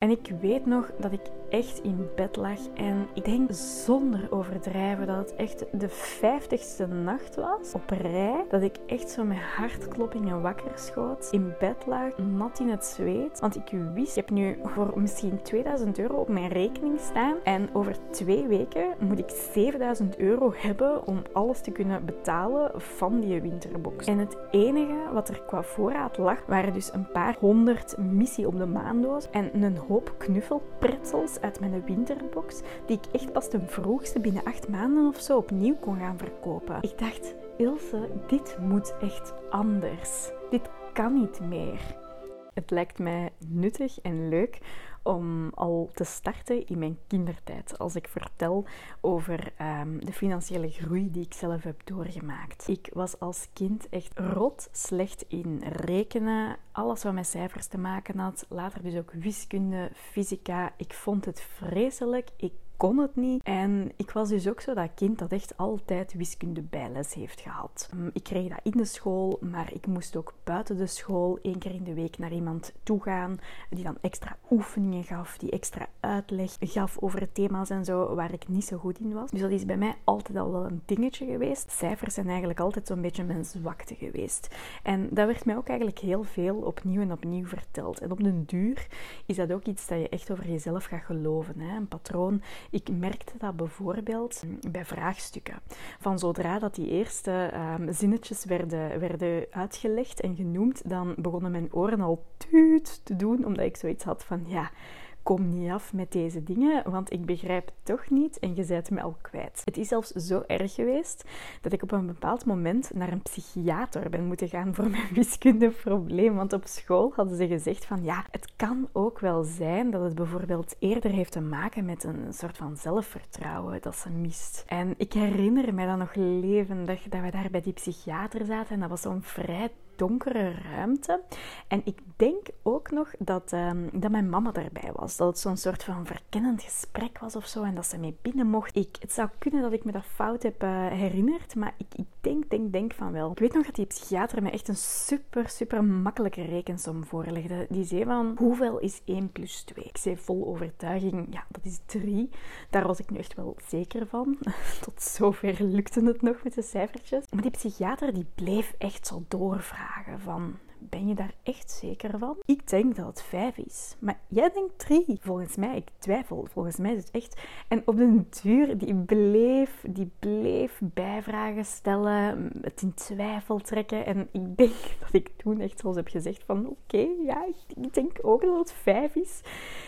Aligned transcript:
En 0.00 0.10
ik 0.10 0.32
weet 0.40 0.66
nog 0.66 0.90
dat 0.98 1.12
ik 1.12 1.20
echt 1.50 1.80
in 1.82 2.08
bed 2.16 2.36
lag 2.36 2.58
en 2.74 3.06
ik 3.14 3.24
denk 3.24 3.52
zonder 3.52 4.26
overdrijven 4.30 5.06
dat 5.06 5.16
het 5.16 5.34
echt 5.34 5.64
de 5.72 5.88
vijftigste 5.88 6.86
nacht 6.86 7.36
was 7.36 7.74
op 7.74 7.90
rij. 7.90 8.44
Dat 8.48 8.62
ik 8.62 8.76
echt 8.86 9.10
zo 9.10 9.24
met 9.24 9.38
hartkloppingen 9.38 10.42
wakker 10.42 10.72
schoot, 10.74 11.28
in 11.30 11.54
bed 11.58 11.86
lag, 11.86 12.18
nat 12.18 12.58
in 12.58 12.68
het 12.68 12.84
zweet. 12.84 13.40
Want 13.40 13.56
ik 13.56 13.78
wist, 13.94 14.16
ik 14.16 14.26
heb 14.26 14.30
nu 14.30 14.58
voor 14.62 14.92
misschien 15.00 15.42
2000 15.42 15.98
euro 15.98 16.16
op 16.16 16.28
mijn 16.28 16.48
rekening 16.48 17.00
staan 17.00 17.36
en 17.44 17.68
over 17.72 17.96
twee 18.10 18.46
weken 18.46 18.94
moet 18.98 19.18
ik 19.18 19.30
7000 19.52 20.18
euro 20.18 20.52
hebben 20.56 21.06
om 21.06 21.22
alles 21.32 21.60
te 21.60 21.70
kunnen 21.70 22.04
betalen 22.04 22.70
van 22.80 23.20
die 23.20 23.40
winterbox. 23.40 24.06
En 24.06 24.18
het 24.18 24.36
enige 24.50 25.12
wat 25.12 25.28
er 25.28 25.42
qua 25.46 25.62
voorraad 25.62 26.18
lag, 26.18 26.46
waren 26.46 26.72
dus 26.72 26.92
een 26.92 27.10
paar 27.12 27.36
honderd 27.40 27.96
missie 27.98 28.46
op 28.46 28.58
de 28.58 28.66
maandoos 28.66 29.30
en 29.30 29.62
een 29.62 29.78
hoop 29.90 30.14
knuffelpretzels 30.18 31.40
uit 31.40 31.60
mijn 31.60 31.84
winterbox, 31.84 32.60
die 32.86 32.96
ik 32.96 33.20
echt 33.20 33.32
pas 33.32 33.48
ten 33.48 33.68
vroegste 33.68 34.20
binnen 34.20 34.44
acht 34.44 34.68
maanden 34.68 35.06
of 35.06 35.20
zo 35.20 35.36
opnieuw 35.36 35.76
kon 35.80 35.96
gaan 35.98 36.18
verkopen. 36.18 36.78
Ik 36.80 36.98
dacht, 36.98 37.34
Ilse, 37.56 38.08
dit 38.26 38.56
moet 38.60 38.94
echt 39.00 39.32
anders. 39.50 40.30
Dit 40.50 40.70
kan 40.92 41.14
niet 41.14 41.40
meer. 41.40 41.80
Het 42.54 42.70
lijkt 42.70 42.98
mij 42.98 43.32
nuttig 43.48 44.00
en 44.00 44.28
leuk 44.28 44.58
om 45.02 45.50
al 45.54 45.90
te 45.94 46.04
starten 46.04 46.66
in 46.66 46.78
mijn 46.78 46.98
kindertijd. 47.06 47.78
Als 47.78 47.94
ik 47.94 48.08
vertel 48.08 48.64
over 49.00 49.52
um, 49.80 50.04
de 50.04 50.12
financiële 50.12 50.70
groei 50.70 51.10
die 51.10 51.24
ik 51.24 51.34
zelf 51.34 51.62
heb 51.62 51.80
doorgemaakt. 51.84 52.68
Ik 52.68 52.90
was 52.92 53.20
als 53.20 53.48
kind 53.52 53.88
echt 53.88 54.18
rot 54.18 54.68
slecht 54.72 55.24
in 55.28 55.62
rekenen. 55.62 56.56
Alles 56.72 57.02
wat 57.02 57.12
met 57.12 57.26
cijfers 57.26 57.66
te 57.66 57.78
maken 57.78 58.18
had. 58.18 58.46
Later 58.48 58.82
dus 58.82 58.96
ook 58.96 59.12
wiskunde, 59.12 59.90
fysica. 59.94 60.72
Ik 60.76 60.94
vond 60.94 61.24
het 61.24 61.40
vreselijk. 61.40 62.28
Ik 62.36 62.52
kon 62.80 62.98
het 62.98 63.16
niet. 63.16 63.42
En 63.42 63.92
ik 63.96 64.10
was 64.10 64.28
dus 64.28 64.48
ook 64.48 64.60
zo 64.60 64.74
dat 64.74 64.90
kind 64.94 65.18
dat 65.18 65.32
echt 65.32 65.56
altijd 65.56 66.14
wiskunde 66.14 66.62
bijles 66.62 67.14
heeft 67.14 67.40
gehad. 67.40 67.90
Mm, 67.94 68.10
ik 68.12 68.22
kreeg 68.22 68.48
dat 68.48 68.60
in 68.62 68.70
de 68.70 68.84
school, 68.84 69.38
maar 69.40 69.72
ik 69.72 69.86
moest 69.86 70.16
ook 70.16 70.34
buiten 70.44 70.76
de 70.76 70.86
school 70.86 71.38
één 71.42 71.58
keer 71.58 71.74
in 71.74 71.84
de 71.84 71.94
week 71.94 72.18
naar 72.18 72.32
iemand 72.32 72.72
toe 72.82 73.02
gaan 73.02 73.38
die 73.70 73.84
dan 73.84 73.96
extra 74.00 74.36
oefeningen 74.50 75.04
gaf, 75.04 75.38
die 75.38 75.50
extra 75.50 75.86
uitleg 76.00 76.56
gaf 76.60 76.98
over 77.00 77.32
thema's 77.32 77.70
en 77.70 77.84
zo 77.84 78.14
waar 78.14 78.32
ik 78.32 78.48
niet 78.48 78.64
zo 78.64 78.76
goed 78.76 78.98
in 78.98 79.12
was. 79.12 79.30
Dus 79.30 79.40
dat 79.40 79.50
is 79.50 79.64
bij 79.64 79.76
mij 79.76 79.94
altijd 80.04 80.38
al 80.38 80.52
wel 80.52 80.64
een 80.64 80.82
dingetje 80.84 81.26
geweest. 81.26 81.70
Cijfers 81.70 82.14
zijn 82.14 82.28
eigenlijk 82.28 82.60
altijd 82.60 82.86
zo'n 82.86 83.00
beetje 83.00 83.24
mijn 83.24 83.44
zwakte 83.44 83.94
geweest. 83.94 84.54
En 84.82 85.08
dat 85.10 85.26
werd 85.26 85.44
mij 85.44 85.56
ook 85.56 85.68
eigenlijk 85.68 85.98
heel 85.98 86.22
veel 86.22 86.56
opnieuw 86.56 87.00
en 87.00 87.12
opnieuw 87.12 87.46
verteld. 87.46 88.00
En 88.00 88.10
op 88.10 88.22
den 88.22 88.44
duur 88.44 88.86
is 89.26 89.36
dat 89.36 89.52
ook 89.52 89.64
iets 89.64 89.86
dat 89.86 89.98
je 89.98 90.08
echt 90.08 90.30
over 90.30 90.50
jezelf 90.50 90.84
gaat 90.84 91.04
geloven. 91.04 91.60
Hè? 91.60 91.76
Een 91.76 91.88
patroon 91.88 92.42
ik 92.70 92.88
merkte 92.90 93.32
dat 93.38 93.56
bijvoorbeeld 93.56 94.42
bij 94.70 94.84
vraagstukken. 94.84 95.60
Van 95.98 96.18
zodra 96.18 96.58
dat 96.58 96.74
die 96.74 96.88
eerste 96.88 97.52
um, 97.78 97.92
zinnetjes 97.92 98.44
werden, 98.44 99.00
werden 99.00 99.46
uitgelegd 99.50 100.20
en 100.20 100.36
genoemd, 100.36 100.88
dan 100.88 101.14
begonnen 101.18 101.50
mijn 101.50 101.72
oren 101.72 102.00
al 102.00 102.24
tuut 102.36 103.00
te 103.04 103.16
doen, 103.16 103.44
omdat 103.44 103.64
ik 103.64 103.76
zoiets 103.76 104.04
had 104.04 104.24
van 104.24 104.42
ja 104.46 104.70
kom 105.22 105.48
niet 105.48 105.70
af 105.70 105.92
met 105.92 106.12
deze 106.12 106.42
dingen, 106.42 106.90
want 106.90 107.12
ik 107.12 107.24
begrijp 107.24 107.70
toch 107.82 108.10
niet 108.10 108.38
en 108.38 108.54
je 108.54 108.64
bent 108.64 108.90
me 108.90 109.02
al 109.02 109.16
kwijt. 109.20 109.62
Het 109.64 109.76
is 109.76 109.88
zelfs 109.88 110.10
zo 110.10 110.42
erg 110.46 110.74
geweest 110.74 111.24
dat 111.60 111.72
ik 111.72 111.82
op 111.82 111.92
een 111.92 112.06
bepaald 112.06 112.44
moment 112.44 112.90
naar 112.94 113.12
een 113.12 113.22
psychiater 113.22 114.10
ben 114.10 114.24
moeten 114.24 114.48
gaan 114.48 114.74
voor 114.74 114.90
mijn 114.90 115.14
wiskundeprobleem. 115.14 116.34
Want 116.34 116.52
op 116.52 116.66
school 116.66 117.12
hadden 117.16 117.36
ze 117.36 117.46
gezegd 117.46 117.84
van 117.84 118.04
ja, 118.04 118.24
het 118.30 118.52
kan 118.56 118.88
ook 118.92 119.18
wel 119.18 119.42
zijn 119.42 119.90
dat 119.90 120.02
het 120.02 120.14
bijvoorbeeld 120.14 120.76
eerder 120.78 121.10
heeft 121.10 121.32
te 121.32 121.40
maken 121.40 121.84
met 121.84 122.04
een 122.04 122.32
soort 122.32 122.56
van 122.56 122.76
zelfvertrouwen 122.76 123.82
dat 123.82 123.96
ze 123.96 124.10
mist. 124.10 124.64
En 124.66 124.94
ik 124.96 125.12
herinner 125.12 125.74
me 125.74 125.86
dan 125.86 125.98
nog 125.98 126.14
levendig 126.14 127.02
dat 127.02 127.20
we 127.20 127.30
daar 127.30 127.50
bij 127.50 127.60
die 127.60 127.72
psychiater 127.72 128.44
zaten 128.46 128.74
en 128.74 128.80
dat 128.80 128.88
was 128.88 129.00
zo'n 129.00 129.22
vrij 129.22 129.70
donkere 130.00 130.52
ruimte. 130.74 131.20
En 131.68 131.80
ik 131.84 131.98
denk 132.16 132.46
ook 132.62 132.90
nog 132.90 133.10
dat, 133.18 133.52
um, 133.52 133.88
dat 133.92 134.10
mijn 134.10 134.28
mama 134.28 134.52
daarbij 134.52 134.90
was. 134.92 135.16
Dat 135.16 135.28
het 135.28 135.38
zo'n 135.38 135.56
soort 135.56 135.84
van 135.84 136.06
verkennend 136.06 136.62
gesprek 136.62 137.18
was 137.18 137.36
of 137.36 137.46
zo. 137.46 137.62
En 137.62 137.74
dat 137.74 137.86
ze 137.86 137.98
mee 137.98 138.16
binnen 138.22 138.46
mocht. 138.46 138.76
Ik, 138.76 138.96
het 139.00 139.12
zou 139.12 139.28
kunnen 139.38 139.62
dat 139.62 139.72
ik 139.72 139.84
me 139.84 139.92
dat 139.92 140.04
fout 140.04 140.42
heb 140.42 140.62
uh, 140.62 140.86
herinnerd. 140.86 141.54
Maar 141.54 141.74
ik, 141.76 141.86
ik 141.94 142.06
denk, 142.20 142.50
denk, 142.50 142.72
denk 142.72 142.94
van 142.94 143.12
wel. 143.12 143.30
Ik 143.30 143.38
weet 143.38 143.54
nog 143.54 143.66
dat 143.66 143.74
die 143.74 143.86
psychiater 143.86 144.42
me 144.42 144.50
echt 144.50 144.68
een 144.68 144.76
super, 144.76 145.48
super 145.48 145.84
makkelijke 145.84 146.42
rekensom 146.42 147.04
voorlegde. 147.04 147.66
Die 147.68 147.84
zei 147.84 148.04
van, 148.04 148.34
hoeveel 148.38 148.78
is 148.78 149.00
1 149.04 149.32
plus 149.32 149.62
2? 149.62 149.84
Ik 149.84 149.96
zei 149.96 150.16
vol 150.16 150.46
overtuiging, 150.46 151.26
ja, 151.30 151.44
dat 151.48 151.64
is 151.64 151.80
3. 151.86 152.30
Daar 152.70 152.86
was 152.86 152.98
ik 152.98 153.10
nu 153.10 153.18
echt 153.18 153.34
wel 153.34 153.56
zeker 153.66 154.06
van. 154.06 154.38
Tot 154.84 155.02
zover 155.02 155.62
lukte 155.62 156.04
het 156.04 156.22
nog 156.22 156.42
met 156.42 156.54
de 156.54 156.62
cijfertjes. 156.62 157.24
Maar 157.30 157.42
die 157.42 157.50
psychiater 157.50 158.14
die 158.14 158.26
bleef 158.34 158.74
echt 158.78 159.06
zo 159.06 159.24
doorvragen 159.28 159.89
van 160.18 160.58
ben 160.80 161.08
je 161.08 161.14
daar 161.14 161.34
echt 161.42 161.70
zeker 161.70 162.18
van? 162.18 162.36
Ik 162.44 162.68
denk 162.68 162.96
dat 162.96 163.06
het 163.06 163.22
vijf 163.22 163.56
is. 163.56 163.96
Maar 163.98 164.20
jij 164.28 164.50
denkt 164.50 164.78
drie. 164.78 165.18
Volgens 165.20 165.56
mij, 165.56 165.76
ik 165.76 165.88
twijfel. 165.98 166.46
Volgens 166.52 166.76
mij 166.76 166.94
is 166.94 167.04
het 167.04 167.10
echt. 167.10 167.40
En 167.68 167.82
op 167.84 167.96
den 167.96 168.28
duur, 168.42 168.78
die 168.78 168.94
bleef, 168.94 169.84
die 169.88 170.10
bleef 170.18 170.80
bijvragen 170.82 171.64
stellen, 171.64 172.50
het 172.62 172.82
in 172.82 172.94
twijfel 172.94 173.58
trekken. 173.58 174.06
En 174.06 174.28
ik 174.32 174.56
denk 174.56 174.74
dat 175.00 175.12
ik 175.12 175.28
toen 175.36 175.60
echt 175.60 175.78
zoals 175.78 175.96
heb 175.96 176.08
gezegd 176.08 176.42
van, 176.44 176.66
oké, 176.66 177.06
ja, 177.26 177.46
ik 177.76 177.94
denk 177.94 178.18
ook 178.22 178.42
dat 178.42 178.58
het 178.58 178.72
vijf 178.72 179.14
is. 179.14 179.40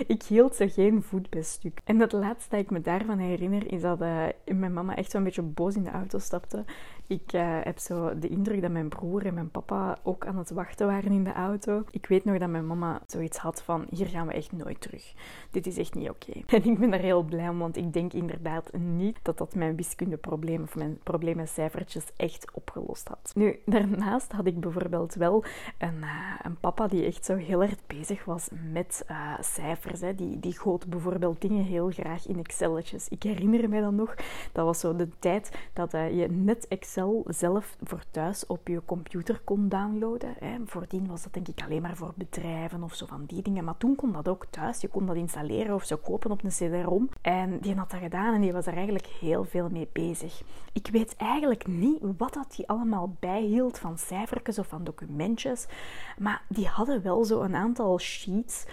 Ik 0.06 0.22
hield 0.22 0.54
ze 0.54 0.68
geen 0.68 1.02
voet 1.02 1.30
bij 1.30 1.42
stuk. 1.42 1.80
En 1.84 2.00
het 2.00 2.12
laatste 2.12 2.50
dat 2.50 2.60
ik 2.60 2.70
me 2.70 2.80
daarvan 2.80 3.18
herinner, 3.18 3.72
is 3.72 3.80
dat 3.80 4.00
uh, 4.00 4.26
mijn 4.44 4.72
mama 4.72 4.96
echt 4.96 5.10
zo'n 5.10 5.24
beetje 5.24 5.42
boos 5.42 5.74
in 5.74 5.84
de 5.84 5.90
auto 5.90 6.18
stapte. 6.18 6.64
Ik 7.06 7.32
uh, 7.32 7.58
heb 7.62 7.78
zo 7.78 8.18
de 8.18 8.28
indruk 8.28 8.62
dat 8.62 8.70
mijn 8.70 8.88
broer 8.88 9.26
en 9.26 9.34
mijn 9.34 9.50
papa 9.50 9.98
ook 10.02 10.26
aan 10.26 10.38
het 10.38 10.50
wachten 10.50 10.86
waren 10.86 11.12
in 11.12 11.24
de 11.24 11.32
auto. 11.32 11.84
Ik 11.90 12.06
weet 12.06 12.24
nog 12.24 12.38
dat 12.38 12.48
mijn 12.48 12.66
mama 12.66 13.00
zoiets 13.06 13.38
had 13.38 13.62
van, 13.62 13.86
hier 13.90 14.06
gaan 14.06 14.26
we 14.26 14.32
echt 14.32 14.52
nooit 14.52 14.80
terug. 14.80 15.12
Dit 15.50 15.66
is 15.66 15.78
echt 15.78 15.94
niet 15.94 16.10
oké. 16.10 16.32
En 16.56 16.64
ik 16.64 16.78
ben 16.78 16.90
daar 16.90 17.00
heel 17.00 17.22
blij 17.22 17.48
om, 17.48 17.58
want 17.58 17.76
ik 17.76 17.92
denk 17.92 18.12
inderdaad 18.12 18.72
niet 18.72 19.18
dat 19.22 19.38
dat 19.38 19.54
mijn 19.54 19.76
wiskundeprobleem 19.76 20.62
of 20.62 20.74
mijn 20.76 20.98
probleem 21.02 21.36
met 21.36 21.48
cijfertjes 21.48 22.04
echt 22.16 22.50
opgelost 22.52 23.08
had. 23.08 23.32
Nu, 23.34 23.58
daarnaast 23.66 24.32
had 24.32 24.46
ik 24.46 24.60
bijvoorbeeld 24.60 25.14
wel 25.14 25.44
een, 25.78 25.98
uh, 26.00 26.34
een 26.42 26.56
papa 26.56 26.86
die 26.88 27.04
echt 27.04 27.24
zo 27.24 27.36
heel 27.36 27.62
erg 27.62 27.76
bezig 27.86 28.24
was 28.24 28.48
met 28.72 29.04
uh, 29.10 29.34
cijfers. 29.40 30.00
Hè. 30.00 30.14
Die, 30.14 30.40
die 30.40 30.58
goot 30.58 30.86
bijvoorbeeld 30.86 31.40
dingen 31.40 31.64
heel 31.64 31.90
graag 31.90 32.26
in 32.26 32.38
Excelletjes. 32.38 33.08
Ik 33.08 33.22
herinner 33.22 33.68
me 33.68 33.80
dan 33.80 33.94
nog, 33.94 34.14
dat 34.52 34.64
was 34.64 34.80
zo 34.80 34.96
de 34.96 35.08
tijd 35.18 35.70
dat 35.72 35.90
je 35.90 36.26
net 36.30 36.68
Excel 36.68 36.91
zelf 37.26 37.76
voor 37.82 38.02
thuis 38.10 38.46
op 38.46 38.68
je 38.68 38.82
computer 38.84 39.40
kon 39.44 39.68
downloaden. 39.68 40.34
Hè. 40.38 40.56
Voordien 40.64 41.06
was 41.06 41.22
dat 41.22 41.32
denk 41.32 41.48
ik 41.48 41.62
alleen 41.64 41.82
maar 41.82 41.96
voor 41.96 42.12
bedrijven 42.16 42.82
of 42.82 42.94
zo 42.94 43.06
van 43.06 43.24
die 43.26 43.42
dingen. 43.42 43.64
Maar 43.64 43.76
toen 43.76 43.94
kon 43.94 44.12
dat 44.12 44.28
ook 44.28 44.46
thuis. 44.50 44.80
Je 44.80 44.88
kon 44.88 45.06
dat 45.06 45.16
installeren 45.16 45.74
of 45.74 45.84
zo 45.84 45.96
kopen 45.96 46.30
op 46.30 46.44
een 46.44 46.50
CD-ROM. 46.50 47.08
En 47.20 47.58
die 47.60 47.74
had 47.74 47.90
dat 47.90 48.00
gedaan 48.00 48.34
en 48.34 48.40
die 48.40 48.52
was 48.52 48.66
er 48.66 48.74
eigenlijk 48.74 49.06
heel 49.06 49.44
veel 49.44 49.68
mee 49.70 49.88
bezig. 49.92 50.42
Ik 50.72 50.88
weet 50.92 51.16
eigenlijk 51.16 51.66
niet 51.66 52.00
wat 52.16 52.34
dat 52.34 52.54
die 52.56 52.68
allemaal 52.68 53.16
bijhield 53.20 53.78
van 53.78 53.98
cijfertjes 53.98 54.58
of 54.58 54.66
van 54.66 54.84
documentjes. 54.84 55.66
Maar 56.18 56.42
die 56.48 56.66
hadden 56.66 57.02
wel 57.02 57.24
zo 57.24 57.40
een 57.40 57.54
aantal 57.54 57.98
sheets 57.98 58.64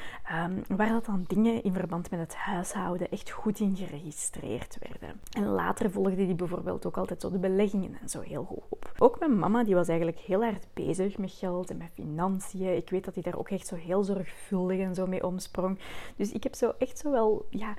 um, 0.45 0.77
waar 0.77 0.89
dat 0.89 1.05
dan 1.05 1.23
dingen 1.27 1.63
in 1.63 1.73
verband 1.73 2.11
met 2.11 2.19
het 2.19 2.35
huishouden 2.35 3.11
echt 3.11 3.29
goed 3.29 3.59
in 3.59 3.75
geregistreerd 3.75 4.77
werden. 4.79 5.19
En 5.31 5.45
later 5.45 5.91
volgde 5.91 6.15
die 6.15 6.35
bijvoorbeeld 6.35 6.85
ook 6.85 6.97
altijd 6.97 7.21
zo 7.21 7.31
de 7.31 7.39
beleggingen 7.39 7.97
en 8.01 8.08
zo 8.11 8.21
heel 8.21 8.43
goed 8.43 8.63
op. 8.69 8.91
Ook 8.97 9.19
mijn 9.19 9.39
mama 9.39 9.63
die 9.63 9.75
was 9.75 9.87
eigenlijk 9.87 10.19
heel 10.19 10.43
erg 10.43 10.57
bezig 10.73 11.17
met 11.17 11.31
geld 11.31 11.69
en 11.69 11.77
met 11.77 11.89
financiën. 11.93 12.75
Ik 12.75 12.89
weet 12.89 13.05
dat 13.05 13.13
hij 13.13 13.23
daar 13.23 13.37
ook 13.37 13.49
echt 13.49 13.67
zo 13.67 13.75
heel 13.75 14.03
zorgvuldig 14.03 14.79
en 14.79 14.95
zo 14.95 15.05
mee 15.05 15.25
omsprong. 15.25 15.79
Dus 16.15 16.31
ik 16.31 16.43
heb 16.43 16.55
zo 16.55 16.73
echt 16.77 16.97
zo 16.97 17.11
wel 17.11 17.45
ja, 17.49 17.75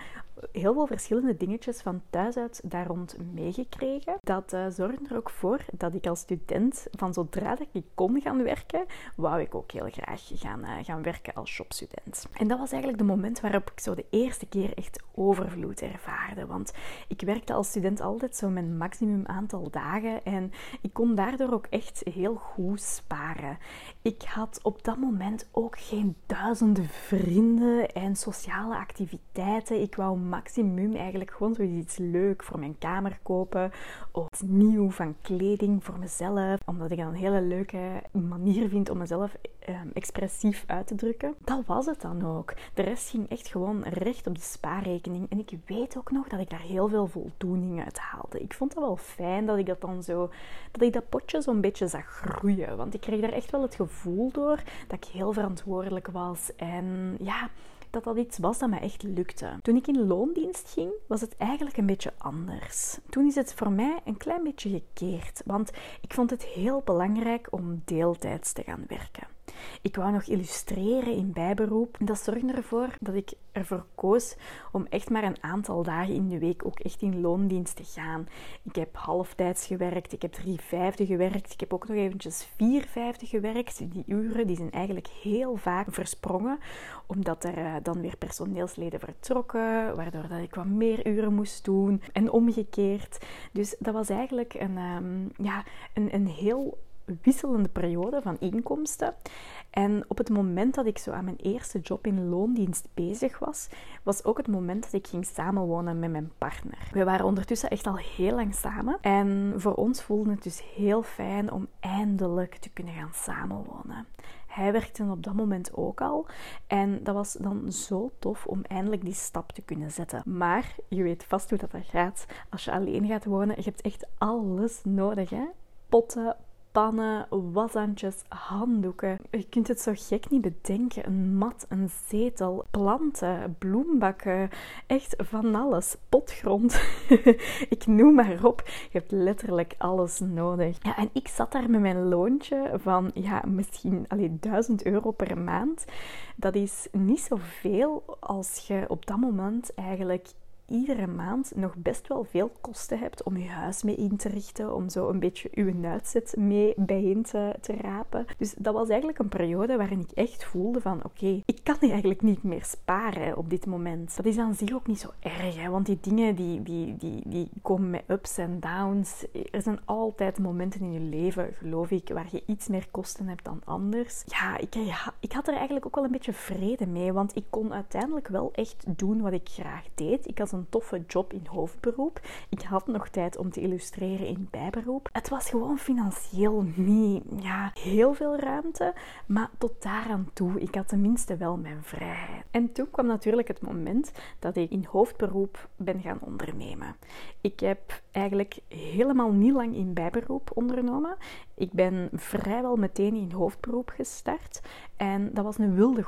heel 0.52 0.72
veel 0.72 0.86
verschillende 0.86 1.36
dingetjes 1.36 1.80
van 1.80 2.02
thuis 2.10 2.36
uit 2.36 2.60
daar 2.64 2.86
rond 2.86 3.16
meegekregen. 3.34 4.18
Dat 4.22 4.52
uh, 4.52 4.66
zorgde 4.68 5.08
er 5.08 5.16
ook 5.16 5.30
voor 5.30 5.64
dat 5.72 5.94
ik 5.94 6.06
als 6.06 6.20
student, 6.20 6.86
van 6.90 7.14
zodra 7.14 7.58
ik 7.72 7.84
kon 7.94 8.20
gaan 8.20 8.42
werken, 8.42 8.84
wou 9.16 9.40
ik 9.40 9.54
ook 9.54 9.70
heel 9.70 9.88
graag 9.90 10.30
gaan, 10.34 10.60
uh, 10.60 10.70
gaan 10.82 11.02
werken 11.02 11.34
als 11.34 11.50
shopstudent. 11.50 12.26
En 12.32 12.48
dat 12.48 12.58
was 12.58 12.72
eigenlijk 12.72 13.02
de 13.02 13.08
moment 13.08 13.40
waarop 13.40 13.70
ik 13.70 13.80
zo 13.80 13.94
de 13.94 14.06
eerste 14.10 14.46
keer 14.46 14.74
echt 14.74 15.02
overvloed 15.14 15.82
ervaarde. 15.82 16.46
Want 16.46 16.72
ik 17.08 17.20
werkte 17.20 17.52
als 17.52 17.68
student 17.68 18.00
altijd 18.00 18.36
zo 18.36 18.48
mijn 18.48 18.76
maximum 18.76 19.26
aantal 19.26 19.70
dagen 19.70 20.24
en 20.24 20.52
ik 20.80 20.92
kon 20.92 21.14
daardoor 21.14 21.52
ook 21.52 21.66
echt 21.66 22.02
heel 22.12 22.34
goed 22.34 22.80
sparen. 22.82 23.58
Ik 24.02 24.22
had 24.22 24.60
op 24.62 24.84
dat 24.84 24.96
moment 24.96 25.48
ook 25.52 25.78
geen 25.78 26.16
duizenden 26.26 26.88
vrienden 26.88 27.92
en 27.92 28.16
sociale 28.16 28.76
activiteiten. 28.76 29.80
Ik 29.80 29.96
wou 29.96 30.18
maximum 30.30 30.94
eigenlijk 30.94 31.30
gewoon 31.30 31.54
zoiets 31.54 31.96
leuk 31.96 32.42
voor 32.42 32.58
mijn 32.58 32.78
kamer 32.78 33.18
kopen. 33.22 33.72
Of 34.12 34.42
nieuw 34.46 34.90
van 34.90 35.16
kleding 35.22 35.84
voor 35.84 35.98
mezelf. 35.98 36.60
Omdat 36.66 36.90
ik 36.90 36.98
een 36.98 37.14
hele 37.14 37.42
leuke 37.42 38.02
manier 38.10 38.68
vind 38.68 38.90
om 38.90 38.98
mezelf 38.98 39.36
ehm, 39.58 39.88
expressief 39.92 40.64
uit 40.66 40.86
te 40.86 40.94
drukken. 40.94 41.34
Dat 41.44 41.62
was 41.66 41.86
het 41.86 42.00
dan 42.00 42.26
ook. 42.26 42.54
De 42.74 42.82
rest 42.82 43.10
ging 43.10 43.28
echt 43.28 43.48
gewoon 43.48 43.82
recht 43.82 44.26
op 44.26 44.34
de 44.34 44.40
spaarrekening. 44.40 45.30
En 45.30 45.38
ik 45.38 45.50
weet 45.66 45.96
ook 45.98 46.10
nog 46.10 46.28
dat 46.28 46.40
ik 46.40 46.50
daar 46.50 46.60
heel 46.60 46.88
veel 46.88 47.06
voldoening 47.06 47.84
uit 47.84 47.98
haalde. 47.98 48.40
Ik 48.40 48.54
vond 48.54 48.74
dat 48.74 48.82
wel 48.84 48.96
fijn 48.96 49.46
dat 49.46 49.58
ik 49.58 49.66
dat 49.66 49.80
dan 49.80 50.02
zo, 50.02 50.30
dat 50.70 50.82
ik 50.82 50.92
dat 50.92 51.08
potje 51.08 51.42
zo'n 51.42 51.60
beetje 51.60 51.88
zag 51.88 52.04
groeien. 52.04 52.76
Want 52.76 52.94
ik 52.94 53.00
kreeg 53.00 53.20
daar 53.20 53.32
echt 53.32 53.50
wel 53.50 53.62
het 53.62 53.74
gevoel 53.74 54.30
door 54.32 54.62
dat 54.88 55.04
ik 55.04 55.04
heel 55.04 55.32
verantwoordelijk 55.32 56.06
was. 56.06 56.50
En 56.56 57.16
ja, 57.20 57.48
dat 57.90 58.04
dat 58.04 58.16
iets 58.16 58.38
was 58.38 58.58
dat 58.58 58.70
mij 58.70 58.80
echt 58.80 59.02
lukte. 59.02 59.58
Toen 59.62 59.76
ik 59.76 59.86
in 59.86 60.06
loondienst 60.06 60.68
ging, 60.68 60.92
was 61.06 61.20
het 61.20 61.36
eigenlijk 61.36 61.76
een 61.76 61.86
beetje 61.86 62.12
anders. 62.18 62.98
Toen 63.08 63.26
is 63.26 63.34
het 63.34 63.54
voor 63.54 63.72
mij 63.72 64.00
een 64.04 64.16
klein 64.16 64.42
beetje 64.42 64.70
gekeerd, 64.70 65.42
want 65.44 65.70
ik 66.00 66.14
vond 66.14 66.30
het 66.30 66.44
heel 66.44 66.82
belangrijk 66.84 67.48
om 67.50 67.82
deeltijds 67.84 68.52
te 68.52 68.62
gaan 68.62 68.84
werken. 68.88 69.26
Ik 69.82 69.96
wou 69.96 70.12
nog 70.12 70.22
illustreren 70.22 71.16
in 71.16 71.32
bijberoep. 71.32 71.96
Dat 72.00 72.18
zorgde 72.18 72.52
ervoor 72.52 72.88
dat 73.00 73.14
ik 73.14 73.32
ervoor 73.52 73.84
koos 73.94 74.36
om 74.72 74.86
echt 74.88 75.10
maar 75.10 75.24
een 75.24 75.42
aantal 75.42 75.82
dagen 75.82 76.14
in 76.14 76.28
de 76.28 76.38
week 76.38 76.66
ook 76.66 76.78
echt 76.78 77.02
in 77.02 77.20
loondienst 77.20 77.76
te 77.76 77.84
gaan. 77.84 78.28
Ik 78.62 78.74
heb 78.74 78.96
halftijds 78.96 79.66
gewerkt, 79.66 80.12
ik 80.12 80.22
heb 80.22 80.32
drie 80.32 80.60
vijfde 80.60 81.06
gewerkt, 81.06 81.52
ik 81.52 81.60
heb 81.60 81.72
ook 81.72 81.88
nog 81.88 81.96
eventjes 81.96 82.48
vier 82.56 82.84
vijfde 82.88 83.26
gewerkt. 83.26 83.78
Die 83.78 84.04
uren 84.06 84.46
die 84.46 84.56
zijn 84.56 84.70
eigenlijk 84.70 85.08
heel 85.08 85.56
vaak 85.56 85.86
versprongen, 85.90 86.58
omdat 87.06 87.44
er 87.44 87.56
eh, 87.58 87.74
dan 87.82 88.00
weer 88.00 88.16
personeelsleden 88.16 89.00
vertrokken, 89.00 89.96
waardoor 89.96 90.28
dat 90.28 90.40
ik 90.40 90.54
wat 90.54 90.66
meer 90.66 91.06
uren 91.06 91.34
moest 91.34 91.64
doen 91.64 92.02
en 92.12 92.30
omgekeerd. 92.30 93.18
Dus 93.52 93.76
dat 93.78 93.94
was 93.94 94.08
eigenlijk 94.08 94.54
een, 94.54 94.76
um, 94.76 95.30
ja, 95.36 95.64
een, 95.94 96.14
een 96.14 96.26
heel 96.26 96.78
wisselende 97.22 97.68
periode 97.68 98.22
van 98.22 98.36
inkomsten. 98.38 99.14
En 99.70 100.04
op 100.08 100.18
het 100.18 100.28
moment 100.28 100.74
dat 100.74 100.86
ik 100.86 100.98
zo 100.98 101.10
aan 101.10 101.24
mijn 101.24 101.36
eerste 101.36 101.78
job 101.78 102.06
in 102.06 102.28
loondienst 102.28 102.88
bezig 102.94 103.38
was, 103.38 103.68
was 104.02 104.24
ook 104.24 104.36
het 104.36 104.48
moment 104.48 104.82
dat 104.82 104.92
ik 104.92 105.06
ging 105.06 105.26
samenwonen 105.26 105.98
met 105.98 106.10
mijn 106.10 106.32
partner. 106.38 106.88
We 106.92 107.04
waren 107.04 107.26
ondertussen 107.26 107.70
echt 107.70 107.86
al 107.86 107.96
heel 107.96 108.34
lang 108.34 108.54
samen. 108.54 108.98
En 109.00 109.52
voor 109.56 109.74
ons 109.74 110.02
voelde 110.02 110.30
het 110.30 110.42
dus 110.42 110.62
heel 110.74 111.02
fijn 111.02 111.52
om 111.52 111.68
eindelijk 111.80 112.54
te 112.54 112.70
kunnen 112.70 112.94
gaan 112.94 113.12
samenwonen. 113.12 114.06
Hij 114.46 114.72
werkte 114.72 115.04
op 115.10 115.22
dat 115.22 115.34
moment 115.34 115.74
ook 115.74 116.00
al. 116.00 116.26
En 116.66 117.02
dat 117.02 117.14
was 117.14 117.32
dan 117.32 117.72
zo 117.72 118.10
tof 118.18 118.46
om 118.46 118.62
eindelijk 118.62 119.04
die 119.04 119.14
stap 119.14 119.52
te 119.52 119.62
kunnen 119.62 119.90
zetten. 119.90 120.22
Maar 120.24 120.74
je 120.88 121.02
weet 121.02 121.24
vast 121.24 121.50
hoe 121.50 121.58
dat, 121.58 121.70
gaat. 121.82 122.26
Als 122.48 122.64
je 122.64 122.72
alleen 122.72 123.06
gaat 123.06 123.24
wonen, 123.24 123.56
je 123.56 123.62
hebt 123.62 123.80
echt 123.80 124.06
alles 124.18 124.80
nodig. 124.84 125.30
Hè? 125.30 125.44
Potten, 125.88 126.36
pannen, 126.72 127.26
washandjes, 127.52 128.22
handdoeken. 128.28 129.18
Je 129.30 129.46
kunt 129.48 129.68
het 129.68 129.80
zo 129.80 129.92
gek 129.94 130.30
niet 130.30 130.40
bedenken. 130.40 131.06
Een 131.06 131.36
mat, 131.36 131.66
een 131.68 131.90
zetel, 132.08 132.64
planten, 132.70 133.56
bloembakken, 133.58 134.50
echt 134.86 135.14
van 135.18 135.54
alles. 135.54 135.96
Potgrond. 136.08 136.80
ik 137.68 137.86
noem 137.86 138.14
maar 138.14 138.44
op. 138.44 138.62
Je 138.66 138.98
hebt 138.98 139.10
letterlijk 139.10 139.74
alles 139.78 140.20
nodig. 140.20 140.76
Ja, 140.82 140.96
en 140.96 141.10
ik 141.12 141.28
zat 141.28 141.52
daar 141.52 141.70
met 141.70 141.80
mijn 141.80 142.08
loontje 142.08 142.70
van 142.82 143.10
ja, 143.14 143.42
misschien 143.46 144.04
alleen 144.08 144.36
1000 144.40 144.84
euro 144.84 145.10
per 145.10 145.38
maand. 145.38 145.84
Dat 146.36 146.54
is 146.54 146.88
niet 146.92 147.20
zoveel 147.20 148.04
als 148.20 148.66
je 148.66 148.84
op 148.88 149.06
dat 149.06 149.16
moment 149.16 149.74
eigenlijk 149.74 150.28
iedere 150.70 151.06
maand 151.06 151.52
nog 151.56 151.76
best 151.76 152.08
wel 152.08 152.24
veel 152.24 152.50
kosten 152.60 152.98
hebt 152.98 153.22
om 153.22 153.36
je 153.36 153.48
huis 153.48 153.82
mee 153.82 153.96
in 153.96 154.16
te 154.16 154.28
richten, 154.28 154.74
om 154.74 154.88
zo 154.88 155.08
een 155.08 155.18
beetje 155.18 155.48
uw 155.54 155.84
uitzet 155.84 156.34
mee 156.36 156.72
bijeen 156.76 157.22
te, 157.22 157.58
rapen. 157.80 158.26
Dus 158.38 158.54
dat 158.58 158.74
was 158.74 158.88
eigenlijk 158.88 159.18
een 159.18 159.28
periode 159.28 159.76
waarin 159.76 160.00
ik 160.00 160.10
echt 160.10 160.44
voelde 160.44 160.80
van 160.80 161.04
oké, 161.04 161.42
ik 161.44 161.60
kan 161.62 161.76
eigenlijk 161.80 162.22
niet 162.22 162.42
meer 162.42 162.64
sparen 162.64 163.36
op 163.36 163.50
dit 163.50 163.66
moment. 163.66 164.16
Dat 164.16 164.26
is 164.26 164.38
aan 164.38 164.54
zich 164.54 164.72
ook 164.72 164.86
niet 164.86 165.00
zo 165.00 165.08
erg, 165.20 165.56
hè, 165.56 165.68
want 165.68 165.86
die 165.86 165.98
dingen 166.00 166.34
die, 166.34 166.62
die, 166.62 166.96
die, 166.96 167.22
die 167.26 167.48
komen 167.62 167.90
met 167.90 168.02
ups 168.06 168.38
en 168.38 168.60
downs. 168.60 169.26
Er 169.50 169.62
zijn 169.62 169.80
altijd 169.84 170.38
momenten 170.38 170.80
in 170.80 170.92
je 170.92 171.00
leven, 171.00 171.54
geloof 171.54 171.90
ik, 171.90 172.08
waar 172.08 172.28
je 172.30 172.42
iets 172.46 172.68
meer 172.68 172.88
kosten 172.90 173.28
hebt 173.28 173.44
dan 173.44 173.62
anders. 173.64 174.22
Ja, 174.26 174.58
ik, 174.58 174.74
ik 175.20 175.32
had 175.32 175.48
er 175.48 175.54
eigenlijk 175.54 175.86
ook 175.86 175.94
wel 175.94 176.04
een 176.04 176.10
beetje 176.10 176.32
vrede 176.32 176.86
mee, 176.86 177.12
want 177.12 177.36
ik 177.36 177.44
kon 177.50 177.72
uiteindelijk 177.72 178.28
wel 178.28 178.50
echt 178.52 178.84
doen 178.86 179.20
wat 179.20 179.32
ik 179.32 179.48
graag 179.48 179.84
deed. 179.94 180.26
Ik 180.26 180.38
had 180.38 180.52
een 180.52 180.59
een 180.60 180.68
toffe 180.68 181.04
job 181.06 181.32
in 181.32 181.46
hoofdberoep. 181.46 182.20
Ik 182.48 182.62
had 182.62 182.86
nog 182.86 183.08
tijd 183.08 183.36
om 183.36 183.50
te 183.50 183.60
illustreren 183.60 184.26
in 184.26 184.48
bijberoep. 184.50 185.08
Het 185.12 185.28
was 185.28 185.50
gewoon 185.50 185.78
financieel 185.78 186.64
niet 186.74 187.22
ja, 187.40 187.70
heel 187.74 188.14
veel 188.14 188.36
ruimte, 188.36 188.94
maar 189.26 189.50
tot 189.58 189.82
daaraan 189.82 190.30
toe. 190.32 190.60
Ik 190.60 190.74
had 190.74 190.88
tenminste 190.88 191.36
wel 191.36 191.56
mijn 191.56 191.82
vrijheid. 191.82 192.44
En 192.50 192.72
toen 192.72 192.90
kwam 192.90 193.06
natuurlijk 193.06 193.48
het 193.48 193.60
moment 193.60 194.12
dat 194.38 194.56
ik 194.56 194.70
in 194.70 194.86
hoofdberoep 194.90 195.68
ben 195.76 196.00
gaan 196.00 196.18
ondernemen. 196.20 196.96
Ik 197.40 197.60
heb 197.60 198.02
eigenlijk 198.10 198.58
helemaal 198.68 199.32
niet 199.32 199.52
lang 199.52 199.74
in 199.74 199.92
bijberoep 199.92 200.50
ondernomen. 200.54 201.16
Ik 201.54 201.72
ben 201.72 202.08
vrijwel 202.12 202.76
meteen 202.76 203.14
in 203.14 203.32
hoofdberoep 203.32 203.88
gestart. 203.88 204.60
En 204.96 205.30
dat 205.34 205.44
was 205.44 205.58
een 205.58 205.74
wilde. 205.74 205.98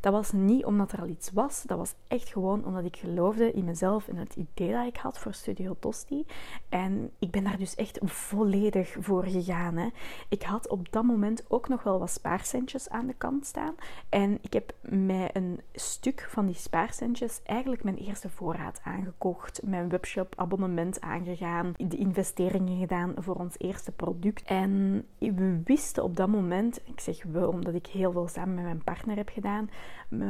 Dat 0.00 0.12
was 0.12 0.32
niet 0.32 0.64
omdat 0.64 0.92
er 0.92 1.00
al 1.00 1.06
iets 1.06 1.30
was. 1.32 1.62
Dat 1.62 1.78
was 1.78 1.94
echt 2.08 2.28
gewoon 2.28 2.64
omdat 2.64 2.84
ik 2.84 2.96
geloofde 2.96 3.52
in 3.52 3.64
mezelf 3.64 3.85
en 3.86 4.16
het 4.16 4.36
idee 4.36 4.72
dat 4.72 4.86
ik 4.86 4.96
had 4.96 5.18
voor 5.18 5.34
Studio 5.34 5.76
Tosti. 5.80 6.26
En 6.68 7.10
ik 7.18 7.30
ben 7.30 7.44
daar 7.44 7.58
dus 7.58 7.74
echt 7.74 7.98
volledig 8.02 8.96
voor 9.00 9.24
gegaan. 9.24 9.76
Hè. 9.76 9.88
Ik 10.28 10.42
had 10.42 10.68
op 10.68 10.92
dat 10.92 11.04
moment 11.04 11.44
ook 11.48 11.68
nog 11.68 11.82
wel 11.82 11.98
wat 11.98 12.10
spaarcentjes 12.10 12.88
aan 12.88 13.06
de 13.06 13.14
kant 13.14 13.46
staan. 13.46 13.74
En 14.08 14.38
ik 14.40 14.52
heb 14.52 14.72
met 14.82 15.36
een 15.36 15.60
stuk 15.72 16.26
van 16.30 16.46
die 16.46 16.54
spaarcentjes 16.54 17.40
eigenlijk 17.44 17.84
mijn 17.84 17.96
eerste 17.96 18.28
voorraad 18.28 18.80
aangekocht. 18.84 19.60
Mijn 19.64 19.88
webshop 19.88 20.34
abonnement 20.36 21.00
aangegaan. 21.00 21.72
De 21.76 21.96
investeringen 21.96 22.78
gedaan 22.78 23.14
voor 23.16 23.34
ons 23.34 23.54
eerste 23.58 23.92
product. 23.92 24.42
En 24.42 25.04
we 25.18 25.60
wisten 25.64 26.02
op 26.02 26.16
dat 26.16 26.28
moment, 26.28 26.80
ik 26.84 27.00
zeg 27.00 27.22
we 27.22 27.48
omdat 27.48 27.74
ik 27.74 27.86
heel 27.86 28.12
veel 28.12 28.28
samen 28.28 28.54
met 28.54 28.64
mijn 28.64 28.84
partner 28.84 29.16
heb 29.16 29.28
gedaan 29.28 29.70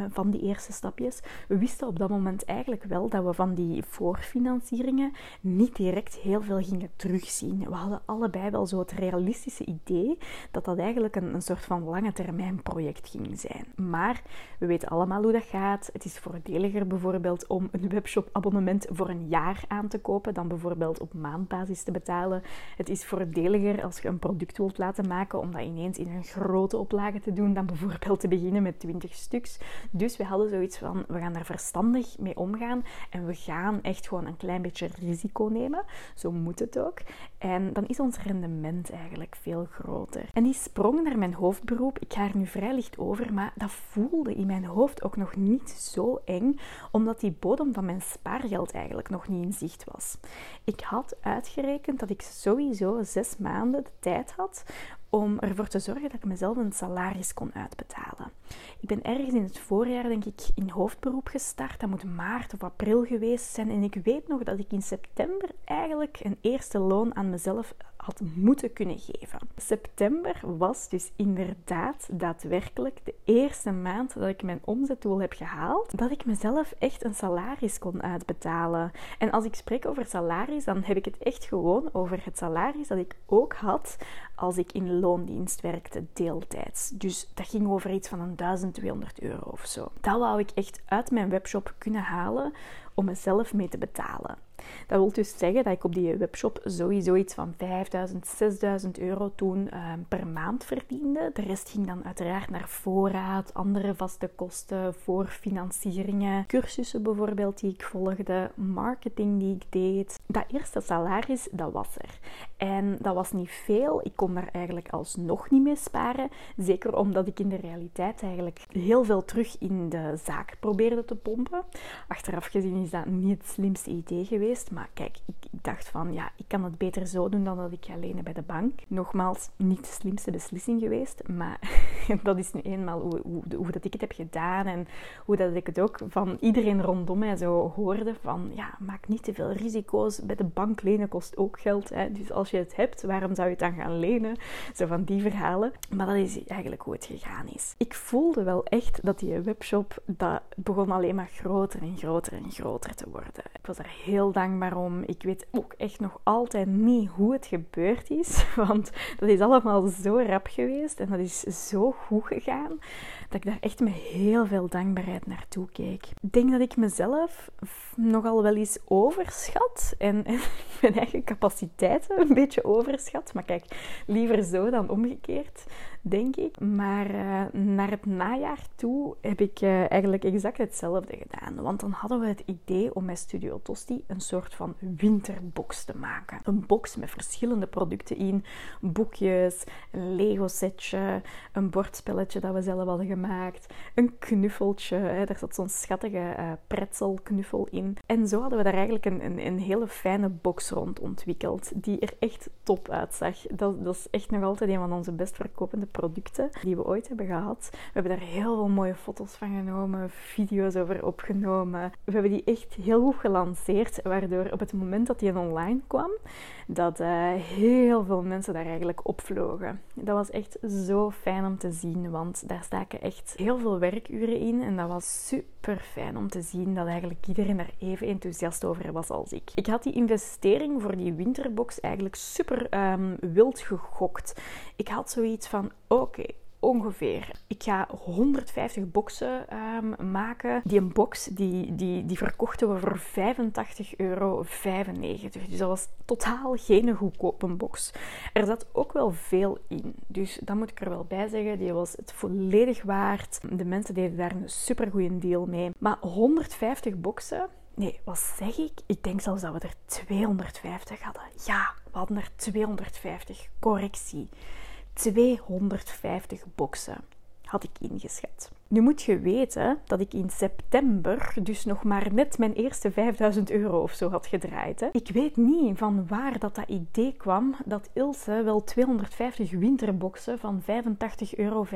van 0.09 0.31
die 0.31 0.41
eerste 0.41 0.73
stapjes, 0.73 1.21
we 1.49 1.59
wisten 1.59 1.87
op 1.87 1.99
dat 1.99 2.09
moment 2.09 2.45
eigenlijk 2.45 2.85
wel 2.85 3.09
dat 3.09 3.25
we 3.25 3.33
van 3.33 3.46
die 3.55 3.83
voorfinancieringen 3.89 5.13
niet 5.41 5.77
direct 5.77 6.15
heel 6.15 6.43
veel 6.43 6.63
gingen 6.63 6.91
terugzien. 6.97 7.59
We 7.59 7.75
hadden 7.75 8.03
allebei 8.05 8.51
wel 8.51 8.67
zo 8.67 8.79
het 8.79 8.93
realistische 8.93 9.65
idee 9.65 10.19
dat 10.51 10.65
dat 10.65 10.79
eigenlijk 10.79 11.17
een, 11.17 11.35
een 11.35 11.43
soort 11.43 11.65
van 11.65 11.85
lange 11.85 12.13
termijn 12.13 12.63
project 12.63 13.09
ging 13.09 13.41
zijn. 13.41 13.67
Maar 13.77 14.23
we 14.59 14.67
weten 14.67 14.89
allemaal 14.89 15.23
hoe 15.23 15.33
dat 15.33 15.43
gaat. 15.43 15.91
Het 15.93 16.05
is 16.05 16.19
voordeliger 16.19 16.87
bijvoorbeeld 16.87 17.47
om 17.47 17.69
een 17.73 17.89
webshop 17.89 18.29
abonnement 18.33 18.87
voor 18.91 19.09
een 19.09 19.29
jaar 19.29 19.65
aan 19.69 19.89
te 19.89 19.99
kopen 19.99 20.35
dan 20.35 20.49
bijvoorbeeld 20.49 21.01
op 21.01 21.15
maandbasis 21.15 21.83
te 21.83 21.91
betalen. 21.91 22.43
Het 22.77 22.89
is 22.89 23.05
voordeliger 23.05 23.83
als 23.83 23.99
je 23.99 24.09
een 24.09 24.19
product 24.19 24.59
wilt 24.59 24.79
laten 24.79 25.09
maken, 25.09 25.39
om 25.41 25.51
dat 25.51 25.63
ineens 25.63 25.99
in 25.99 26.09
een 26.09 26.25
grote 26.25 26.77
oplage 26.77 27.21
te 27.21 27.33
doen, 27.33 27.55
dan 27.55 27.67
bijvoorbeeld 27.67 28.21
te 28.21 28.29
beginnen 28.29 28.63
met 28.63 28.81
20 28.81 29.15
stuks. 29.15 29.59
Dus 29.91 30.17
we 30.17 30.25
hadden 30.25 30.49
zoiets 30.49 30.79
van, 30.79 31.05
we 31.09 31.19
gaan 31.19 31.33
daar 31.33 31.45
verstandig 31.45 32.19
mee 32.19 32.37
omgaan 32.37 32.85
en 33.11 33.26
we 33.27 33.35
gaan 33.35 33.83
echt 33.83 34.09
gewoon 34.09 34.27
een 34.27 34.37
klein 34.37 34.63
beetje 34.63 34.89
risico 35.01 35.45
nemen. 35.45 35.85
Zo 36.15 36.33
moet 36.33 36.59
het 36.59 36.79
ook. 36.79 36.99
En 37.39 37.73
dan 37.73 37.87
is 37.87 38.01
ons 38.01 38.19
rendement 38.19 38.91
eigenlijk 38.91 39.37
veel 39.41 39.67
groter. 39.71 40.29
En 40.33 40.43
die 40.43 40.55
sprong 40.55 41.03
naar 41.03 41.19
mijn 41.19 41.35
hoofdberoep. 41.35 41.99
Ik 41.99 42.13
ga 42.13 42.25
er 42.25 42.37
nu 42.37 42.47
vrij 42.47 42.75
licht 42.75 42.99
over, 42.99 43.35
maar 43.35 43.53
dat 43.55 43.71
voelde 43.71 44.35
in 44.35 44.47
mijn 44.47 44.65
hoofd 44.65 45.03
ook 45.03 45.17
nog 45.17 45.37
niet 45.37 45.71
zo 45.71 46.21
eng, 46.25 46.59
omdat 46.91 47.21
die 47.21 47.37
bodem 47.41 47.73
van 47.73 47.85
mijn 47.85 48.03
spaargeld 48.03 48.73
eigenlijk 48.73 49.09
nog 49.09 49.29
niet 49.29 49.45
in 49.45 49.53
zicht 49.53 49.85
was. 49.85 50.19
Ik 50.65 50.81
had 50.81 51.17
uitgerekend 51.21 52.01
dat 52.01 52.11
ik 52.11 52.23
sowieso 52.23 53.03
zes 53.03 53.37
maanden 53.37 53.85
de 53.85 53.91
tijd 54.01 54.33
had 54.33 54.65
om 55.21 55.39
ervoor 55.39 55.69
te 55.69 55.79
zorgen 55.79 56.03
dat 56.03 56.13
ik 56.13 56.25
mezelf 56.25 56.57
een 56.57 56.73
salaris 56.73 57.35
kon 57.35 57.55
uitbetalen. 57.55 58.31
Ik 58.81 58.89
ben 58.89 59.03
ergens 59.03 59.35
in 59.35 59.43
het 59.43 59.59
voorjaar, 59.59 60.03
denk 60.03 60.25
ik, 60.25 60.41
in 60.55 60.69
hoofdberoep 60.69 61.29
gestart. 61.29 61.81
Dat 61.81 61.91
moet 61.91 62.05
maart 62.05 62.55
of 62.55 62.63
april 62.63 63.05
geweest 63.05 63.55
zijn. 63.55 63.71
En 63.71 63.83
ik 63.83 63.95
weet 64.05 64.29
nog 64.29 64.43
dat 64.43 64.59
ik 64.59 64.73
in 64.73 64.83
september 64.83 65.51
eigenlijk 65.65 66.19
een 66.23 66.39
eerste 66.41 66.79
loon 66.79 67.17
aan 67.17 67.31
mezelf 67.31 67.75
had 68.07 68.21
moeten 68.35 68.73
kunnen 68.73 68.99
geven. 68.99 69.39
September 69.57 70.41
was 70.43 70.89
dus 70.89 71.13
inderdaad 71.17 72.09
daadwerkelijk 72.13 73.01
de 73.05 73.15
eerste 73.25 73.71
maand 73.71 74.15
dat 74.15 74.29
ik 74.29 74.43
mijn 74.43 74.61
omzetdoel 74.65 75.21
heb 75.21 75.33
gehaald, 75.33 75.99
dat 75.99 76.11
ik 76.11 76.25
mezelf 76.25 76.75
echt 76.79 77.05
een 77.05 77.15
salaris 77.15 77.79
kon 77.79 78.03
uitbetalen. 78.03 78.91
En 79.19 79.31
als 79.31 79.45
ik 79.45 79.55
spreek 79.55 79.87
over 79.87 80.07
salaris, 80.07 80.65
dan 80.65 80.83
heb 80.85 80.97
ik 80.97 81.05
het 81.05 81.19
echt 81.19 81.45
gewoon 81.45 81.89
over 81.93 82.21
het 82.25 82.39
salaris 82.39 82.89
dat 82.89 82.99
ik 82.99 83.17
ook 83.27 83.55
had 83.55 83.97
als 84.35 84.59
ik 84.59 84.73
in 84.73 85.01
loondienst 85.01 85.61
werkte, 85.61 86.05
deeltijds. 86.13 86.91
Dus 86.91 87.31
dat 87.35 87.49
ging 87.49 87.69
over 87.69 87.91
iets 87.91 88.09
van 88.09 88.21
een 88.21 88.37
1200 88.37 89.21
euro 89.21 89.51
of 89.51 89.67
zo. 89.67 89.89
Dat 90.01 90.19
wou 90.19 90.41
ik 90.41 90.51
echt 90.51 90.83
uit 90.87 91.11
mijn 91.11 91.29
webshop 91.29 91.75
kunnen 91.79 92.03
halen 92.03 92.53
om 92.97 93.05
mezelf 93.05 93.55
mee 93.55 93.69
te 93.69 93.79
betalen. 93.79 94.39
Dat 94.87 94.99
wil 94.99 95.13
dus 95.13 95.39
zeggen 95.39 95.65
dat 95.65 95.73
ik 95.73 95.85
op 95.85 95.95
die 95.95 96.17
webshop 96.17 96.61
sowieso 96.65 97.15
iets 97.15 97.35
van 97.35 97.55
5000, 97.57 98.27
6000 98.27 98.99
euro 98.99 99.33
toen 99.35 99.69
ehm, 99.71 99.99
per 100.09 100.27
maand 100.27 100.65
verdiende. 100.65 101.31
De 101.35 101.43
rest 101.43 101.71
ging 101.71 101.87
dan 101.87 102.05
uiteraard 102.05 102.51
naar 102.51 102.69
voorraad, 102.69 103.55
andere 103.55 103.95
vaste 103.95 104.31
kosten, 104.35 104.95
voor 104.95 105.27
financieringen, 105.27 106.47
cursussen 106.47 107.03
bijvoorbeeld 107.03 107.61
die 107.61 107.73
ik 107.73 107.83
volgde, 107.85 108.51
marketing 108.55 109.39
die 109.41 109.55
ik 109.55 109.65
deed. 109.69 110.21
Dat 110.27 110.45
eerste 110.53 110.81
salaris, 110.81 111.49
dat 111.51 111.73
was 111.73 111.97
er. 111.99 112.19
En 112.57 112.97
dat 113.01 113.15
was 113.15 113.33
niet 113.33 113.51
veel. 113.51 114.01
Ik 114.05 114.13
kon 114.15 114.35
daar 114.35 114.49
eigenlijk 114.53 114.89
alsnog 114.89 115.51
niet 115.51 115.63
mee 115.63 115.77
sparen. 115.77 116.31
Zeker 116.57 116.97
omdat 116.97 117.27
ik 117.27 117.41
in 117.41 117.49
de 117.49 117.57
realiteit 117.57 118.23
eigenlijk 118.23 118.67
heel 118.73 119.05
veel 119.05 119.25
terug 119.25 119.59
in 119.59 119.89
de 119.89 120.19
zaak 120.25 120.57
probeerde 120.61 121.05
te 121.05 121.15
pompen. 121.15 121.65
Achteraf 122.09 122.47
gezien 122.47 122.86
is 122.87 122.93
dat 122.93 123.07
niet 123.07 123.39
het 123.39 123.49
slimste 123.49 123.91
idee 123.91 124.25
geweest. 124.25 124.71
Maar 124.71 124.89
kijk, 124.95 125.19
ik, 125.27 125.35
dacht 125.51 125.89
van 125.89 126.13
ja, 126.13 126.31
ik 126.37 126.45
kan 126.49 126.65
het 126.65 126.79
beter 126.79 127.07
zo 127.07 127.29
doen 127.29 127.45
dan 127.45 127.57
dat 127.57 127.73
ik 127.73 127.85
ga 127.85 127.97
lenen 127.97 128.25
bij 128.25 128.33
de 128.33 128.43
bank. 128.43 128.81
Nogmaals, 128.89 129.51
niet 129.57 129.85
de 129.85 129.91
slimste 129.91 130.31
beslissing 130.31 130.81
geweest. 130.81 131.29
Maar 131.29 131.59
dat 132.23 132.39
is 132.39 132.53
nu 132.53 132.61
eenmaal 132.61 133.01
hoe, 133.01 133.21
hoe, 133.23 133.43
hoe, 133.57 133.71
dat 133.71 133.85
ik 133.85 133.93
het 133.93 134.01
heb 134.01 134.13
gedaan. 134.13 134.67
En 134.67 134.87
hoe 135.25 135.37
dat 135.37 135.55
ik 135.55 135.67
het 135.67 135.81
ook 135.81 135.99
van 136.09 136.37
iedereen 136.41 136.83
rondom 136.83 137.19
mij 137.19 137.37
zo 137.37 137.73
hoorde. 137.77 138.15
Van 138.21 138.51
ja, 138.55 138.75
maak 138.79 139.09
niet 139.09 139.23
te 139.23 139.35
veel 139.35 139.53
risico's. 139.53 140.21
Bij 140.25 140.37
de 140.37 140.45
bank 140.45 140.83
lenen 140.83 141.09
kost 141.09 141.37
ook 141.37 141.61
geld. 141.61 141.89
Hè. 141.89 142.13
Dus 142.13 142.33
als 142.33 142.51
je 142.51 142.57
het 142.57 142.77
hebt, 142.77 143.03
waarom 143.03 143.35
zou 143.35 143.49
je 143.49 143.55
het 143.55 143.63
dan 143.63 143.75
gaan 143.75 143.99
lenen? 143.99 144.37
Zo 144.75 144.87
van 144.87 145.05
die 145.05 145.23
verhalen. 145.23 145.73
Maar 145.97 146.07
dat 146.07 146.17
is 146.17 146.45
eigenlijk 146.45 146.83
hoe 146.83 146.95
het 146.95 147.05
gegaan 147.05 147.47
is. 147.47 147.75
Ik 147.77 147.95
voelde 147.95 148.43
wel 148.43 148.65
echt 148.65 149.01
dat 149.03 149.19
die 149.19 149.41
webshop, 149.41 150.03
dat 150.05 150.43
begon 150.57 150.91
alleen 150.91 151.15
maar 151.15 151.31
groter 151.33 151.83
en 151.83 151.97
groter 151.97 152.33
en 152.33 152.51
groter 152.51 152.76
te 152.81 153.11
worden. 153.11 153.45
Ik 153.53 153.67
was 153.67 153.79
er 153.79 153.91
heel 154.05 154.33
dankbaar 154.33 154.77
om. 154.77 155.03
Ik 155.03 155.23
weet 155.23 155.47
ook 155.51 155.73
echt 155.73 156.01
nog 156.01 156.21
altijd 156.23 156.67
niet 156.67 157.09
hoe 157.09 157.33
het 157.33 157.47
gebeurd 157.47 158.11
is. 158.11 158.45
Want 158.67 158.91
dat 159.19 159.29
is 159.29 159.41
allemaal 159.41 159.87
zo 159.87 160.23
rap 160.27 160.47
geweest 160.47 161.01
en 161.01 161.09
dat 161.09 161.19
is 161.19 161.41
zo 161.41 161.91
goed 161.91 162.27
gegaan 162.27 162.79
dat 163.29 163.35
ik 163.35 163.45
daar 163.45 163.59
echt 163.61 163.81
met 163.81 163.93
heel 163.93 164.47
veel 164.47 164.69
dankbaarheid 164.69 165.27
naartoe 165.27 165.69
keek. 165.73 166.07
Ik 166.23 166.33
denk 166.33 166.51
dat 166.51 166.61
ik 166.61 166.77
mezelf 166.77 167.51
nogal 167.97 168.43
wel 168.43 168.57
eens 168.57 168.79
overschat 168.85 169.95
en, 169.99 170.25
en 170.25 170.41
mijn 170.83 170.95
eigen 170.95 171.25
capaciteiten 171.25 172.21
een 172.21 172.35
beetje 172.35 172.65
overschat. 172.65 173.35
Maar 173.35 173.45
kijk, 173.45 173.65
liever 174.07 174.43
zo 174.43 174.71
dan 174.71 174.89
omgekeerd 174.91 175.65
denk 176.09 176.37
ik. 176.37 176.61
Maar 176.61 177.15
uh, 177.15 177.45
naar 177.53 177.91
het 177.91 178.07
najaar 178.07 178.67
toe 178.75 179.17
heb 179.21 179.41
ik 179.41 179.61
uh, 179.61 179.91
eigenlijk 179.91 180.25
exact 180.25 180.59
hetzelfde 180.59 181.17
gedaan. 181.17 181.63
Want 181.63 181.81
dan 181.81 181.91
hadden 181.91 182.21
we 182.21 182.27
het 182.27 182.43
idee 182.47 182.95
om 182.95 183.05
met 183.05 183.19
Studio 183.19 183.61
Tosti 183.63 184.05
een 184.07 184.21
soort 184.21 184.55
van 184.55 184.75
winterbox 184.97 185.85
te 185.85 185.97
maken. 185.97 186.41
Een 186.45 186.65
box 186.67 186.97
met 186.97 187.11
verschillende 187.11 187.67
producten 187.67 188.17
in. 188.17 188.45
Boekjes, 188.81 189.65
een 189.91 190.15
Lego 190.15 190.49
setje, 190.49 191.23
een 191.53 191.71
bordspelletje 191.71 192.41
dat 192.41 192.55
we 192.55 192.63
zelf 192.63 192.87
hadden 192.87 193.07
gemaakt, 193.07 193.75
een 193.95 194.19
knuffeltje. 194.19 194.97
Hè, 194.97 195.25
daar 195.25 195.39
zat 195.39 195.55
zo'n 195.55 195.69
schattige 195.69 196.35
uh, 196.39 196.53
pretzelknuffel 196.67 197.69
in. 197.71 197.97
En 198.07 198.29
zo 198.29 198.41
hadden 198.41 198.59
we 198.59 198.65
daar 198.65 198.75
eigenlijk 198.75 199.05
een, 199.05 199.25
een, 199.25 199.47
een, 199.47 199.59
hele 199.59 199.89
fijne 199.89 200.29
box 200.29 200.71
rond 200.71 201.01
ontwikkeld, 201.01 201.71
die 201.75 201.99
er 201.99 202.15
echt 202.19 202.51
top 202.63 202.89
uitzag. 202.89 203.37
Dat, 203.47 203.85
dat 203.85 203.95
is 203.95 204.07
echt 204.11 204.31
nog 204.31 204.43
altijd 204.43 204.71
een 204.71 204.79
van 204.79 204.93
onze 204.93 205.13
best 205.13 205.37
verkopende 205.37 205.87
producten 205.97 206.51
die 206.63 206.77
we 206.77 206.85
ooit 206.85 207.09
hebben 207.09 207.27
gehad. 207.27 207.69
We 207.71 207.79
hebben 207.93 208.19
daar 208.19 208.29
heel 208.29 208.55
veel 208.55 208.69
mooie 208.69 208.95
foto's 208.95 209.35
van 209.35 209.57
genomen, 209.57 210.11
video's 210.11 210.77
over 210.77 211.07
opgenomen. 211.07 211.93
We 212.05 212.13
hebben 212.13 212.31
die 212.31 212.45
echt 212.45 212.75
heel 212.75 213.03
goed 213.03 213.21
gelanceerd, 213.21 214.01
waardoor 214.03 214.49
op 214.51 214.61
het 214.61 214.73
moment 214.73 215.07
dat 215.07 215.19
die 215.19 215.39
online 215.39 215.81
kwam, 215.87 216.11
dat 216.67 217.01
uh, 217.01 217.33
heel 217.35 218.05
veel 218.05 218.23
mensen 218.23 218.55
daar 218.55 218.67
eigenlijk 218.67 219.09
opvlogen. 219.09 219.81
Dat 219.95 220.17
was 220.17 220.31
echt 220.31 220.59
zo 220.87 221.11
fijn 221.11 221.45
om 221.45 221.59
te 221.59 221.73
zien, 221.73 222.11
want 222.11 222.49
daar 222.49 222.63
staken 222.63 223.01
echt 223.01 223.35
heel 223.37 223.59
veel 223.59 223.79
werkuren 223.79 224.39
in 224.39 224.63
en 224.63 224.77
dat 224.77 224.89
was 224.89 225.27
super 225.27 225.79
fijn 225.79 226.17
om 226.17 226.29
te 226.29 226.43
zien 226.43 226.75
dat 226.75 226.87
eigenlijk 226.87 227.27
iedereen 227.27 227.59
er 227.59 227.71
even 227.79 228.07
enthousiast 228.07 228.65
over 228.65 228.93
was 228.93 229.11
als 229.11 229.33
ik. 229.33 229.51
Ik 229.55 229.67
had 229.67 229.83
die 229.83 229.93
investering 229.93 230.83
voor 230.83 230.97
die 230.97 231.13
winterbox 231.13 231.81
eigenlijk 231.81 232.15
super 232.15 232.93
um, 232.93 233.17
wild 233.21 233.61
gegokt. 233.61 234.41
Ik 234.77 234.89
had 234.89 235.11
zoiets 235.11 235.49
van, 235.49 235.71
oké, 235.89 236.25
ongeveer. 236.67 237.31
Ik 237.47 237.63
ga 237.63 237.89
150 238.05 238.91
boxen 238.91 239.57
um, 239.57 240.11
maken. 240.11 240.61
Die 240.65 240.81
een 240.81 240.93
box 240.93 241.25
die, 241.25 241.75
die, 241.75 242.05
die 242.05 242.17
verkochten 242.17 242.73
we 242.73 242.79
voor 242.79 242.99
85,95 242.99 243.97
euro. 243.97 244.45
Dus 245.49 245.59
dat 245.59 245.69
was 245.69 245.89
totaal 246.05 246.55
geen 246.57 246.95
goedkope 246.95 247.47
box. 247.47 247.93
Er 248.33 248.47
zat 248.47 248.67
ook 248.73 248.93
wel 248.93 249.11
veel 249.11 249.59
in. 249.69 249.95
Dus 250.07 250.39
dat 250.43 250.57
moet 250.57 250.71
ik 250.71 250.81
er 250.81 250.89
wel 250.89 251.05
bij 251.05 251.29
zeggen. 251.29 251.59
Die 251.59 251.73
was 251.73 251.93
het 251.93 252.13
volledig 252.13 252.83
waard. 252.83 253.41
De 253.51 253.65
mensen 253.65 253.95
deden 253.95 254.17
daar 254.17 254.35
een 254.35 254.49
super 254.49 254.91
goede 254.91 255.19
deal 255.19 255.47
mee. 255.47 255.71
Maar 255.79 255.99
150 256.01 256.97
boxen. 256.97 257.49
Nee, 257.75 258.01
wat 258.05 258.19
zeg 258.19 258.59
ik? 258.59 258.73
Ik 258.87 259.03
denk 259.03 259.21
zelfs 259.21 259.43
dat 259.43 259.53
we 259.53 259.59
er 259.59 259.75
250 259.85 261.03
hadden. 261.03 261.23
Ja, 261.45 261.73
we 261.85 261.99
hadden 261.99 262.17
er 262.17 262.31
250. 262.37 263.49
Correctie. 263.61 264.29
250 264.97 266.45
boxen 266.55 267.05
had 267.47 267.65
ik 267.65 267.91
ingeschat. 267.91 268.51
Nu 268.69 268.81
moet 268.81 269.03
je 269.03 269.19
weten 269.19 269.79
dat 269.85 270.01
ik 270.01 270.15
in 270.15 270.31
september 270.31 271.35
dus 271.43 271.65
nog 271.65 271.85
maar 271.85 272.15
net 272.15 272.39
mijn 272.39 272.53
eerste 272.53 272.91
5000 272.91 273.51
euro 273.51 273.83
of 273.83 273.93
zo 273.93 274.11
had 274.11 274.27
gedraaid. 274.27 274.81
Hè. 274.81 274.89
Ik 274.93 275.09
weet 275.09 275.37
niet 275.37 275.79
van 275.79 276.07
waar 276.07 276.39
dat, 276.39 276.55
dat 276.55 276.69
idee 276.69 277.13
kwam 277.13 277.55
dat 277.65 277.91
Ilse 277.93 278.43
wel 278.43 278.65
250 278.65 279.51
winterboxen 279.51 280.39
van 280.39 280.63
85,95 280.63 280.67
euro 281.31 281.67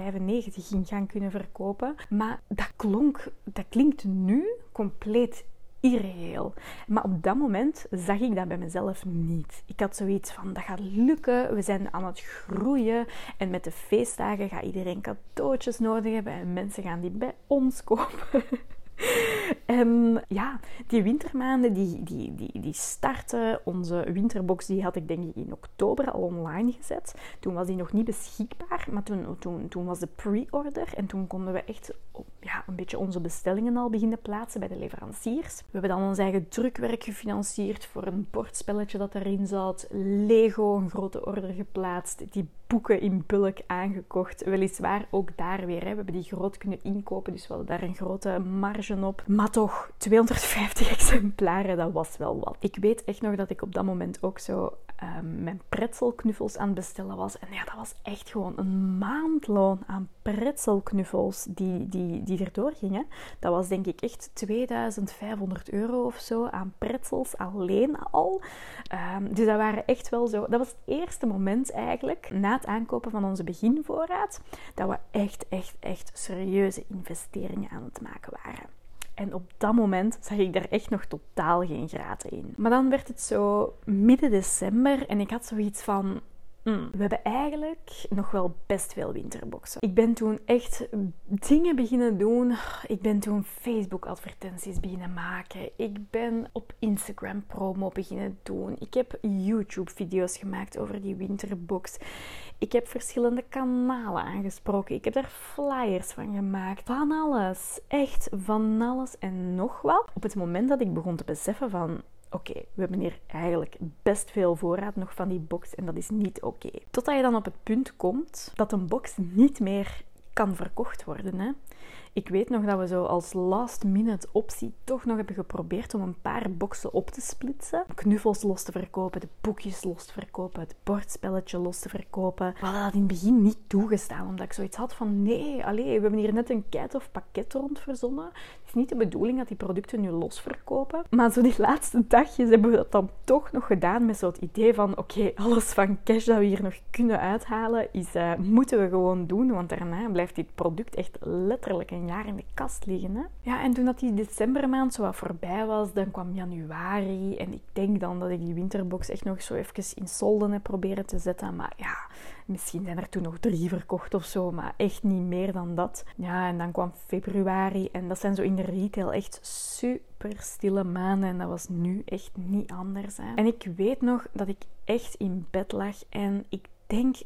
ging 0.53 0.89
gaan 0.89 1.07
kunnen 1.07 1.31
verkopen. 1.31 1.95
Maar 2.09 2.41
dat, 2.49 2.73
klonk, 2.77 3.33
dat 3.45 3.65
klinkt 3.69 4.05
nu 4.05 4.49
compleet 4.73 5.45
irreëel. 5.81 6.55
Maar 6.87 7.05
op 7.05 7.23
dat 7.23 7.37
moment 7.37 7.87
zag 7.91 8.21
ik 8.21 8.35
dat 8.35 8.49
bij 8.49 8.59
mezelf 8.59 9.05
niet. 9.05 9.63
Ik 9.67 9.81
had 9.81 9.97
zoiets 9.97 10.33
van, 10.33 10.53
dat 10.53 10.63
gaat 10.63 10.81
lukken, 10.81 11.55
we 11.55 11.63
zijn 11.63 11.93
aan 11.93 12.05
het 12.05 12.21
groeien 12.21 13.07
en 13.37 13.51
met 13.51 13.65
de 13.65 13.71
feestdagen 13.71 14.49
gaat 14.49 14.63
iedereen 14.63 15.01
cadeautjes 15.01 15.79
nodig 15.79 16.13
hebben 16.13 16.33
en 16.33 16.53
mensen 16.53 16.83
gaan 16.83 17.01
die 17.01 17.11
bij 17.11 17.35
ons 17.47 17.85
kopen. 17.85 18.43
En 19.71 20.23
ja, 20.29 20.61
die 20.87 21.03
wintermaanden 21.03 21.73
die, 21.73 22.03
die, 22.03 22.35
die, 22.35 22.61
die 22.61 22.73
starten. 22.73 23.61
Onze 23.65 24.07
winterbox 24.13 24.67
die 24.67 24.83
had 24.83 24.97
ik 24.97 25.09
denk 25.09 25.25
ik 25.25 25.37
in 25.37 25.53
oktober 25.53 26.11
al 26.11 26.21
online 26.21 26.73
gezet. 26.73 27.15
Toen 27.41 27.55
was 27.55 27.67
die 27.67 27.77
nog 27.77 27.93
niet 27.93 28.05
beschikbaar, 28.05 28.89
maar 28.91 29.03
toen, 29.03 29.39
toen, 29.39 29.69
toen 29.69 29.85
was 29.85 29.99
de 29.99 30.07
pre-order. 30.07 30.95
En 30.95 31.07
toen 31.07 31.27
konden 31.27 31.53
we 31.53 31.63
echt 31.63 31.93
ja, 32.41 32.65
een 32.67 32.75
beetje 32.75 32.99
onze 32.99 33.21
bestellingen 33.21 33.77
al 33.77 33.91
beginnen 33.91 34.21
plaatsen 34.23 34.61
bij 34.61 34.69
de 34.69 34.79
leveranciers. 34.79 35.57
We 35.57 35.79
hebben 35.79 35.91
dan 35.91 36.03
ons 36.03 36.19
eigen 36.19 36.49
drukwerk 36.49 37.05
gefinancierd 37.05 37.87
voor 37.87 38.07
een 38.07 38.27
bordspelletje 38.31 38.99
dat 38.99 39.15
erin 39.15 39.47
zat. 39.47 39.87
Lego, 40.27 40.77
een 40.77 40.91
grote 40.91 41.27
order 41.27 41.53
geplaatst. 41.53 42.33
Die 42.33 42.49
boeken 42.71 43.01
in 43.01 43.25
bulk 43.27 43.59
aangekocht. 43.67 44.45
Weliswaar 44.45 45.07
ook 45.11 45.37
daar 45.37 45.67
weer. 45.67 45.81
We 45.81 45.87
hebben 45.87 46.07
die 46.07 46.23
groot 46.23 46.59
kunnen 46.59 46.79
inkopen, 46.83 47.33
dus 47.33 47.47
we 47.47 47.55
hadden 47.55 47.79
daar 47.79 47.89
een 47.89 47.95
grote 47.95 48.39
marge 48.39 48.97
op. 49.03 49.23
Maar 49.27 49.51
toch, 49.51 49.91
250 49.97 50.91
exemplaren, 50.97 51.77
dat 51.77 51.93
was 51.93 52.17
wel 52.17 52.41
wat. 52.41 52.57
Ik 52.61 52.77
weet 52.81 53.05
echt 53.05 53.21
nog 53.23 53.37
dat 53.37 53.51
ik 53.51 53.63
op 53.63 53.75
dat 53.75 53.85
moment 53.85 54.23
ook 54.23 54.39
zo 54.39 54.73
um, 55.03 55.43
mijn 55.43 55.61
pretzelknuffels 55.69 56.57
aan 56.57 56.67
het 56.67 56.75
bestellen 56.75 57.17
was. 57.17 57.39
En 57.39 57.49
ja, 57.51 57.65
dat 57.65 57.75
was 57.75 57.95
echt 58.03 58.31
gewoon 58.31 58.53
een 58.57 58.99
maandloon 58.99 59.83
aan 59.87 60.09
pretzelknuffels 60.23 61.45
die, 61.49 61.89
die, 61.89 62.23
die 62.23 62.45
erdoor 62.45 62.73
gingen. 62.73 63.07
Dat 63.39 63.53
was 63.53 63.69
denk 63.69 63.87
ik 63.87 64.01
echt 64.01 64.31
2500 64.33 65.71
euro 65.71 66.05
of 66.05 66.19
zo 66.19 66.47
aan 66.47 66.75
pretzels 66.79 67.37
alleen 67.37 67.99
al. 67.99 68.41
Um, 69.17 69.35
dus 69.35 69.47
dat 69.47 69.57
waren 69.57 69.87
echt 69.87 70.09
wel 70.09 70.27
zo... 70.27 70.47
Dat 70.49 70.59
was 70.59 70.69
het 70.69 70.79
eerste 70.85 71.27
moment 71.27 71.71
eigenlijk, 71.71 72.31
na 72.31 72.53
het 72.53 72.67
aankopen 72.67 73.11
van 73.11 73.25
onze 73.25 73.45
beginvoorraad, 73.45 74.41
dat 74.75 74.89
we 74.89 74.99
echt, 75.11 75.49
echt, 75.49 75.77
echt 75.81 76.11
serieuze 76.15 76.85
investeringen 76.89 77.71
aan 77.71 77.85
het 77.85 78.01
maken 78.01 78.33
waren. 78.45 78.80
En 79.21 79.35
op 79.35 79.53
dat 79.57 79.75
moment 79.75 80.19
zag 80.21 80.39
ik 80.39 80.53
daar 80.53 80.67
echt 80.71 80.91
nog 80.91 81.05
totaal 81.05 81.67
geen 81.67 81.89
graten 81.89 82.31
in. 82.31 82.55
Maar 82.57 82.71
dan 82.71 82.91
werd 82.91 83.09
het 83.09 83.21
zo 83.21 83.73
midden 83.85 84.31
december 84.31 85.07
en 85.07 85.21
ik 85.21 85.31
had 85.31 85.47
zoiets 85.47 85.83
van. 85.83 86.21
Mm, 86.65 86.89
we 86.93 86.99
hebben 86.99 87.25
eigenlijk 87.25 88.07
nog 88.09 88.31
wel 88.31 88.57
best 88.67 88.93
veel 88.93 89.13
winterboxen. 89.13 89.81
Ik 89.83 89.95
ben 89.95 90.15
toen 90.15 90.39
echt 90.45 90.89
dingen 91.49 91.77
beginnen 91.77 92.19
doen. 92.19 92.55
Ik 92.87 93.01
ben 93.01 93.21
toen 93.21 93.45
Facebook-advertenties 93.45 94.81
beginnen 94.81 95.13
maken. 95.13 95.71
Ik 95.77 96.11
ben 96.11 96.49
op 96.53 96.73
Instagram 96.79 97.47
promo 97.47 97.89
beginnen 97.89 98.39
doen. 98.43 98.77
Ik 98.79 98.95
heb 98.95 99.19
YouTube-video's 99.21 100.37
gemaakt 100.37 100.79
over 100.79 101.01
die 101.01 101.15
winterbox. 101.15 101.99
Ik 102.59 102.73
heb 102.73 102.89
verschillende 102.89 103.45
kanalen 103.49 104.23
aangesproken. 104.23 104.95
Ik 104.95 105.05
heb 105.05 105.15
daar 105.15 105.31
flyers 105.31 106.13
van 106.13 106.35
gemaakt. 106.35 106.83
Van 106.85 107.13
alles. 107.13 107.81
Echt 107.89 108.29
van 108.33 108.83
alles 108.83 109.19
en 109.19 109.55
nog 109.55 109.83
wat. 109.83 110.11
Op 110.15 110.23
het 110.23 110.35
moment 110.35 110.69
dat 110.69 110.81
ik 110.81 110.95
begon 110.95 111.17
te 111.17 111.25
beseffen 111.25 111.71
van 111.71 112.03
oké, 112.31 112.53
we 112.53 112.81
hebben 112.81 113.01
hier 113.01 113.19
eigenlijk 113.27 113.77
best 114.03 114.31
veel 114.31 114.57
voorraad 114.57 114.97
nog 114.97 115.15
van 115.15 115.29
die 115.29 115.39
box 115.39 115.75
en 115.75 115.85
dat 115.85 115.97
is 115.97 116.09
niet 116.11 116.43
oké. 116.43 116.71
Totdat 116.91 117.17
je 117.17 117.23
dan 117.23 117.35
op 117.35 117.45
het 117.45 117.63
punt 117.63 117.97
komt 117.97 118.53
dat 118.55 118.73
een 118.73 118.87
box 118.87 119.15
niet 119.17 119.61
meer 119.61 120.03
kan 120.33 120.57
verkocht 120.57 121.05
worden. 121.05 121.39
Hè? 121.41 121.51
Ik 122.13 122.29
weet 122.29 122.49
nog 122.49 122.65
dat 122.65 122.79
we 122.79 122.87
zo 122.87 123.05
als 123.05 123.33
last 123.33 123.85
minute 123.85 124.29
optie 124.33 124.75
toch 124.85 125.05
nog 125.05 125.17
hebben 125.17 125.35
geprobeerd 125.35 125.95
om 125.95 126.01
een 126.01 126.21
paar 126.23 126.51
boxen 126.51 126.93
op 126.93 127.11
te 127.11 127.21
splitsen. 127.21 127.85
Knuffels 127.95 128.43
los 128.43 128.63
te 128.63 128.73
verkopen, 128.73 129.21
de 129.21 129.29
boekjes 129.41 129.85
los 129.85 130.05
te 130.05 130.13
verkopen, 130.13 130.61
het 130.61 130.75
bordspelletje 130.83 131.59
los 131.59 131.79
te 131.79 131.89
verkopen. 131.89 132.55
We 132.61 132.67
hadden 132.67 132.83
dat 132.83 132.93
in 132.93 132.99
het 132.99 133.09
begin 133.09 133.43
niet 133.43 133.59
toegestaan, 133.67 134.29
omdat 134.29 134.47
ik 134.47 134.53
zoiets 134.53 134.77
had 134.77 134.95
van 134.95 135.23
nee, 135.23 135.65
allee, 135.65 135.85
we 135.85 136.01
hebben 136.01 136.19
hier 136.19 136.33
net 136.33 136.51
een 136.51 136.65
keit 136.69 136.95
of 136.95 137.11
pakket 137.13 137.53
rond 137.53 137.79
verzonnen. 137.79 138.25
Het 138.25 138.67
is 138.67 138.75
niet 138.75 138.89
de 138.89 138.97
bedoeling 138.97 139.39
dat 139.39 139.49
die 139.49 139.57
producten 139.57 140.01
nu 140.01 140.11
los 140.11 140.41
verkopen. 140.41 141.05
Maar 141.11 141.33
zo 141.33 141.43
die 141.43 141.55
laatste 141.59 142.05
dagjes 142.09 142.49
hebben 142.49 142.71
we 142.71 142.77
dat 142.77 142.93
dan 142.93 143.11
toch 143.25 143.53
nog 143.53 143.67
gedaan 143.67 144.07
met 144.07 144.17
zo'n 144.17 144.35
idee 144.41 144.75
van 144.75 144.99
oké, 144.99 145.33
alles 145.35 145.65
van 145.65 145.99
cash 146.05 146.25
dat 146.25 146.39
we 146.39 146.45
hier 146.45 146.63
nog 146.63 146.75
kunnen 146.91 147.21
uithalen, 147.21 147.89
is, 147.93 148.15
uh, 148.15 148.35
moeten 148.35 148.81
we 148.81 148.89
gewoon 148.89 149.27
doen, 149.27 149.53
want 149.53 149.69
daarna 149.69 150.09
blijft 150.09 150.35
dit 150.35 150.55
product 150.55 150.95
echt 150.95 151.19
letterlijk 151.21 151.91
een 151.91 152.09
jaar 152.11 152.27
in 152.27 152.37
de 152.37 152.45
kast 152.55 152.87
liggen. 152.87 153.15
Hè? 153.15 153.23
Ja, 153.41 153.63
en 153.63 153.73
toen 153.73 153.85
dat 153.85 153.99
die 153.99 154.15
decembermaand 154.15 154.95
zo 154.95 155.03
wat 155.03 155.17
voorbij 155.17 155.67
was, 155.67 155.93
dan 155.93 156.11
kwam 156.11 156.33
januari. 156.33 157.37
En 157.37 157.53
ik 157.53 157.63
denk 157.73 158.01
dan 158.01 158.19
dat 158.21 158.31
ik 158.31 158.45
die 158.45 158.55
winterbox 158.55 159.09
echt 159.09 159.25
nog 159.25 159.43
zo 159.43 159.55
even 159.55 159.85
in 159.95 160.09
solden 160.09 160.53
heb 160.53 160.63
proberen 160.63 161.07
te 161.07 161.19
zetten. 161.19 161.57
Maar 161.57 161.73
ja, 161.77 161.97
misschien 162.45 162.85
zijn 162.85 162.99
er 162.99 163.09
toen 163.09 163.23
nog 163.23 163.39
drie 163.39 163.69
verkocht 163.69 164.15
of 164.15 164.25
zo, 164.25 164.53
maar 164.53 164.75
echt 164.77 165.03
niet 165.03 165.23
meer 165.23 165.53
dan 165.53 165.75
dat. 165.75 166.05
Ja, 166.17 166.49
en 166.49 166.59
dan 166.59 166.73
kwam 166.73 166.93
februari. 167.07 167.89
En 167.93 168.09
dat 168.09 168.19
zijn 168.19 168.35
zo 168.35 168.43
in 168.43 168.57
de 168.57 168.63
retail 168.63 169.13
echt 169.13 169.39
super 169.43 170.35
stille 170.39 170.85
maanden. 170.85 171.29
En 171.29 171.39
dat 171.39 171.49
was 171.49 171.69
nu 171.69 172.03
echt 172.05 172.31
niet 172.35 172.71
anders. 172.71 173.17
Hè? 173.17 173.35
En 173.35 173.47
ik 173.47 173.69
weet 173.77 174.01
nog 174.01 174.27
dat 174.33 174.49
ik 174.49 174.65
echt 174.85 175.15
in 175.15 175.47
bed 175.51 175.73
lag 175.73 175.97
en 176.09 176.45
ik 176.49 176.69
denk 176.87 177.17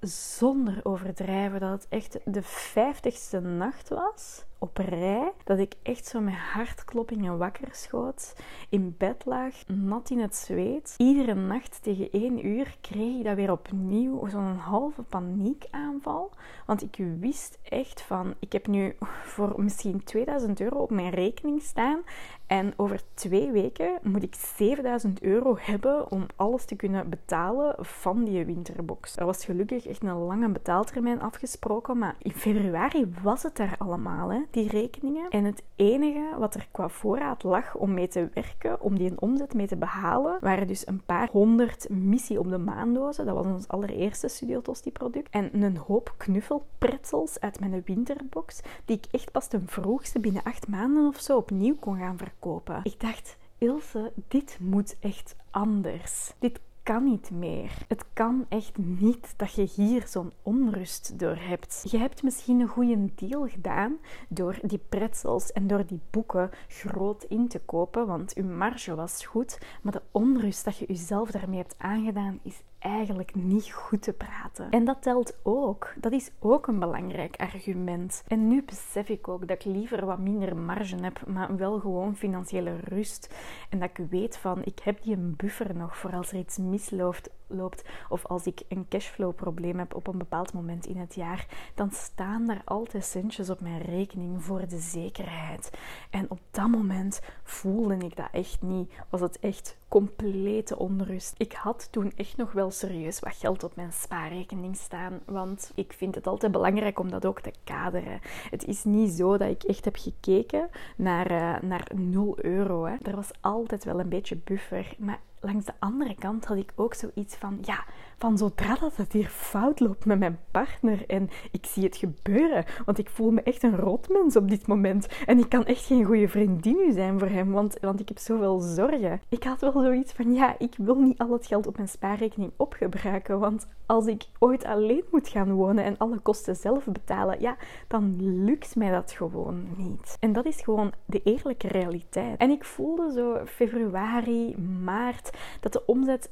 zonder 0.00 0.80
overdrijven 0.82 1.60
dat 1.60 1.70
het 1.70 1.86
echt 1.88 2.18
de 2.24 2.42
vijftigste 2.42 3.40
nacht 3.40 3.88
was 3.88 4.44
op 4.58 4.76
rij 4.76 5.32
dat 5.44 5.58
ik 5.58 5.74
echt 5.82 6.06
zo 6.06 6.20
met 6.20 6.34
hartkloppingen 6.34 7.38
wakker 7.38 7.68
schoot, 7.70 8.34
in 8.68 8.94
bed 8.98 9.24
lag, 9.24 9.54
nat 9.66 10.10
in 10.10 10.18
het 10.18 10.36
zweet. 10.36 10.94
Iedere 10.96 11.34
nacht 11.34 11.82
tegen 11.82 12.10
één 12.10 12.46
uur 12.46 12.76
kreeg 12.80 13.18
ik 13.18 13.24
dat 13.24 13.36
weer 13.36 13.52
opnieuw, 13.52 14.26
zo'n 14.26 14.56
halve 14.56 15.02
paniekaanval. 15.02 16.30
Want 16.66 16.82
ik 16.82 16.96
wist 17.20 17.58
echt 17.62 18.02
van, 18.02 18.34
ik 18.38 18.52
heb 18.52 18.66
nu 18.66 18.96
voor 19.22 19.52
misschien 19.56 20.04
2000 20.04 20.60
euro 20.60 20.76
op 20.78 20.90
mijn 20.90 21.10
rekening 21.10 21.62
staan 21.62 22.00
en 22.46 22.72
over 22.76 23.00
twee 23.14 23.50
weken 23.50 23.98
moet 24.02 24.22
ik 24.22 24.34
7000 24.34 25.22
euro 25.22 25.56
hebben 25.60 26.10
om 26.10 26.26
alles 26.36 26.64
te 26.64 26.76
kunnen 26.76 27.08
betalen 27.08 27.74
van 27.78 28.24
die 28.24 28.44
winterbox. 28.44 29.16
Er 29.16 29.26
was 29.26 29.44
gelukkig 29.44 29.86
echt 29.86 30.02
een 30.02 30.18
lange 30.18 30.48
betaaltermijn 30.48 31.20
afgesproken, 31.20 31.98
maar 31.98 32.16
in 32.18 32.32
februari 32.32 33.12
was 33.22 33.42
het 33.42 33.58
er 33.58 33.74
allemaal. 33.78 34.32
Hè 34.32 34.40
die 34.50 34.68
rekeningen. 34.68 35.30
En 35.30 35.44
het 35.44 35.62
enige 35.76 36.36
wat 36.38 36.54
er 36.54 36.68
qua 36.70 36.88
voorraad 36.88 37.42
lag 37.42 37.74
om 37.74 37.94
mee 37.94 38.08
te 38.08 38.28
werken, 38.34 38.80
om 38.80 38.98
die 38.98 39.10
een 39.10 39.20
omzet 39.20 39.54
mee 39.54 39.66
te 39.66 39.76
behalen, 39.76 40.36
waren 40.40 40.66
dus 40.66 40.86
een 40.86 41.02
paar 41.04 41.28
honderd 41.32 41.88
missie 41.88 42.38
op 42.38 42.50
de 42.50 42.58
maandozen. 42.58 43.26
Dat 43.26 43.34
was 43.34 43.46
ons 43.46 43.68
allereerste 43.68 44.28
Studio 44.28 44.60
Tosti 44.60 44.92
product. 44.92 45.30
En 45.30 45.62
een 45.62 45.76
hoop 45.76 46.14
knuffelpretzels 46.16 47.40
uit 47.40 47.60
mijn 47.60 47.82
winterbox, 47.84 48.60
die 48.84 48.96
ik 48.96 49.06
echt 49.10 49.32
pas 49.32 49.48
ten 49.48 49.66
vroegste 49.66 50.20
binnen 50.20 50.42
acht 50.42 50.68
maanden 50.68 51.06
of 51.06 51.20
zo 51.20 51.36
opnieuw 51.36 51.76
kon 51.76 51.96
gaan 51.96 52.18
verkopen. 52.18 52.80
Ik 52.82 53.00
dacht, 53.00 53.36
Ilse, 53.58 54.12
dit 54.28 54.58
moet 54.60 54.96
echt 55.00 55.36
anders. 55.50 56.32
Dit 56.38 56.60
kan 56.88 57.04
niet 57.04 57.30
meer. 57.30 57.70
Het 57.88 58.04
kan 58.12 58.46
echt 58.48 58.78
niet 58.78 59.34
dat 59.36 59.52
je 59.52 59.68
hier 59.74 60.06
zo'n 60.06 60.32
onrust 60.42 61.18
door 61.18 61.36
hebt. 61.36 61.84
Je 61.90 61.98
hebt 61.98 62.22
misschien 62.22 62.60
een 62.60 62.68
goede 62.68 63.10
deal 63.14 63.46
gedaan 63.46 63.98
door 64.28 64.58
die 64.62 64.80
pretzels 64.88 65.52
en 65.52 65.66
door 65.66 65.86
die 65.86 66.00
boeken 66.10 66.50
groot 66.68 67.24
in 67.24 67.48
te 67.48 67.60
kopen, 67.60 68.06
want 68.06 68.32
je 68.34 68.42
marge 68.42 68.94
was 68.94 69.26
goed, 69.26 69.58
maar 69.82 69.92
de 69.92 70.02
onrust 70.10 70.64
dat 70.64 70.76
je 70.76 70.86
jezelf 70.86 71.30
daarmee 71.30 71.58
hebt 71.58 71.74
aangedaan 71.78 72.40
is 72.42 72.62
eigenlijk 72.78 73.34
niet 73.34 73.72
goed 73.72 74.02
te 74.02 74.12
praten. 74.12 74.70
En 74.70 74.84
dat 74.84 75.02
telt 75.02 75.36
ook. 75.42 75.94
Dat 75.96 76.12
is 76.12 76.30
ook 76.38 76.66
een 76.66 76.78
belangrijk 76.78 77.36
argument. 77.36 78.24
En 78.26 78.48
nu 78.48 78.62
besef 78.62 79.08
ik 79.08 79.28
ook 79.28 79.48
dat 79.48 79.64
ik 79.64 79.72
liever 79.72 80.06
wat 80.06 80.18
minder 80.18 80.56
marge 80.56 80.96
heb, 81.00 81.26
maar 81.26 81.56
wel 81.56 81.78
gewoon 81.78 82.16
financiële 82.16 82.76
rust. 82.84 83.34
En 83.68 83.78
dat 83.78 83.90
ik 83.90 84.06
weet 84.10 84.36
van, 84.36 84.64
ik 84.64 84.78
heb 84.78 85.02
die 85.02 85.16
een 85.16 85.34
buffer 85.36 85.76
nog 85.76 85.96
voor 85.96 86.12
als 86.12 86.32
er 86.32 86.38
iets 86.38 86.58
misloopt 86.58 87.30
loopt 87.48 87.84
of 88.08 88.26
als 88.26 88.46
ik 88.46 88.62
een 88.68 88.86
cashflow 88.88 89.34
probleem 89.34 89.78
heb 89.78 89.94
op 89.94 90.06
een 90.06 90.18
bepaald 90.18 90.52
moment 90.52 90.86
in 90.86 90.96
het 90.96 91.14
jaar, 91.14 91.46
dan 91.74 91.90
staan 91.90 92.46
daar 92.46 92.62
altijd 92.64 93.04
centjes 93.04 93.50
op 93.50 93.60
mijn 93.60 93.82
rekening 93.82 94.44
voor 94.44 94.68
de 94.68 94.78
zekerheid. 94.78 95.70
En 96.10 96.30
op 96.30 96.40
dat 96.50 96.68
moment 96.68 97.20
voelde 97.42 97.96
ik 97.96 98.16
dat 98.16 98.28
echt 98.32 98.62
niet. 98.62 98.92
Was 99.08 99.20
het 99.20 99.38
echt 99.38 99.76
complete 99.88 100.78
onrust. 100.78 101.34
Ik 101.36 101.52
had 101.52 101.88
toen 101.90 102.12
echt 102.16 102.36
nog 102.36 102.52
wel 102.52 102.67
serieus 102.70 103.18
wat 103.18 103.36
geld 103.36 103.64
op 103.64 103.76
mijn 103.76 103.92
spaarrekening 103.92 104.76
staan, 104.76 105.20
want 105.24 105.72
ik 105.74 105.92
vind 105.92 106.14
het 106.14 106.26
altijd 106.26 106.52
belangrijk 106.52 106.98
om 106.98 107.10
dat 107.10 107.26
ook 107.26 107.40
te 107.40 107.52
kaderen. 107.64 108.20
Het 108.50 108.64
is 108.64 108.84
niet 108.84 109.10
zo 109.10 109.36
dat 109.36 109.50
ik 109.50 109.62
echt 109.62 109.84
heb 109.84 109.96
gekeken 109.96 110.68
naar, 110.96 111.30
uh, 111.30 111.60
naar 111.60 111.90
0 111.94 112.34
euro. 112.36 112.84
Hè. 112.84 112.96
Er 113.02 113.16
was 113.16 113.30
altijd 113.40 113.84
wel 113.84 114.00
een 114.00 114.08
beetje 114.08 114.36
buffer, 114.36 114.94
maar 114.98 115.20
langs 115.40 115.64
de 115.64 115.72
andere 115.78 116.14
kant 116.14 116.44
had 116.44 116.56
ik 116.56 116.72
ook 116.74 116.94
zoiets 116.94 117.36
van, 117.36 117.58
ja, 117.62 117.84
van 118.18 118.38
zodra 118.38 118.74
dat 118.74 118.96
het 118.96 119.12
hier 119.12 119.28
fout 119.28 119.80
loopt 119.80 120.04
met 120.04 120.18
mijn 120.18 120.38
partner 120.50 121.04
en 121.06 121.30
ik 121.50 121.66
zie 121.66 121.84
het 121.84 121.96
gebeuren, 121.96 122.64
want 122.84 122.98
ik 122.98 123.10
voel 123.10 123.30
me 123.30 123.42
echt 123.42 123.62
een 123.62 123.76
rotmens 123.76 124.36
op 124.36 124.48
dit 124.48 124.66
moment 124.66 125.08
en 125.26 125.38
ik 125.38 125.48
kan 125.48 125.64
echt 125.64 125.84
geen 125.84 126.04
goede 126.04 126.28
vriendin 126.28 126.76
nu 126.76 126.92
zijn 126.92 127.18
voor 127.18 127.28
hem, 127.28 127.50
want, 127.50 127.76
want 127.80 128.00
ik 128.00 128.08
heb 128.08 128.18
zoveel 128.18 128.60
zorgen. 128.60 129.20
Ik 129.28 129.44
had 129.44 129.60
wel 129.60 129.72
zoiets 129.72 130.12
van, 130.12 130.34
ja, 130.34 130.58
ik 130.58 130.74
wil 130.78 130.94
niet 130.94 131.18
al 131.18 131.32
het 131.32 131.46
geld 131.46 131.66
op 131.66 131.76
mijn 131.76 131.88
spaarrekening 131.88 132.52
opgebruiken, 132.56 133.38
want 133.38 133.66
als 133.86 134.06
ik 134.06 134.24
ooit 134.38 134.64
alleen 134.64 135.04
moet 135.10 135.28
gaan 135.28 135.52
wonen 135.52 135.84
en 135.84 135.98
alle 135.98 136.18
kosten 136.18 136.56
zelf 136.56 136.84
betalen, 136.84 137.40
ja, 137.40 137.56
dan 137.88 138.16
lukt 138.44 138.76
mij 138.76 138.90
dat 138.90 139.12
gewoon 139.12 139.66
niet. 139.76 140.16
En 140.20 140.32
dat 140.32 140.44
is 140.44 140.60
gewoon 140.60 140.92
de 141.04 141.20
eerlijke 141.22 141.68
realiteit. 141.68 142.38
En 142.38 142.50
ik 142.50 142.64
voelde 142.64 143.12
zo 143.12 143.46
februari, 143.46 144.56
maart 144.84 145.36
dat 145.60 145.72
de 145.72 145.86
omzet 145.86 146.28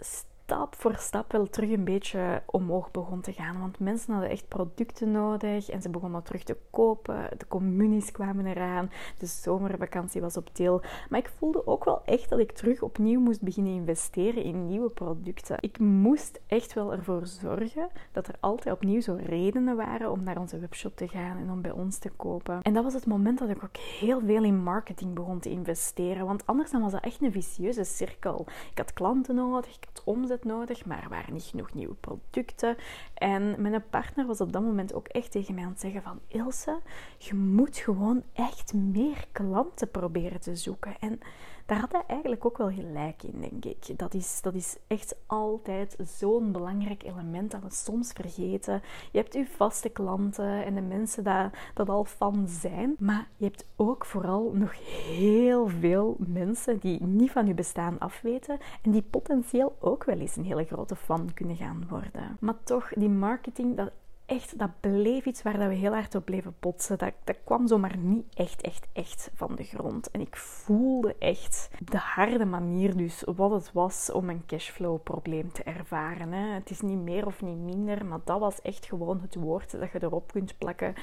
stap 0.46 0.74
voor 0.74 0.94
stap 0.98 1.32
wel 1.32 1.48
terug 1.48 1.70
een 1.70 1.85
beetje 1.85 2.42
omhoog 2.46 2.90
begon 2.90 3.20
te 3.20 3.32
gaan. 3.32 3.61
Want 3.61 3.78
mensen 3.78 4.12
hadden 4.12 4.30
echt 4.30 4.48
producten 4.48 5.11
nodig 5.11 5.68
en 5.68 5.82
ze 5.82 5.90
begonnen 5.90 6.22
terug 6.22 6.42
te 6.42 6.56
kopen. 6.70 7.28
De 7.38 7.46
communies 7.48 8.12
kwamen 8.12 8.46
eraan. 8.46 8.90
De 9.18 9.26
zomervakantie 9.26 10.20
was 10.20 10.37
op 10.37 10.48
deel. 10.52 10.82
Maar 11.09 11.20
ik 11.20 11.32
voelde 11.38 11.66
ook 11.66 11.85
wel 11.85 12.02
echt 12.04 12.28
dat 12.28 12.38
ik 12.38 12.52
terug 12.52 12.82
opnieuw 12.82 13.20
moest 13.20 13.42
beginnen 13.42 13.72
investeren 13.72 14.42
in 14.42 14.66
nieuwe 14.66 14.88
producten. 14.88 15.56
Ik 15.61 15.78
moest 15.78 16.40
echt 16.46 16.72
wel 16.72 16.92
ervoor 16.92 17.26
zorgen 17.26 17.88
dat 18.12 18.28
er 18.28 18.35
altijd 18.40 18.74
opnieuw 18.74 19.00
zo 19.00 19.18
redenen 19.22 19.76
waren 19.76 20.11
om 20.11 20.22
naar 20.22 20.38
onze 20.38 20.59
webshop 20.59 20.96
te 20.96 21.09
gaan 21.09 21.37
en 21.37 21.50
om 21.50 21.62
bij 21.62 21.70
ons 21.70 21.98
te 21.98 22.11
kopen. 22.11 22.62
En 22.62 22.72
dat 22.72 22.85
was 22.85 22.94
het 22.94 23.06
moment 23.06 23.38
dat 23.38 23.48
ik 23.48 23.64
ook 23.64 23.76
heel 23.76 24.20
veel 24.20 24.44
in 24.44 24.62
marketing 24.62 25.14
begon 25.14 25.38
te 25.38 25.50
investeren. 25.50 26.26
Want 26.26 26.46
anders 26.46 26.70
dan 26.70 26.82
was 26.82 26.92
dat 26.92 27.04
echt 27.04 27.22
een 27.22 27.32
vicieuze 27.32 27.85
cirkel. 27.85 28.46
Ik 28.70 28.78
had 28.78 28.92
klanten 28.92 29.35
nodig, 29.35 29.76
ik 29.76 29.85
had 29.92 30.02
omzet 30.04 30.36
nodig, 30.44 30.85
maar 30.85 31.03
er 31.03 31.09
waren 31.09 31.33
niet 31.33 31.42
genoeg 31.42 31.75
nieuwe 31.75 31.94
producten. 31.94 32.77
En 33.14 33.62
mijn 33.62 33.85
partner 33.90 34.27
was 34.27 34.40
op 34.40 34.53
dat 34.53 34.62
moment 34.62 34.94
ook 34.94 35.09
echt 35.09 35.31
tegen 35.31 35.55
mij 35.55 35.64
aan 35.64 35.70
het 35.70 35.81
zeggen 35.81 36.03
van 36.03 36.20
Ilse, 36.29 36.81
je 37.18 37.35
moet 37.35 37.77
gewoon 37.77 38.22
echt 38.33 38.75
meer 38.75 39.27
klanten 39.33 39.90
proberen 39.90 40.40
te 40.40 40.57
zoeken. 40.57 40.94
En 41.01 41.20
daar 41.66 41.81
had 41.81 41.92
hij 41.92 42.02
eigenlijk 42.07 42.44
ook 42.44 42.59
wel 42.59 42.70
gelijk 42.70 43.22
in, 43.22 43.40
denk 43.40 43.64
ik. 43.64 43.98
Dat 43.98 44.14
is, 44.14 44.40
dat 44.42 44.55
is 44.55 44.76
echt 44.87 45.16
altijd 45.26 45.96
zo'n 46.18 46.52
belangrijk 46.52 47.02
element 47.02 47.50
dat 47.50 47.62
we 47.62 47.70
soms 47.70 48.12
vergeten. 48.12 48.83
Je 49.12 49.18
hebt 49.18 49.35
je 49.35 49.46
vaste 49.46 49.88
klanten 49.88 50.64
en 50.64 50.74
de 50.74 50.81
mensen 50.81 51.24
dat, 51.24 51.52
dat 51.74 51.88
al 51.88 52.05
fan 52.05 52.48
zijn. 52.48 52.94
Maar 52.98 53.29
je 53.37 53.44
hebt 53.44 53.66
ook 53.76 54.05
vooral 54.05 54.50
nog 54.55 54.72
heel 55.07 55.68
veel 55.68 56.16
mensen 56.18 56.79
die 56.79 57.02
niet 57.02 57.31
van 57.31 57.46
je 57.46 57.55
bestaan 57.55 57.98
afweten 57.98 58.59
en 58.83 58.90
die 58.90 59.02
potentieel 59.02 59.76
ook 59.81 60.05
wel 60.05 60.18
eens 60.18 60.37
een 60.37 60.44
hele 60.44 60.64
grote 60.64 60.96
fan 60.96 61.35
kunnen 61.35 61.57
gaan 61.57 61.87
worden. 61.88 62.37
Maar 62.40 62.62
toch, 62.64 62.88
die 62.94 63.09
marketing, 63.09 63.76
dat 63.76 63.90
echt, 64.27 64.59
dat 64.59 64.71
bleef 64.81 65.25
iets 65.25 65.43
waar 65.43 65.59
dat 65.59 65.69
we 65.69 65.75
heel 65.75 65.93
hard 65.93 66.15
op 66.15 66.25
bleven 66.25 66.57
botsen. 66.61 66.99
Dat, 66.99 67.12
dat 67.25 67.37
kwam 67.45 67.67
zomaar 67.67 67.97
niet 67.97 68.35
echt, 68.35 68.61
echt, 68.61 68.87
echt 68.93 69.31
van 69.35 69.55
de 69.55 69.65
grond. 69.65 70.11
En 70.11 70.21
ik 70.21 70.37
voelde 70.37 71.17
echt 71.19 71.71
de 71.85 71.99
harde 71.99 72.45
manier 72.45 72.97
dus 72.97 73.23
wat 73.37 73.51
het 73.51 73.73
was 73.73 74.11
om 74.12 74.29
een 74.29 74.47
cashflow 74.47 75.03
probleem 75.03 75.53
te 75.53 75.62
ervaren. 75.62 76.33
Hè. 76.33 76.55
Het 76.55 76.71
is 76.71 76.81
niet 76.81 76.99
meer 76.99 77.27
of 77.27 77.43
niet 77.43 77.59
minder, 77.59 78.05
maar 78.05 78.21
dat 78.25 78.41
was 78.41 78.62
echt 78.62 78.87
gewoon 78.87 79.21
het 79.21 79.35
woord 79.35 79.71
dat 79.71 79.93
je 79.93 80.03
erop 80.03 80.33
kunt 80.33 80.59
plakken. 80.59 80.95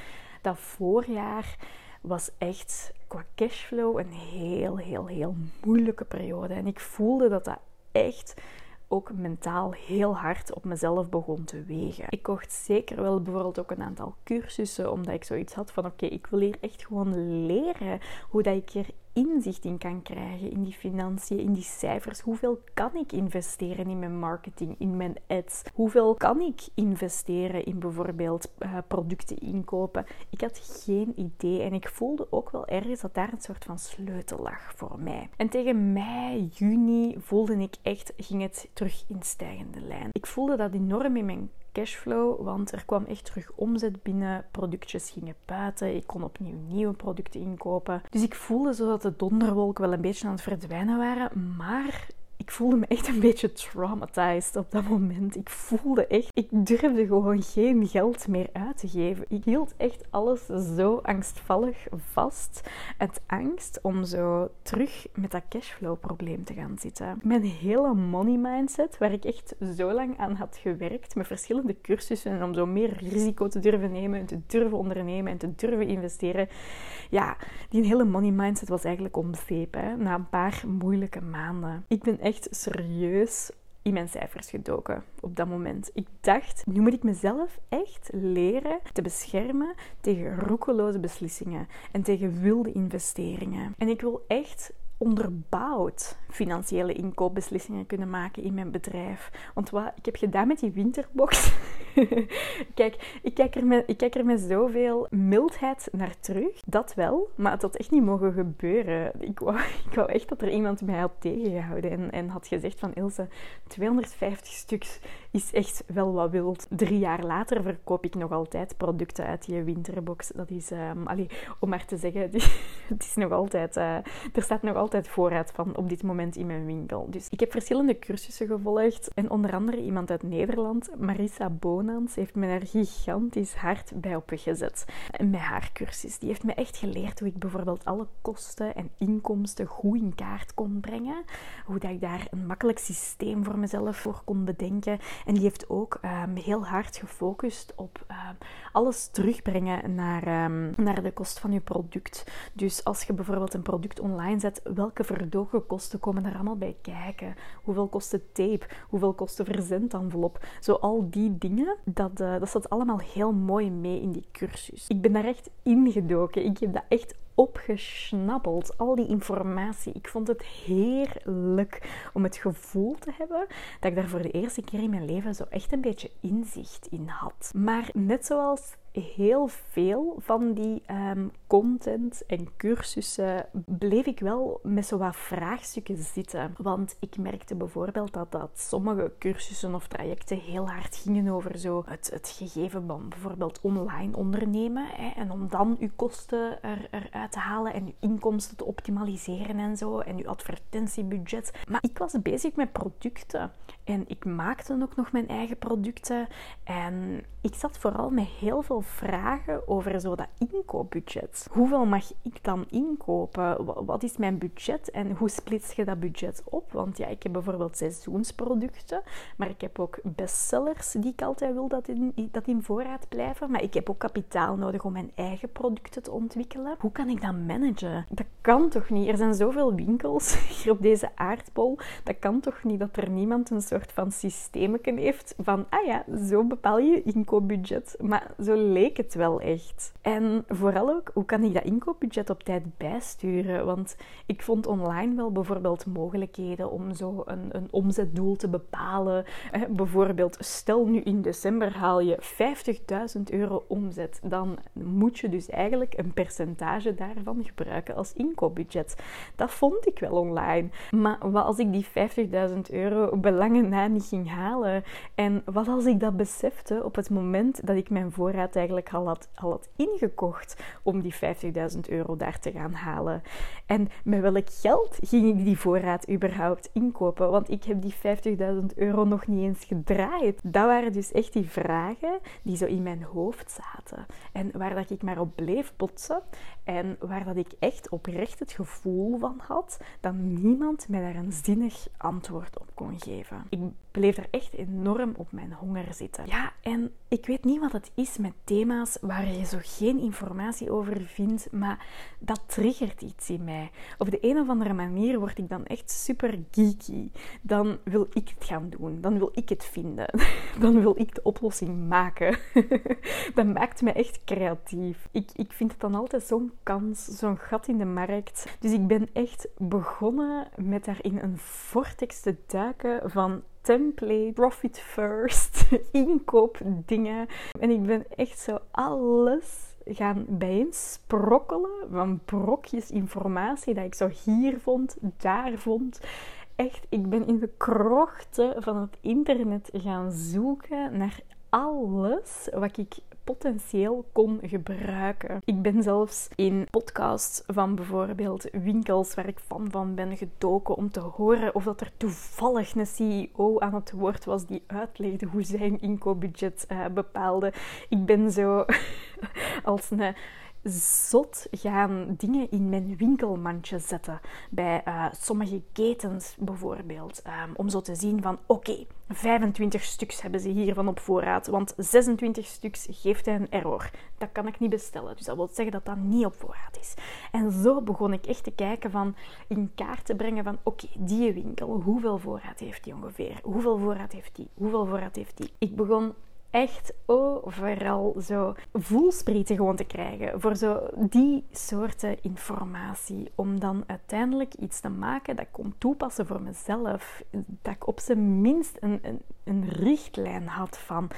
Dat 0.42 0.60
voorjaar 0.60 1.58
was 2.02 2.32
echt 2.38 2.94
qua 3.08 3.26
cashflow 3.36 4.00
een 4.00 4.12
heel, 4.12 4.78
heel, 4.78 5.08
heel 5.08 5.36
moeilijke 5.66 6.06
periode. 6.06 6.54
En 6.54 6.68
ik 6.68 6.80
voelde 6.80 7.30
dat 7.30 7.46
dat 7.46 7.60
echt 7.92 8.42
ook 8.94 9.12
mentaal 9.14 9.72
heel 9.72 10.18
hard 10.18 10.54
op 10.54 10.64
mezelf 10.64 11.10
begon 11.10 11.44
te 11.44 11.64
wegen. 11.64 12.06
Ik 12.10 12.24
kocht 12.24 12.52
zeker 12.52 13.02
wel 13.02 13.22
bijvoorbeeld 13.22 13.60
ook 13.60 13.72
een 13.72 13.84
aantal 13.84 14.16
cursussen, 14.24 14.92
omdat 14.92 15.14
ik 15.14 15.24
zoiets 15.24 15.54
had 15.54 15.72
van 15.72 15.86
oké, 15.86 16.06
ik 16.06 16.28
wil 16.28 16.40
hier 16.40 16.58
echt 16.62 16.86
gewoon 16.86 17.46
leren 17.46 18.00
hoe 18.30 18.44
dat 18.44 18.56
ik 18.56 18.70
er 18.70 18.90
inzicht 19.14 19.66
in 19.66 19.78
kan 19.78 20.02
krijgen 20.02 20.52
in 20.52 20.64
die 20.64 20.74
financiën, 20.74 21.40
in 21.40 21.54
die 21.54 21.64
cijfers. 21.64 22.22
Hoeveel 22.22 22.62
kan 22.74 22.96
ik 22.96 23.12
investeren 23.12 23.88
in 23.88 24.00
mijn 24.00 24.20
marketing, 24.20 24.76
in 24.78 24.98
mijn 24.98 25.16
ads? 25.28 25.62
Hoeveel 25.74 26.14
kan 26.14 26.42
ik 26.42 26.62
investeren 26.74 27.66
in 27.66 27.80
bijvoorbeeld 27.80 28.52
uh, 28.60 28.78
producten 28.88 29.38
inkopen? 29.38 30.06
Ik 30.30 30.42
had 30.42 30.82
geen 30.86 31.14
idee 31.20 31.62
en 31.62 31.74
ik 31.74 31.90
voelde 31.90 32.28
ook 32.30 32.50
wel 32.50 32.68
ergens 32.68 33.02
dat 33.02 33.14
daar 33.14 33.34
een 33.34 33.42
soort 33.42 33.64
van 33.64 33.80
sleutel 33.80 34.40
lag 34.40 34.74
voor 34.76 35.00
mij. 35.00 35.30
En 35.38 35.50
tegen 35.50 35.94
mei, 35.94 36.50
juni 36.54 37.16
voelde 37.20 37.58
ik 37.58 37.76
echt, 37.82 38.14
ging 38.18 38.42
het 38.42 38.70
terug 38.74 39.04
in 39.08 39.22
stijgende 39.22 39.82
lijn. 39.82 40.10
Ik 40.12 40.26
voelde 40.26 40.56
dat 40.56 40.74
enorm 40.74 41.16
in 41.18 41.26
mijn 41.26 41.50
cashflow, 41.74 42.44
want 42.44 42.72
er 42.72 42.86
kwam 42.86 43.06
echt 43.06 43.26
terug 43.26 43.52
omzet 43.56 44.04
binnen. 44.04 44.46
Productjes 44.52 45.10
gingen 45.10 45.36
buiten. 45.46 45.96
Ik 45.96 46.08
kon 46.08 46.24
opnieuw 46.24 46.58
nieuwe 46.68 46.94
producten 46.94 47.40
inkopen. 47.40 48.02
Dus 48.10 48.24
ik 48.24 48.36
voelde 48.36 48.74
zo 48.74 48.88
dat 48.88 49.02
de 49.02 49.16
donderwolken 49.16 49.84
wel 49.84 49.94
een 49.94 50.02
beetje 50.02 50.28
aan 50.28 50.34
het 50.34 50.42
verdwijnen 50.42 50.98
waren. 50.98 51.56
Maar 51.58 52.08
ik 52.44 52.52
voelde 52.52 52.76
me 52.76 52.86
echt 52.86 53.08
een 53.08 53.20
beetje 53.20 53.52
traumatized 53.52 54.56
op 54.56 54.72
dat 54.72 54.84
moment. 54.88 55.36
Ik 55.36 55.50
voelde 55.50 56.08
echt, 56.08 56.30
ik 56.34 56.48
durfde 56.52 57.06
gewoon 57.06 57.42
geen 57.42 57.88
geld 57.88 58.28
meer 58.28 58.50
uit 58.54 58.78
te 58.78 58.88
geven. 58.88 59.26
Ik 59.28 59.44
hield 59.44 59.74
echt 59.78 60.04
alles 60.10 60.46
zo 60.76 61.00
angstvallig 61.04 61.88
vast. 62.12 62.70
Het 62.98 63.22
angst 63.28 63.80
om 63.82 64.06
zo 64.06 64.50
terug 64.62 65.08
met 65.14 65.32
dat 65.32 65.42
cashflow 65.50 66.00
probleem 66.00 66.44
te 66.44 66.54
gaan 66.54 66.76
zitten. 66.80 67.20
Mijn 67.22 67.44
hele 67.44 67.94
money 67.94 68.38
mindset, 68.38 68.98
waar 68.98 69.12
ik 69.12 69.26
echt 69.26 69.56
zo 69.76 69.94
lang 69.94 70.18
aan 70.18 70.36
had 70.36 70.58
gewerkt, 70.62 71.16
met 71.16 71.28
verschillende 71.28 71.82
cursussen 71.82 72.44
om 72.44 72.54
zo 72.54 72.66
meer 72.66 72.98
risico 72.98 73.48
te 73.48 73.60
durven 73.60 73.92
nemen 73.92 74.20
en 74.20 74.26
te 74.26 74.40
durven 74.48 74.78
ondernemen 74.78 75.32
en 75.32 75.38
te 75.38 75.56
durven 75.56 75.88
investeren. 75.88 76.48
Ja, 77.10 77.38
die 77.70 77.86
hele 77.86 78.04
money 78.06 78.32
mindset 78.32 78.70
was 78.70 78.84
eigenlijk 78.84 79.18
om 79.18 79.32
zeep, 79.48 79.74
hè, 79.74 79.98
na 79.98 80.14
een 80.14 80.30
paar 80.30 80.64
moeilijke 80.68 81.22
maanden. 81.22 81.86
Ik 81.88 82.04
ben 82.04 82.20
echt 82.20 82.33
echt 82.34 82.48
serieus 82.52 83.52
in 83.82 83.94
mijn 83.94 84.10
cijfers 84.10 84.50
gedoken 84.50 85.04
op 85.20 85.36
dat 85.36 85.48
moment. 85.48 85.90
Ik 85.94 86.08
dacht, 86.22 86.64
nu 86.66 86.82
moet 86.82 86.94
ik 86.94 87.04
mezelf 87.04 87.60
echt 87.70 88.10
leren 88.12 88.80
te 88.94 89.02
beschermen 89.02 89.74
tegen 90.02 90.40
roekeloze 90.40 91.00
beslissingen 91.00 91.68
en 91.92 92.02
tegen 92.02 92.42
wilde 92.42 92.72
investeringen. 92.72 93.74
En 93.78 93.88
ik 93.88 94.02
wil 94.02 94.24
echt 94.28 94.74
onderbouwd 95.04 96.18
financiële 96.30 96.94
inkoopbeslissingen 96.94 97.86
kunnen 97.86 98.10
maken 98.10 98.44
in 98.44 98.54
mijn 98.54 98.72
bedrijf. 98.72 99.52
Want 99.54 99.70
wat 99.70 99.92
ik 99.96 100.06
heb 100.06 100.16
gedaan 100.16 100.48
met 100.48 100.60
die 100.60 100.72
winterbox. 100.72 101.54
Kijk, 102.74 103.20
ik 103.22 103.34
kijk, 103.34 103.56
er 103.56 103.66
met, 103.66 103.84
ik 103.88 103.98
kijk 103.98 104.16
er 104.16 104.26
met 104.26 104.40
zoveel 104.40 105.08
mildheid 105.10 105.88
naar 105.92 106.20
terug. 106.20 106.62
Dat 106.66 106.94
wel, 106.94 107.30
maar 107.36 107.52
het 107.52 107.62
had 107.62 107.76
echt 107.76 107.92
niet 107.92 108.04
mogen 108.04 108.34
gebeuren. 108.34 109.12
Ik 109.20 109.40
wou, 109.40 109.58
ik 109.90 109.94
wou 109.96 110.12
echt 110.12 110.30
dat 110.30 110.42
er 110.42 110.50
iemand 110.50 110.82
mij 110.82 111.00
had 111.00 111.12
tegengehouden 111.20 111.92
en, 111.92 112.12
en 112.12 112.30
had 112.30 112.48
gezegd 112.48 112.80
van 112.80 112.94
Ilse, 112.94 113.28
250 113.68 114.54
stuks 114.54 115.00
is 115.32 115.54
echt 115.54 115.84
wel 115.88 116.14
wat 116.14 116.32
wild. 116.32 116.66
Drie 116.70 117.00
jaar 117.00 117.24
later 117.24 117.64
verkoop 117.64 118.06
ik 118.06 118.16
nog 118.16 118.32
altijd 118.32 118.78
producten 118.78 119.26
uit 119.26 119.46
die 119.46 119.64
winterbox. 119.64 120.32
Dat 120.36 120.50
is, 120.50 120.72
um, 120.72 121.06
om 121.60 121.70
maar 121.70 121.86
te 121.86 121.98
zeggen, 121.98 122.22
het 122.94 123.04
is 123.04 123.16
nog 123.16 123.32
altijd, 123.32 123.78
uh, 123.78 123.96
er 124.34 124.42
staat 124.42 124.62
nog 124.62 124.76
altijd 124.76 124.93
voorraad 125.02 125.52
van 125.52 125.76
op 125.76 125.90
dit 125.90 126.04
moment 126.04 126.36
in 126.36 126.46
mijn 126.46 126.66
winkel. 126.66 127.08
Dus 127.10 127.28
ik 127.30 127.40
heb 127.40 127.52
verschillende 127.52 128.00
cursussen 128.00 128.48
gevolgd 128.48 129.10
en 129.14 129.30
onder 129.30 129.54
andere 129.54 129.82
iemand 129.82 130.12
uit 130.12 130.24
Nederland, 130.24 130.90
Marissa 131.00 131.50
Bonans, 131.50 132.16
heeft 132.16 132.36
me 132.36 132.48
daar 132.48 132.68
gigantisch 132.68 133.54
hard 133.54 133.92
bij 133.96 134.16
op 134.16 134.32
gezet. 134.36 134.86
Met 135.20 135.40
haar 135.40 135.70
cursus. 135.74 136.20
Die 136.20 136.30
heeft 136.30 136.44
me 136.44 136.54
echt 136.54 136.78
geleerd 136.78 137.20
hoe 137.20 137.28
ik 137.28 137.38
bijvoorbeeld 137.38 137.86
alle 137.86 138.08
kosten 138.22 138.76
en 138.76 138.90
inkomsten 138.98 139.66
goed 139.66 140.00
in 140.00 140.16
kaart 140.16 140.54
kon 140.54 140.80
brengen. 140.80 141.24
Hoe 141.66 141.80
dat 141.80 141.92
ik 141.92 142.02
daar 142.02 142.28
een 142.32 142.46
makkelijk 142.46 142.80
systeem 142.80 143.44
voor 143.44 143.58
mezelf 143.60 143.98
voor 143.98 144.22
kon 144.26 144.46
bedenken. 144.46 145.00
En 145.26 145.34
die 145.34 145.44
heeft 145.44 145.70
ook 145.70 146.00
um, 146.02 146.36
heel 146.36 146.66
hard 146.66 146.98
gefocust 146.98 147.74
op 147.76 148.06
um, 148.08 148.38
alles 148.72 149.08
terugbrengen 149.08 149.96
naar, 149.96 150.46
um, 150.46 150.74
naar 150.76 151.04
de 151.04 151.12
kost 151.12 151.40
van 151.40 151.52
je 151.52 151.60
product. 151.60 152.24
Dus 152.54 152.84
als 152.84 153.04
je 153.04 153.14
bijvoorbeeld 153.14 153.54
een 153.54 153.62
product 153.62 154.00
online 154.00 154.40
zet, 154.40 154.62
welke 154.84 155.04
verdogen 155.04 155.66
kosten 155.66 156.00
komen 156.00 156.24
daar 156.24 156.34
allemaal 156.34 156.58
bij 156.58 156.76
kijken? 156.82 157.36
Hoeveel 157.64 157.88
kost 157.88 158.10
tape? 158.32 158.66
Hoeveel 158.90 159.14
kost 159.14 159.38
de 159.38 159.46
verzendenvelop? 159.46 160.46
Zo 160.60 160.74
al 160.74 161.08
die 161.10 161.38
dingen, 161.38 161.78
dat, 161.86 162.22
uh, 162.22 162.40
dat 162.40 162.48
staat 162.48 162.70
allemaal 162.70 163.00
heel 163.00 163.34
mooi 163.34 163.72
mee 163.72 164.02
in 164.02 164.12
die 164.12 164.28
cursus. 164.32 164.88
Ik 164.88 165.02
ben 165.02 165.14
daar 165.14 165.26
echt 165.26 165.50
ingedoken. 165.64 166.46
Ik 166.46 166.58
heb 166.58 166.74
dat 166.74 166.84
echt 166.88 167.16
opgesnappeld. 167.36 168.78
Al 168.78 168.96
die 168.96 169.08
informatie. 169.08 169.94
Ik 169.94 170.08
vond 170.08 170.28
het 170.28 170.44
heerlijk 170.44 172.04
om 172.14 172.24
het 172.24 172.36
gevoel 172.36 172.96
te 173.00 173.12
hebben 173.18 173.46
dat 173.80 173.90
ik 173.92 173.96
daar 173.96 174.10
voor 174.10 174.22
de 174.22 174.32
eerste 174.32 174.62
keer 174.62 174.84
in 174.84 174.90
mijn 174.90 175.06
leven 175.06 175.36
zo 175.36 175.44
echt 175.50 175.72
een 175.72 175.82
beetje 175.82 176.12
inzicht 176.20 176.88
in 176.88 177.08
had. 177.08 177.52
Maar 177.56 177.90
net 177.94 178.26
zoals 178.26 178.76
heel 178.94 179.48
veel 179.48 180.16
van 180.20 180.54
die 180.54 180.84
um, 181.12 181.32
content 181.48 182.26
en 182.26 182.48
cursussen 182.58 183.46
bleef 183.66 184.06
ik 184.06 184.20
wel 184.20 184.60
met 184.64 184.86
zo 184.86 184.98
wat 184.98 185.16
vraagstukken 185.16 185.98
zitten. 185.98 186.56
Want 186.58 186.96
ik 187.00 187.18
merkte 187.18 187.56
bijvoorbeeld 187.56 188.14
dat, 188.14 188.32
dat 188.32 188.50
sommige 188.54 189.14
cursussen 189.20 189.76
of 189.76 189.88
trajecten 189.88 190.38
heel 190.38 190.70
hard 190.70 190.96
gingen 190.96 191.34
over 191.34 191.58
zo 191.58 191.84
het, 191.86 192.10
het 192.14 192.36
gegeven 192.38 192.88
van 192.88 193.10
bijvoorbeeld 193.10 193.62
online 193.62 194.18
ondernemen. 194.18 194.86
Hè, 194.86 195.10
en 195.22 195.32
om 195.32 195.48
dan 195.50 195.78
uw 195.80 195.92
kosten 195.96 196.64
er, 196.64 196.88
eruit 196.92 197.32
te 197.32 197.40
halen 197.40 197.74
en 197.74 197.86
uw 197.86 197.94
inkomsten 198.00 198.58
te 198.58 198.66
optimaliseren 198.66 199.60
en 199.60 199.78
zo. 199.78 200.00
En 200.00 200.18
uw 200.18 200.28
advertentiebudget. 200.28 201.52
Maar 201.70 201.84
ik 201.84 201.98
was 201.98 202.22
bezig 202.22 202.56
met 202.56 202.72
producten. 202.72 203.52
En 203.84 204.04
ik 204.08 204.26
maakte 204.26 204.78
ook 204.82 204.96
nog 204.96 205.12
mijn 205.12 205.28
eigen 205.28 205.58
producten. 205.58 206.28
En 206.64 207.24
ik 207.42 207.56
zat 207.56 207.78
vooral 207.78 208.10
met 208.10 208.26
heel 208.26 208.62
veel 208.62 208.82
vragen 208.82 209.68
over 209.68 210.00
zo 210.00 210.16
dat 210.16 210.28
inkoopbudget. 210.52 211.48
Hoeveel 211.52 211.86
mag 211.86 212.12
ik 212.22 212.44
dan 212.44 212.66
inkopen? 212.70 213.86
Wat 213.86 214.04
is 214.04 214.18
mijn 214.18 214.38
budget 214.38 214.92
en 214.92 215.12
hoe 215.12 215.30
splits 215.30 215.74
je 215.74 215.86
dat 215.86 216.00
budget 216.00 216.44
op? 216.46 216.72
Want 216.72 216.98
ja, 216.98 217.08
ik 217.08 217.24
heb 217.24 217.32
bijvoorbeeld 217.32 217.78
seizoensproducten, 217.78 219.02
maar 219.38 219.50
ik 219.50 219.62
heb 219.62 219.80
ook 219.80 220.00
bestsellers 220.04 220.92
die 220.92 221.12
ik 221.12 221.22
altijd 221.22 221.54
wil 221.54 221.68
dat 221.68 221.88
in, 221.88 222.14
dat 222.32 222.48
in 222.48 222.64
voorraad 222.64 223.10
blijven. 223.10 223.52
Maar 223.52 223.64
ik 223.64 223.74
heb 223.74 223.90
ook 223.90 224.00
kapitaal 224.00 224.56
nodig 224.56 224.84
om 224.84 224.92
mijn 224.92 225.12
eigen 225.16 225.52
producten 225.52 226.04
te 226.04 226.12
ontwikkelen. 226.12 226.76
Hoe 226.80 226.92
kan 226.92 227.10
ik 227.10 227.22
dat 227.22 227.36
managen? 227.48 228.06
Dat 228.10 228.28
kan 228.42 228.70
toch 228.70 228.90
niet? 228.90 229.08
Er 229.08 229.18
zijn 229.18 229.34
zoveel 229.34 229.74
winkels 229.76 230.38
hier 230.64 230.72
op 230.72 230.82
deze 230.82 231.10
aardbol. 231.16 231.78
Dat 232.04 232.20
kan 232.20 232.40
toch 232.40 232.64
niet 232.64 232.80
dat 232.80 232.98
er 232.98 233.10
niemand 233.10 233.50
een 233.50 233.62
soort 233.74 233.92
van 233.92 234.12
systeemken 234.12 234.98
heeft 234.98 235.36
van, 235.38 235.66
ah 235.70 235.86
ja, 235.86 236.06
zo 236.28 236.44
bepaal 236.44 236.80
je 236.80 237.04
inkoopbudget. 237.04 237.96
Maar 238.02 238.32
zo 238.44 238.54
leek 238.56 238.98
het 238.98 239.14
wel 239.14 239.42
echt. 239.42 239.94
En 240.02 240.44
vooral 240.48 240.90
ook, 240.90 241.12
hoe 241.14 241.26
kan 241.26 241.44
ik 241.44 241.54
dat 241.54 241.64
inkoopbudget 241.64 242.30
op 242.30 242.44
tijd 242.44 242.78
bijsturen? 242.78 243.66
Want 243.66 243.96
ik 244.26 244.42
vond 244.42 244.68
online 244.68 245.16
wel 245.16 245.32
bijvoorbeeld 245.32 245.86
mogelijkheden 245.86 246.72
om 246.72 246.94
zo 246.94 247.22
een, 247.26 247.48
een 247.50 247.68
omzetdoel 247.72 248.36
te 248.36 248.50
bepalen. 248.50 249.26
bijvoorbeeld, 249.70 250.38
stel 250.40 250.86
nu 250.88 251.00
in 251.00 251.22
december 251.22 251.78
haal 251.78 252.00
je 252.00 252.18
50.000 253.18 253.22
euro 253.30 253.64
omzet. 253.68 254.20
Dan 254.24 254.58
moet 254.74 255.20
je 255.20 255.30
dus 255.30 255.50
eigenlijk 255.50 255.94
een 255.98 256.14
percentage 256.14 256.96
daarvan 256.96 257.44
gebruiken 257.44 257.96
als 257.96 258.14
inkoopbudget. 258.14 258.96
Dat 259.36 259.52
vond 259.52 259.88
ik 259.88 260.00
wel 260.00 260.12
online. 260.12 260.70
Maar 260.92 261.18
wat 261.32 261.46
als 261.46 261.58
ik 261.58 261.72
die 261.72 261.86
50.000 262.50 262.60
euro 262.72 263.18
belangen 263.18 263.63
niet 263.90 264.06
ging 264.06 264.30
halen? 264.30 264.84
En 265.16 265.42
wat 265.46 265.68
als 265.68 265.86
ik 265.86 266.00
dat 266.00 266.18
besefte 266.18 266.84
op 266.84 266.96
het 266.96 267.10
moment 267.10 267.68
dat 267.68 267.76
ik 267.76 267.90
mijn 267.90 268.12
voorraad 268.12 268.56
eigenlijk 268.56 268.94
al 268.94 269.08
had, 269.08 269.30
al 269.36 269.50
had 269.50 269.70
ingekocht 269.76 270.64
om 270.84 271.02
die 271.02 271.14
50.000 271.14 271.80
euro 271.90 272.16
daar 272.16 272.40
te 272.40 272.52
gaan 272.52 272.74
halen? 272.74 273.22
En 273.66 273.90
met 274.04 274.22
welk 274.22 274.50
geld 274.50 274.98
ging 275.02 275.40
ik 275.40 275.46
die 275.46 275.58
voorraad 275.58 276.10
überhaupt 276.10 276.70
inkopen? 276.74 277.32
Want 277.32 277.50
ik 277.50 277.64
heb 277.64 277.82
die 277.82 277.96
50.000 278.38 278.66
euro 278.76 279.04
nog 279.04 279.28
niet 279.28 279.44
eens 279.44 279.66
gedraaid. 279.66 280.40
Dat 280.44 280.66
waren 280.66 280.94
dus 280.94 281.12
echt 281.12 281.34
die 281.34 281.50
vragen 281.50 282.20
die 282.44 282.58
zo 282.58 282.66
in 282.66 282.84
mijn 282.84 283.04
hoofd 283.04 283.52
zaten. 283.52 284.06
En 284.32 284.52
waar 284.58 284.76
dat 284.76 284.90
ik 284.90 285.04
maar 285.04 285.20
op 285.20 285.36
bleef 285.36 285.74
botsen. 285.78 286.22
En 286.64 286.98
waar 287.00 287.24
dat 287.24 287.36
ik 287.36 287.52
echt 287.60 287.90
oprecht 287.90 288.40
het 288.40 288.52
gevoel 288.52 289.18
van 289.18 289.42
had 289.48 289.80
dat 290.00 290.14
niemand 290.14 290.90
mij 290.90 291.00
daar 291.02 291.16
een 291.16 291.32
zinnig 291.32 291.88
antwoord 291.98 292.60
op 292.60 292.70
kon 292.74 293.00
geven. 293.00 293.46
Ik 293.50 293.60
bleef 293.94 294.18
er 294.18 294.28
echt 294.32 294.54
enorm 294.54 295.14
op 295.18 295.32
mijn 295.32 295.54
honger 295.54 295.94
zitten. 295.94 296.28
Ja, 296.28 296.54
en 296.62 296.92
ik 297.08 297.26
weet 297.26 297.44
niet 297.44 297.60
wat 297.60 297.72
het 297.72 297.92
is 297.94 298.18
met 298.18 298.34
thema's 298.44 298.98
waar 299.02 299.28
je 299.28 299.46
zo 299.46 299.58
geen 299.62 300.00
informatie 300.00 300.72
over 300.72 301.02
vindt, 301.02 301.52
maar 301.52 301.86
dat 302.20 302.42
triggert 302.46 303.02
iets 303.02 303.30
in 303.30 303.44
mij. 303.44 303.72
Op 303.98 304.12
de 304.12 304.18
een 304.22 304.38
of 304.38 304.50
andere 304.50 304.74
manier 304.74 305.20
word 305.20 305.38
ik 305.38 305.50
dan 305.50 305.66
echt 305.66 305.92
super 305.92 306.40
geeky. 306.52 307.10
Dan 307.42 307.78
wil 307.84 308.08
ik 308.14 308.30
het 308.36 308.44
gaan 308.48 308.70
doen. 308.70 309.02
Dan 309.02 309.18
wil 309.18 309.32
ik 309.34 309.50
het 309.50 309.66
vinden. 309.66 310.08
Dan 310.60 310.82
wil 310.82 311.00
ik 311.00 311.16
de 311.16 311.24
oplossing 311.24 311.88
maken. 311.88 312.38
dat 313.36 313.46
maakt 313.46 313.82
me 313.82 313.92
echt 313.92 314.24
creatief. 314.26 315.08
Ik, 315.12 315.30
ik 315.36 315.54
vind 315.54 315.72
het 315.72 315.82
dan 315.82 315.96
altijd 315.96 316.24
zo'n 316.24 316.52
kans, 316.64 317.06
zo'n 317.06 317.38
gat 317.38 317.68
in 317.68 317.78
de 317.78 317.86
markt. 317.86 318.58
Dus 318.60 318.72
ik 318.72 318.88
ben 318.88 319.10
echt 319.14 319.48
begonnen 319.58 320.48
met 320.56 320.86
daarin 320.86 321.20
een 321.20 321.38
vortex 321.38 322.20
te 322.22 322.36
duiken 322.48 323.12
van 323.12 323.44
template, 323.64 324.32
profit 324.34 324.80
first, 324.80 325.66
inkoopdingen. 325.92 327.28
En 327.60 327.70
ik 327.70 327.84
ben 327.84 328.06
echt 328.16 328.40
zo 328.40 328.60
alles 328.72 329.76
gaan 329.86 330.26
bijeensprokkelen 330.28 331.88
van 331.92 332.20
brokjes 332.26 332.92
informatie 332.92 333.74
dat 333.74 333.86
ik 333.86 333.96
zo 333.96 334.10
hier 334.24 334.60
vond, 334.60 334.98
daar 335.18 335.58
vond. 335.58 336.00
Echt, 336.56 336.86
ik 336.90 337.10
ben 337.10 337.28
in 337.28 337.40
de 337.40 337.50
krochten 337.58 338.64
van 338.64 338.78
het 338.78 338.98
internet 339.02 339.70
gaan 339.74 340.12
zoeken 340.12 340.98
naar 340.98 341.20
alles 341.50 342.50
wat 342.54 342.78
ik 342.78 342.96
potentieel 343.24 344.06
kon 344.12 344.40
gebruiken. 344.42 345.42
Ik 345.46 345.62
ben 345.62 345.84
zelfs 345.84 346.28
in 346.36 346.68
podcasts 346.72 347.44
van 347.48 347.76
bijvoorbeeld 347.76 348.48
winkels 348.52 349.14
waar 349.14 349.28
ik 349.28 349.40
fan 349.40 349.68
van 349.72 349.96
ben 349.96 350.18
gedoken 350.18 350.76
om 350.76 350.92
te 350.92 351.00
horen 351.00 351.56
of 351.56 351.64
dat 351.64 351.82
er 351.82 351.92
toevallig 351.98 352.76
een 352.76 352.88
CEO 352.88 353.60
aan 353.60 353.74
het 353.74 353.92
woord 353.92 354.26
was 354.26 354.46
die 354.46 354.64
uitlegde 354.68 355.26
hoe 355.26 355.44
zijn 355.44 355.82
inkoopbudget 355.82 356.66
uh, 356.72 356.86
bepaalde. 356.94 357.54
Ik 357.90 358.06
ben 358.06 358.32
zo 358.32 358.66
als 359.64 359.92
een 359.92 360.16
zot 360.64 361.48
gaan 361.52 362.14
dingen 362.18 362.52
in 362.52 362.70
mijn 362.70 362.96
winkelmandje 362.98 363.80
zetten. 363.80 364.20
Bij 364.50 364.82
uh, 364.88 365.06
sommige 365.12 365.62
ketens 365.72 366.36
bijvoorbeeld. 366.40 367.22
Um, 367.28 367.54
om 367.56 367.70
zo 367.70 367.82
te 367.82 367.96
zien 367.96 368.22
van 368.22 368.40
oké, 368.46 368.72
okay, 368.72 368.88
25 369.10 369.84
stuks 369.84 370.22
hebben 370.22 370.40
ze 370.40 370.50
hiervan 370.50 370.88
op 370.88 371.00
voorraad. 371.00 371.48
Want 371.48 371.74
26 371.78 372.46
stuks 372.46 372.88
geeft 372.92 373.28
een 373.28 373.52
error. 373.52 373.90
Dat 374.18 374.30
kan 374.32 374.48
ik 374.48 374.60
niet 374.60 374.70
bestellen. 374.70 375.16
Dus 375.16 375.26
dat 375.26 375.36
wil 375.36 375.50
zeggen 375.52 375.72
dat 375.72 375.86
dat 375.86 375.98
niet 375.98 376.26
op 376.26 376.36
voorraad 376.36 376.78
is. 376.80 376.94
En 377.32 377.52
zo 377.52 377.82
begon 377.82 378.14
ik 378.14 378.26
echt 378.26 378.44
te 378.44 378.52
kijken 378.52 378.92
van 378.92 379.16
in 379.48 379.72
kaart 379.76 380.06
te 380.06 380.16
brengen 380.16 380.44
van 380.44 380.58
oké, 380.64 380.88
die 380.98 381.34
winkel, 381.34 381.82
hoeveel 381.82 382.18
voorraad 382.18 382.60
heeft 382.60 382.84
die 382.84 382.94
ongeveer? 382.94 383.40
Hoeveel 383.44 383.78
voorraad 383.78 384.12
heeft 384.12 384.36
die? 384.36 384.48
Hoeveel 384.54 384.86
voorraad 384.86 385.16
heeft 385.16 385.38
die? 385.38 385.52
Ik 385.58 385.76
begon 385.76 386.14
echt 386.54 386.94
overal 387.06 388.16
zo 388.22 388.56
voelsprieten 388.74 389.56
gewoon 389.56 389.76
te 389.76 389.84
krijgen 389.84 390.42
voor 390.42 390.56
zo 390.56 390.88
die 390.96 391.46
soorten 391.52 392.18
informatie. 392.22 393.32
Om 393.36 393.60
dan 393.60 393.84
uiteindelijk 393.88 394.54
iets 394.54 394.80
te 394.80 394.90
maken 394.90 395.36
dat 395.36 395.46
kon 395.52 395.74
toepassen 395.78 396.28
voor 396.28 396.42
mezelf. 396.42 397.24
Dat 397.62 397.74
ik 397.74 397.88
op 397.88 398.00
zijn 398.00 398.42
minst 398.42 398.78
een, 398.80 399.00
een, 399.02 399.22
een 399.44 399.70
richtlijn 399.70 400.48
had 400.48 400.78
van 400.78 401.10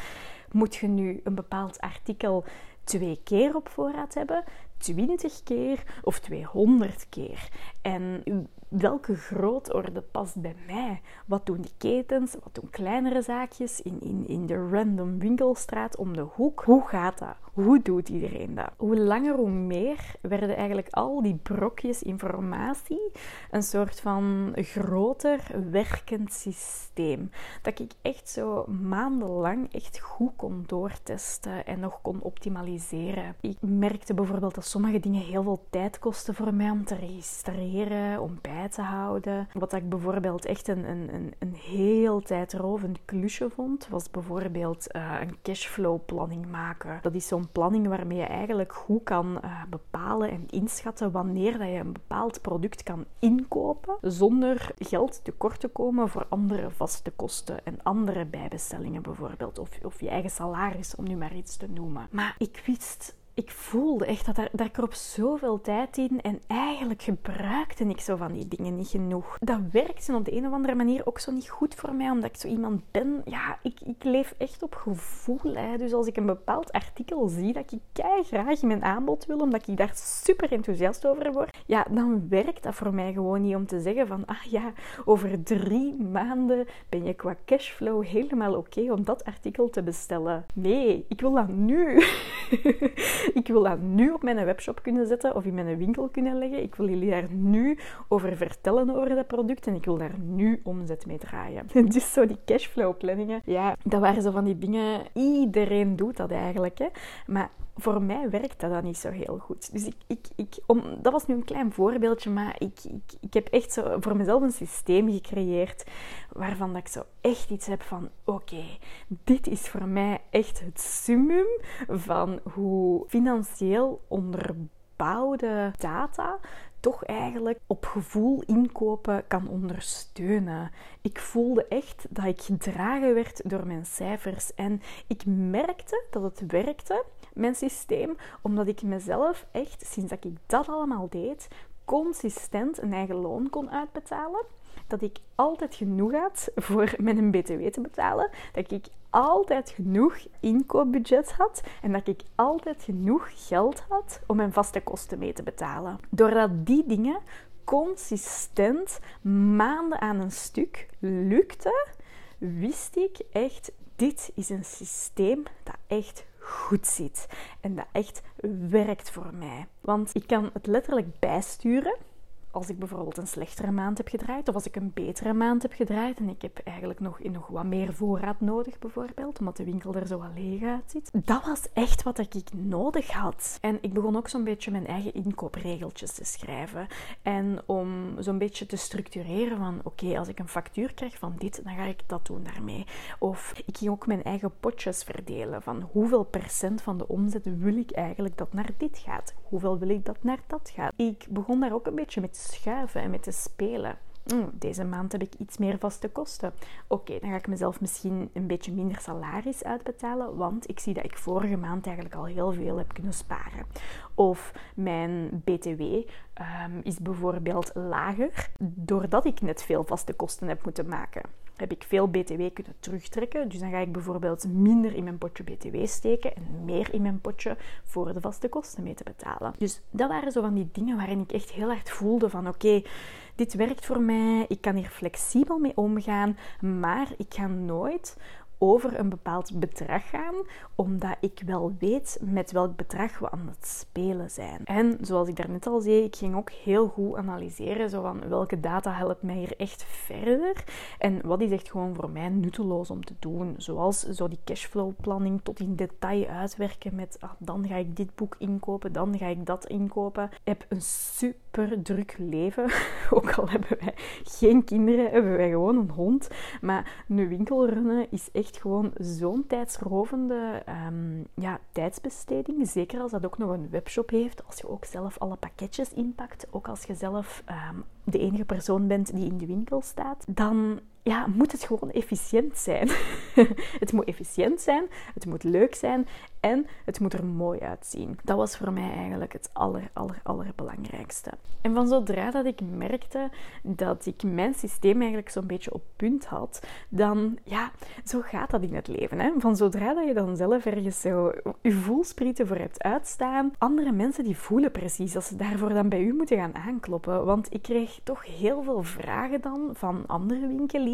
moet 0.51 0.75
je 0.75 0.87
nu 0.87 1.21
een 1.23 1.35
bepaald 1.35 1.79
artikel 1.79 2.43
twee 2.83 3.19
keer 3.23 3.55
op 3.55 3.69
voorraad 3.69 4.13
hebben, 4.13 4.43
20 4.77 5.43
keer 5.43 5.83
of 6.03 6.19
200 6.19 7.09
keer. 7.09 7.49
En 7.81 8.23
welke 8.67 9.15
grootorde 9.15 10.01
past 10.01 10.41
bij 10.41 10.55
mij? 10.67 11.01
Wat 11.25 11.45
doen 11.45 11.61
die 11.61 11.73
ketens? 11.77 12.35
Wat 12.43 12.55
doen 12.55 12.69
kleinere 12.69 13.21
zaakjes 13.21 13.81
in, 13.81 14.01
in, 14.01 14.27
in 14.27 14.45
de 14.45 14.69
random 14.69 15.19
winkelstraat 15.19 15.97
om 15.97 16.13
de 16.13 16.21
hoek? 16.21 16.63
Hoe 16.65 16.87
gaat 16.87 17.19
dat? 17.19 17.35
Hoe 17.53 17.81
doet 17.81 18.09
iedereen 18.09 18.55
dat? 18.55 18.71
Hoe 18.77 18.97
langer, 18.97 19.35
hoe 19.35 19.49
meer 19.49 20.15
werden 20.21 20.55
eigenlijk 20.55 20.87
al 20.89 21.21
die 21.21 21.35
brokjes 21.35 22.03
informatie 22.03 23.11
een 23.51 23.63
soort 23.63 23.99
van 23.99 24.51
groter 24.55 25.39
werkend 25.71 26.33
systeem. 26.33 27.31
Dat 27.61 27.79
ik 27.79 27.91
echt 28.01 28.29
zo 28.29 28.65
maandenlang 28.67 29.73
echt 29.73 29.99
goed 29.99 30.31
kon 30.35 30.63
doortesten 30.67 31.65
en 31.65 31.79
nog 31.79 32.01
kon 32.01 32.21
optimaliseren. 32.21 33.35
Ik 33.41 33.57
merkte 33.59 34.13
bijvoorbeeld 34.13 34.55
dat 34.55 34.65
sommige 34.65 34.99
dingen 34.99 35.21
heel 35.21 35.43
veel 35.43 35.65
tijd 35.69 35.99
kosten 35.99 36.35
voor 36.35 36.53
mij 36.53 36.69
om 36.69 36.85
te 36.85 36.95
registreren, 36.95 38.21
om 38.21 38.37
bij 38.41 38.64
te 38.69 38.81
houden. 38.81 39.47
Wat 39.53 39.73
ik 39.73 39.89
bijvoorbeeld 39.89 40.45
echt 40.45 40.67
een, 40.67 40.89
een, 40.89 41.33
een, 41.39 41.55
heel 41.55 42.21
tijdrovend 42.21 42.99
klusje 43.05 43.49
vond, 43.49 43.87
was 43.87 44.09
bijvoorbeeld 44.09 44.87
uh, 44.95 45.17
een 45.21 45.37
cashflow 45.41 45.99
planning 46.05 46.51
maken. 46.51 46.99
Dat 47.01 47.13
is 47.13 47.27
zo'n 47.27 47.51
planning 47.51 47.87
waarmee 47.87 48.17
je 48.17 48.23
eigenlijk 48.23 48.73
goed 48.73 49.03
kan 49.03 49.39
uh, 49.43 49.63
bepalen 49.69 50.29
en 50.29 50.43
inschatten 50.49 51.11
wanneer 51.11 51.57
dat 51.57 51.67
je 51.67 51.73
een 51.73 51.93
bepaald 51.93 52.41
product 52.41 52.83
kan 52.83 53.05
inkopen 53.19 53.97
zonder 54.01 54.71
geld 54.77 55.23
tekort 55.23 55.59
te 55.59 55.67
komen 55.67 56.09
voor 56.09 56.25
andere 56.29 56.71
vaste 56.71 57.11
kosten 57.11 57.65
en 57.65 57.79
andere 57.83 58.25
bijbestellingen 58.25 59.01
bijvoorbeeld. 59.01 59.59
Of, 59.59 59.69
of 59.83 59.99
je 60.01 60.09
eigen 60.09 60.29
salaris, 60.29 60.95
om 60.95 61.07
nu 61.07 61.15
maar 61.15 61.35
iets 61.35 61.57
te 61.57 61.69
noemen. 61.69 62.07
Maar 62.11 62.35
ik 62.37 62.63
wist 62.65 63.15
ik 63.35 63.51
voelde 63.51 64.05
echt 64.05 64.25
dat, 64.25 64.37
er, 64.37 64.49
dat 64.51 64.67
ik 64.67 64.77
er 64.77 64.83
op 64.83 64.93
zoveel 64.93 65.61
tijd 65.61 65.97
in 65.97 66.21
en 66.21 66.39
eigenlijk 66.47 67.01
gebruikte 67.01 67.83
ik 67.83 67.99
zo 67.99 68.15
van 68.15 68.33
die 68.33 68.47
dingen 68.47 68.75
niet 68.75 68.87
genoeg. 68.87 69.37
Dat 69.39 69.59
werkte 69.71 70.15
op 70.15 70.25
de 70.25 70.35
een 70.35 70.45
of 70.45 70.53
andere 70.53 70.75
manier 70.75 71.05
ook 71.05 71.19
zo 71.19 71.31
niet 71.31 71.49
goed 71.49 71.75
voor 71.75 71.93
mij, 71.93 72.09
omdat 72.09 72.29
ik 72.29 72.37
zo 72.37 72.47
iemand 72.47 72.81
ben. 72.91 73.21
Ja, 73.25 73.59
ik, 73.61 73.79
ik 73.81 74.03
leef 74.03 74.33
echt 74.37 74.63
op 74.63 74.75
gevoel. 74.75 75.55
Hè. 75.55 75.77
Dus 75.77 75.93
als 75.93 76.07
ik 76.07 76.17
een 76.17 76.25
bepaald 76.25 76.71
artikel 76.71 77.27
zie 77.27 77.53
dat 77.53 77.71
ik 77.71 77.79
kei 77.93 78.23
graag 78.23 78.61
in 78.61 78.67
mijn 78.67 78.83
aanbod 78.83 79.25
wil, 79.25 79.37
omdat 79.37 79.67
ik 79.67 79.77
daar 79.77 79.91
super 79.93 80.51
enthousiast 80.51 81.07
over 81.07 81.31
word, 81.31 81.57
ja, 81.65 81.85
dan 81.89 82.29
werkt 82.29 82.63
dat 82.63 82.75
voor 82.75 82.93
mij 82.93 83.13
gewoon 83.13 83.41
niet 83.41 83.55
om 83.55 83.65
te 83.65 83.79
zeggen 83.79 84.07
van, 84.07 84.25
ah 84.25 84.43
ja, 84.49 84.73
over 85.05 85.43
drie 85.43 85.95
maanden 85.95 86.67
ben 86.89 87.03
je 87.03 87.13
qua 87.13 87.35
cashflow 87.45 88.05
helemaal 88.05 88.55
oké 88.55 88.91
om 88.91 89.03
dat 89.03 89.23
artikel 89.23 89.69
te 89.69 89.83
bestellen. 89.83 90.45
Nee, 90.53 91.05
ik 91.07 91.21
wil 91.21 91.33
dat 91.33 91.47
nu. 91.47 92.03
ik 93.41 93.47
wil 93.47 93.63
dat 93.63 93.79
nu 93.79 94.11
op 94.11 94.23
mijn 94.23 94.45
webshop 94.45 94.81
kunnen 94.81 95.07
zetten 95.07 95.35
of 95.35 95.45
in 95.45 95.53
mijn 95.53 95.77
winkel 95.77 96.07
kunnen 96.07 96.37
leggen. 96.37 96.61
Ik 96.61 96.75
wil 96.75 96.89
jullie 96.89 97.09
daar 97.09 97.27
nu 97.29 97.77
over 98.07 98.37
vertellen 98.37 98.95
over 98.95 99.15
dat 99.15 99.27
product 99.27 99.67
en 99.67 99.75
ik 99.75 99.85
wil 99.85 99.97
daar 99.97 100.19
nu 100.19 100.61
omzet 100.63 101.05
mee 101.05 101.17
draaien. 101.17 101.67
Dus 101.95 102.13
zo 102.13 102.25
die 102.25 102.37
cashflow 102.45 102.97
planningen, 102.97 103.41
ja, 103.45 103.75
dat 103.83 104.01
waren 104.01 104.21
zo 104.21 104.31
van 104.31 104.43
die 104.43 104.57
dingen. 104.57 105.01
Iedereen 105.13 105.95
doet 105.95 106.17
dat 106.17 106.31
eigenlijk, 106.31 106.77
hè. 106.77 106.87
Maar 107.27 107.49
voor 107.75 108.01
mij 108.01 108.29
werkt 108.29 108.59
dat 108.59 108.69
dan 108.69 108.83
niet 108.83 108.97
zo 108.97 109.09
heel 109.09 109.37
goed. 109.37 109.71
Dus 109.71 109.85
ik, 109.85 109.95
ik, 110.07 110.27
ik, 110.35 110.55
om, 110.65 110.83
dat 111.01 111.11
was 111.11 111.27
nu 111.27 111.35
een 111.35 111.43
klein 111.43 111.71
voorbeeldje, 111.71 112.29
maar 112.29 112.55
ik, 112.57 112.79
ik, 112.83 113.17
ik 113.19 113.33
heb 113.33 113.47
echt 113.47 113.73
zo 113.73 113.97
voor 113.99 114.15
mezelf 114.15 114.41
een 114.41 114.51
systeem 114.51 115.11
gecreëerd 115.11 115.85
waarvan 116.31 116.73
dat 116.73 116.81
ik 116.81 116.87
zo 116.87 117.03
echt 117.21 117.49
iets 117.49 117.67
heb 117.67 117.81
van 117.81 118.09
oké, 118.23 118.63
dit 119.07 119.47
is 119.47 119.61
voor 119.69 119.87
mij 119.87 120.21
echt 120.29 120.59
het 120.59 120.79
summum 120.79 121.47
van 121.87 122.39
hoe 122.53 123.03
financieel 123.07 124.01
onderbouwde 124.07 125.71
data 125.77 126.39
toch 126.85 127.03
eigenlijk 127.03 127.59
op 127.67 127.85
gevoel 127.85 128.43
inkopen 128.45 129.27
kan 129.27 129.47
ondersteunen. 129.47 130.71
Ik 131.01 131.19
voelde 131.19 131.67
echt 131.67 132.05
dat 132.09 132.25
ik 132.25 132.41
gedragen 132.41 133.13
werd 133.13 133.49
door 133.49 133.67
mijn 133.67 133.85
cijfers 133.85 134.53
en 134.53 134.81
ik 135.07 135.25
merkte 135.25 136.03
dat 136.11 136.23
het 136.23 136.51
werkte 136.51 137.05
mijn 137.35 137.55
systeem, 137.55 138.17
omdat 138.41 138.67
ik 138.67 138.81
mezelf 138.81 139.45
echt, 139.51 139.85
sinds 139.85 140.09
dat 140.09 140.23
ik 140.23 140.37
dat 140.45 140.67
allemaal 140.67 141.07
deed, 141.09 141.47
consistent 141.85 142.81
een 142.81 142.93
eigen 142.93 143.15
loon 143.15 143.49
kon 143.49 143.71
uitbetalen. 143.71 144.45
Dat 144.87 145.01
ik 145.01 145.17
altijd 145.35 145.75
genoeg 145.75 146.11
had 146.11 146.51
voor 146.55 146.93
mijn 146.97 147.31
BTW 147.31 147.67
te 147.67 147.81
betalen. 147.81 148.29
Dat 148.53 148.71
ik 148.71 148.85
altijd 149.09 149.69
genoeg 149.69 150.17
inkoopbudget 150.39 151.31
had. 151.31 151.63
En 151.81 151.91
dat 151.91 152.07
ik 152.07 152.21
altijd 152.35 152.83
genoeg 152.83 153.47
geld 153.47 153.83
had 153.89 154.21
om 154.27 154.35
mijn 154.35 154.53
vaste 154.53 154.81
kosten 154.81 155.19
mee 155.19 155.33
te 155.33 155.43
betalen. 155.43 155.99
Doordat 156.09 156.65
die 156.65 156.83
dingen 156.85 157.19
consistent 157.63 158.99
maanden 159.55 160.01
aan 160.01 160.19
een 160.19 160.31
stuk 160.31 160.87
lukte, 160.99 161.87
wist 162.37 162.95
ik 162.95 163.19
echt: 163.31 163.71
dit 163.95 164.31
is 164.35 164.49
een 164.49 164.65
systeem 164.65 165.43
dat 165.63 165.75
echt 165.87 166.25
goed 166.45 166.87
zit 166.87 167.27
en 167.61 167.75
dat 167.75 167.85
echt 167.91 168.21
werkt 168.69 169.09
voor 169.09 169.33
mij. 169.33 169.67
Want 169.81 170.15
ik 170.15 170.27
kan 170.27 170.49
het 170.53 170.67
letterlijk 170.67 171.19
bijsturen 171.19 171.95
als 172.55 172.69
ik 172.69 172.79
bijvoorbeeld 172.79 173.17
een 173.17 173.27
slechtere 173.27 173.71
maand 173.71 173.97
heb 173.97 174.07
gedraaid, 174.07 174.47
of 174.47 174.55
als 174.55 174.65
ik 174.65 174.75
een 174.75 174.91
betere 174.93 175.33
maand 175.33 175.61
heb 175.61 175.73
gedraaid 175.73 176.19
en 176.19 176.29
ik 176.29 176.41
heb 176.41 176.57
eigenlijk 176.63 176.99
nog, 176.99 177.19
nog 177.23 177.47
wat 177.47 177.63
meer 177.63 177.93
voorraad 177.93 178.41
nodig, 178.41 178.79
bijvoorbeeld, 178.79 179.39
omdat 179.39 179.57
de 179.57 179.63
winkel 179.63 179.95
er 179.95 180.07
zo 180.07 180.17
wat 180.17 180.29
leeg 180.35 180.63
uitziet. 180.63 181.09
Dat 181.13 181.45
was 181.45 181.67
echt 181.73 182.03
wat 182.03 182.19
ik 182.19 182.53
nodig 182.53 183.11
had. 183.11 183.57
En 183.61 183.77
ik 183.81 183.93
begon 183.93 184.15
ook 184.15 184.27
zo'n 184.27 184.43
beetje 184.43 184.71
mijn 184.71 184.87
eigen 184.87 185.13
inkoopregeltjes 185.13 186.11
te 186.11 186.23
schrijven. 186.23 186.87
En 187.21 187.59
om 187.65 188.15
zo'n 188.19 188.37
beetje 188.37 188.65
te 188.65 188.75
structureren 188.75 189.57
van, 189.57 189.79
oké, 189.83 190.17
als 190.17 190.27
ik 190.27 190.39
een 190.39 190.47
factuur 190.47 190.93
krijg 190.93 191.17
van 191.17 191.33
dit, 191.37 191.63
dan 191.63 191.75
ga 191.75 191.83
ik 191.83 192.01
dat 192.07 192.25
doen 192.25 192.43
daarmee. 192.43 192.85
Of 193.19 193.53
ik 193.65 193.77
ging 193.77 193.91
ook 193.91 194.07
mijn 194.07 194.23
eigen 194.23 194.51
potjes 194.59 195.03
verdelen 195.03 195.61
van 195.61 195.89
hoeveel 195.91 196.23
procent 196.23 196.81
van 196.81 196.97
de 196.97 197.07
omzet 197.07 197.57
wil 197.57 197.77
ik 197.77 197.91
eigenlijk 197.91 198.37
dat 198.37 198.53
naar 198.53 198.69
dit 198.77 198.97
gaat? 198.97 199.33
Hoeveel 199.43 199.79
wil 199.79 199.89
ik 199.89 200.05
dat 200.05 200.23
naar 200.23 200.39
dat 200.47 200.71
gaat? 200.75 200.93
Ik 200.95 201.25
begon 201.29 201.59
daar 201.59 201.73
ook 201.73 201.87
een 201.87 201.95
beetje 201.95 202.21
met 202.21 202.43
schuiven 202.53 203.01
en 203.01 203.09
met 203.09 203.23
te 203.23 203.31
spelen. 203.31 203.97
Mm, 204.33 204.49
deze 204.53 204.83
maand 204.83 205.11
heb 205.11 205.21
ik 205.21 205.33
iets 205.37 205.57
meer 205.57 205.77
vaste 205.77 206.09
kosten. 206.09 206.53
Oké, 206.87 207.19
dan 207.19 207.29
ga 207.29 207.35
ik 207.35 207.47
mezelf 207.47 207.81
misschien 207.81 208.29
een 208.33 208.47
beetje 208.47 208.71
minder 208.71 208.99
salaris 208.99 209.63
uitbetalen, 209.63 210.35
want 210.35 210.69
ik 210.69 210.79
zie 210.79 210.93
dat 210.93 211.03
ik 211.03 211.17
vorige 211.17 211.57
maand 211.57 211.85
eigenlijk 211.85 212.15
al 212.15 212.25
heel 212.25 212.51
veel 212.51 212.77
heb 212.77 212.93
kunnen 212.93 213.13
sparen. 213.13 213.65
Of 214.15 214.53
mijn 214.75 215.41
BTW 215.43 215.81
ehm, 216.33 216.79
is 216.83 216.99
bijvoorbeeld 216.99 217.71
lager 217.73 218.49
doordat 218.59 219.25
ik 219.25 219.41
net 219.41 219.63
veel 219.63 219.83
vaste 219.83 220.13
kosten 220.13 220.47
heb 220.47 220.63
moeten 220.63 220.87
maken 220.87 221.21
heb 221.55 221.71
ik 221.71 221.83
veel 221.87 222.07
BTW 222.07 222.43
kunnen 222.53 222.75
terugtrekken. 222.79 223.49
Dus 223.49 223.59
dan 223.59 223.71
ga 223.71 223.77
ik 223.77 223.91
bijvoorbeeld 223.91 224.47
minder 224.47 224.95
in 224.95 225.03
mijn 225.03 225.17
potje 225.17 225.43
BTW 225.43 225.85
steken 225.85 226.35
en 226.35 226.65
meer 226.65 226.93
in 226.93 227.01
mijn 227.01 227.21
potje 227.21 227.57
voor 227.83 228.13
de 228.13 228.21
vaste 228.21 228.49
kosten 228.49 228.83
mee 228.83 228.93
te 228.93 229.03
betalen. 229.03 229.53
Dus 229.57 229.81
dat 229.89 230.09
waren 230.09 230.31
zo 230.31 230.41
van 230.41 230.53
die 230.53 230.69
dingen 230.71 230.97
waarin 230.97 231.19
ik 231.19 231.31
echt 231.31 231.51
heel 231.51 231.67
hard 231.67 231.89
voelde 231.89 232.29
van 232.29 232.47
oké, 232.47 232.81
dit 233.35 233.53
werkt 233.53 233.85
voor 233.85 234.01
mij, 234.01 234.45
ik 234.47 234.61
kan 234.61 234.75
hier 234.75 234.89
flexibel 234.89 235.57
mee 235.57 235.77
omgaan, 235.77 236.37
maar 236.61 237.07
ik 237.17 237.33
ga 237.33 237.47
nooit 237.47 238.17
over 238.57 238.99
een 238.99 239.09
bepaald 239.09 239.59
bedrag 239.59 240.09
gaan, 240.09 240.35
omdat 240.75 241.15
ik 241.19 241.41
wel 241.45 241.75
weet 241.79 242.19
met 242.21 242.51
welk 242.51 242.75
bedrag 242.75 243.19
we 243.19 243.31
aan 243.31 243.47
het 243.47 243.67
spelen 243.67 244.29
zijn. 244.29 244.61
En 244.65 244.97
zoals 245.01 245.27
ik 245.27 245.35
daarnet 245.35 245.67
al 245.67 245.79
zei, 245.79 246.03
ik 246.03 246.15
ging 246.15 246.35
ook 246.35 246.49
heel 246.49 246.87
goed 246.87 247.15
analyseren 247.15 247.89
zo 247.89 248.01
van 248.01 248.29
welke 248.29 248.59
data 248.59 248.91
helpt 248.91 249.21
mij 249.21 249.35
hier 249.35 249.53
echt 249.57 249.83
verder 249.83 250.63
en 250.97 251.27
wat 251.27 251.41
is 251.41 251.51
echt 251.51 251.71
gewoon 251.71 251.95
voor 251.95 252.09
mij 252.09 252.29
nutteloos 252.29 252.89
om 252.89 253.05
te 253.05 253.13
doen. 253.19 253.53
Zoals 253.57 253.99
zo 254.09 254.27
die 254.27 254.39
cashflow 254.43 254.91
planning 255.01 255.39
tot 255.43 255.59
in 255.59 255.75
detail 255.75 256.25
uitwerken 256.27 256.95
met 256.95 257.17
ah, 257.19 257.31
dan 257.37 257.67
ga 257.67 257.75
ik 257.75 257.95
dit 257.95 258.15
boek 258.15 258.35
inkopen, 258.37 258.93
dan 258.93 259.17
ga 259.17 259.27
ik 259.27 259.45
dat 259.45 259.65
inkopen. 259.65 260.23
Ik 260.23 260.39
heb 260.43 260.65
een 260.69 260.81
super 260.81 261.44
druk 261.83 262.15
leven, 262.17 262.69
ook 263.17 263.31
al 263.31 263.49
hebben 263.49 263.77
wij 263.79 263.93
geen 264.23 264.63
kinderen, 264.63 265.11
hebben 265.11 265.37
wij 265.37 265.49
gewoon 265.49 265.77
een 265.77 265.89
hond. 265.89 266.27
Maar 266.61 267.05
een 267.07 267.27
winkel 267.27 267.69
runnen 267.69 268.07
is 268.09 268.29
echt 268.31 268.57
gewoon 268.57 268.91
zo'n 268.97 269.47
tijdsrovende 269.47 270.63
um, 270.87 271.27
ja, 271.33 271.59
tijdsbesteding. 271.71 272.67
Zeker 272.67 272.99
als 273.01 273.11
dat 273.11 273.25
ook 273.25 273.37
nog 273.37 273.49
een 273.49 273.69
webshop 273.69 274.09
heeft. 274.09 274.45
Als 274.45 274.57
je 274.57 274.69
ook 274.69 274.85
zelf 274.85 275.17
alle 275.17 275.35
pakketjes 275.35 275.93
inpakt. 275.93 276.47
Ook 276.51 276.67
als 276.67 276.83
je 276.83 276.93
zelf 276.93 277.43
um, 277.71 277.83
de 278.03 278.19
enige 278.19 278.45
persoon 278.45 278.87
bent 278.87 279.15
die 279.15 279.25
in 279.25 279.37
de 279.37 279.45
winkel 279.45 279.81
staat. 279.81 280.25
Dan 280.27 280.79
ja, 281.07 281.27
moet 281.27 281.51
het 281.51 281.63
gewoon 281.63 281.91
efficiënt 281.91 282.57
zijn. 282.57 282.89
het 283.83 283.91
moet 283.91 284.05
efficiënt 284.05 284.61
zijn, 284.61 284.85
het 285.13 285.25
moet 285.25 285.43
leuk 285.43 285.75
zijn 285.75 286.07
en 286.39 286.67
het 286.85 286.99
moet 286.99 287.13
er 287.13 287.25
mooi 287.25 287.59
uitzien. 287.59 288.17
Dat 288.23 288.37
was 288.37 288.57
voor 288.57 288.73
mij 288.73 288.91
eigenlijk 288.95 289.33
het 289.33 289.49
aller, 289.53 289.89
aller, 289.93 290.19
allerbelangrijkste. 290.23 291.31
En 291.61 291.73
van 291.73 291.87
zodra 291.87 292.31
dat 292.31 292.45
ik 292.45 292.61
merkte 292.61 293.29
dat 293.63 294.05
ik 294.05 294.23
mijn 294.23 294.53
systeem 294.53 294.97
eigenlijk 294.97 295.29
zo'n 295.29 295.47
beetje 295.47 295.73
op 295.73 295.83
punt 295.95 296.25
had, 296.25 296.67
dan, 296.89 297.37
ja, 297.43 297.71
zo 298.05 298.21
gaat 298.21 298.49
dat 298.49 298.61
in 298.61 298.75
het 298.75 298.87
leven. 298.87 299.19
Hè? 299.19 299.31
Van 299.37 299.55
zodra 299.55 299.93
dat 299.93 300.07
je 300.07 300.13
dan 300.13 300.35
zelf 300.35 300.65
ergens 300.65 301.01
zo 301.01 301.31
je 301.61 301.71
voelsprieten 301.71 302.47
voor 302.47 302.57
hebt 302.57 302.83
uitstaan, 302.83 303.53
andere 303.57 303.91
mensen 303.91 304.23
die 304.23 304.37
voelen 304.37 304.71
precies 304.71 305.15
als 305.15 305.27
ze 305.27 305.35
daarvoor 305.35 305.73
dan 305.73 305.89
bij 305.89 306.01
u 306.01 306.13
moeten 306.13 306.37
gaan 306.37 306.55
aankloppen. 306.55 307.25
Want 307.25 307.53
ik 307.53 307.61
kreeg 307.61 307.99
toch 308.03 308.25
heel 308.25 308.63
veel 308.63 308.83
vragen 308.83 309.41
dan 309.41 309.69
van 309.73 310.03
andere 310.07 310.47
winkeliers 310.47 310.93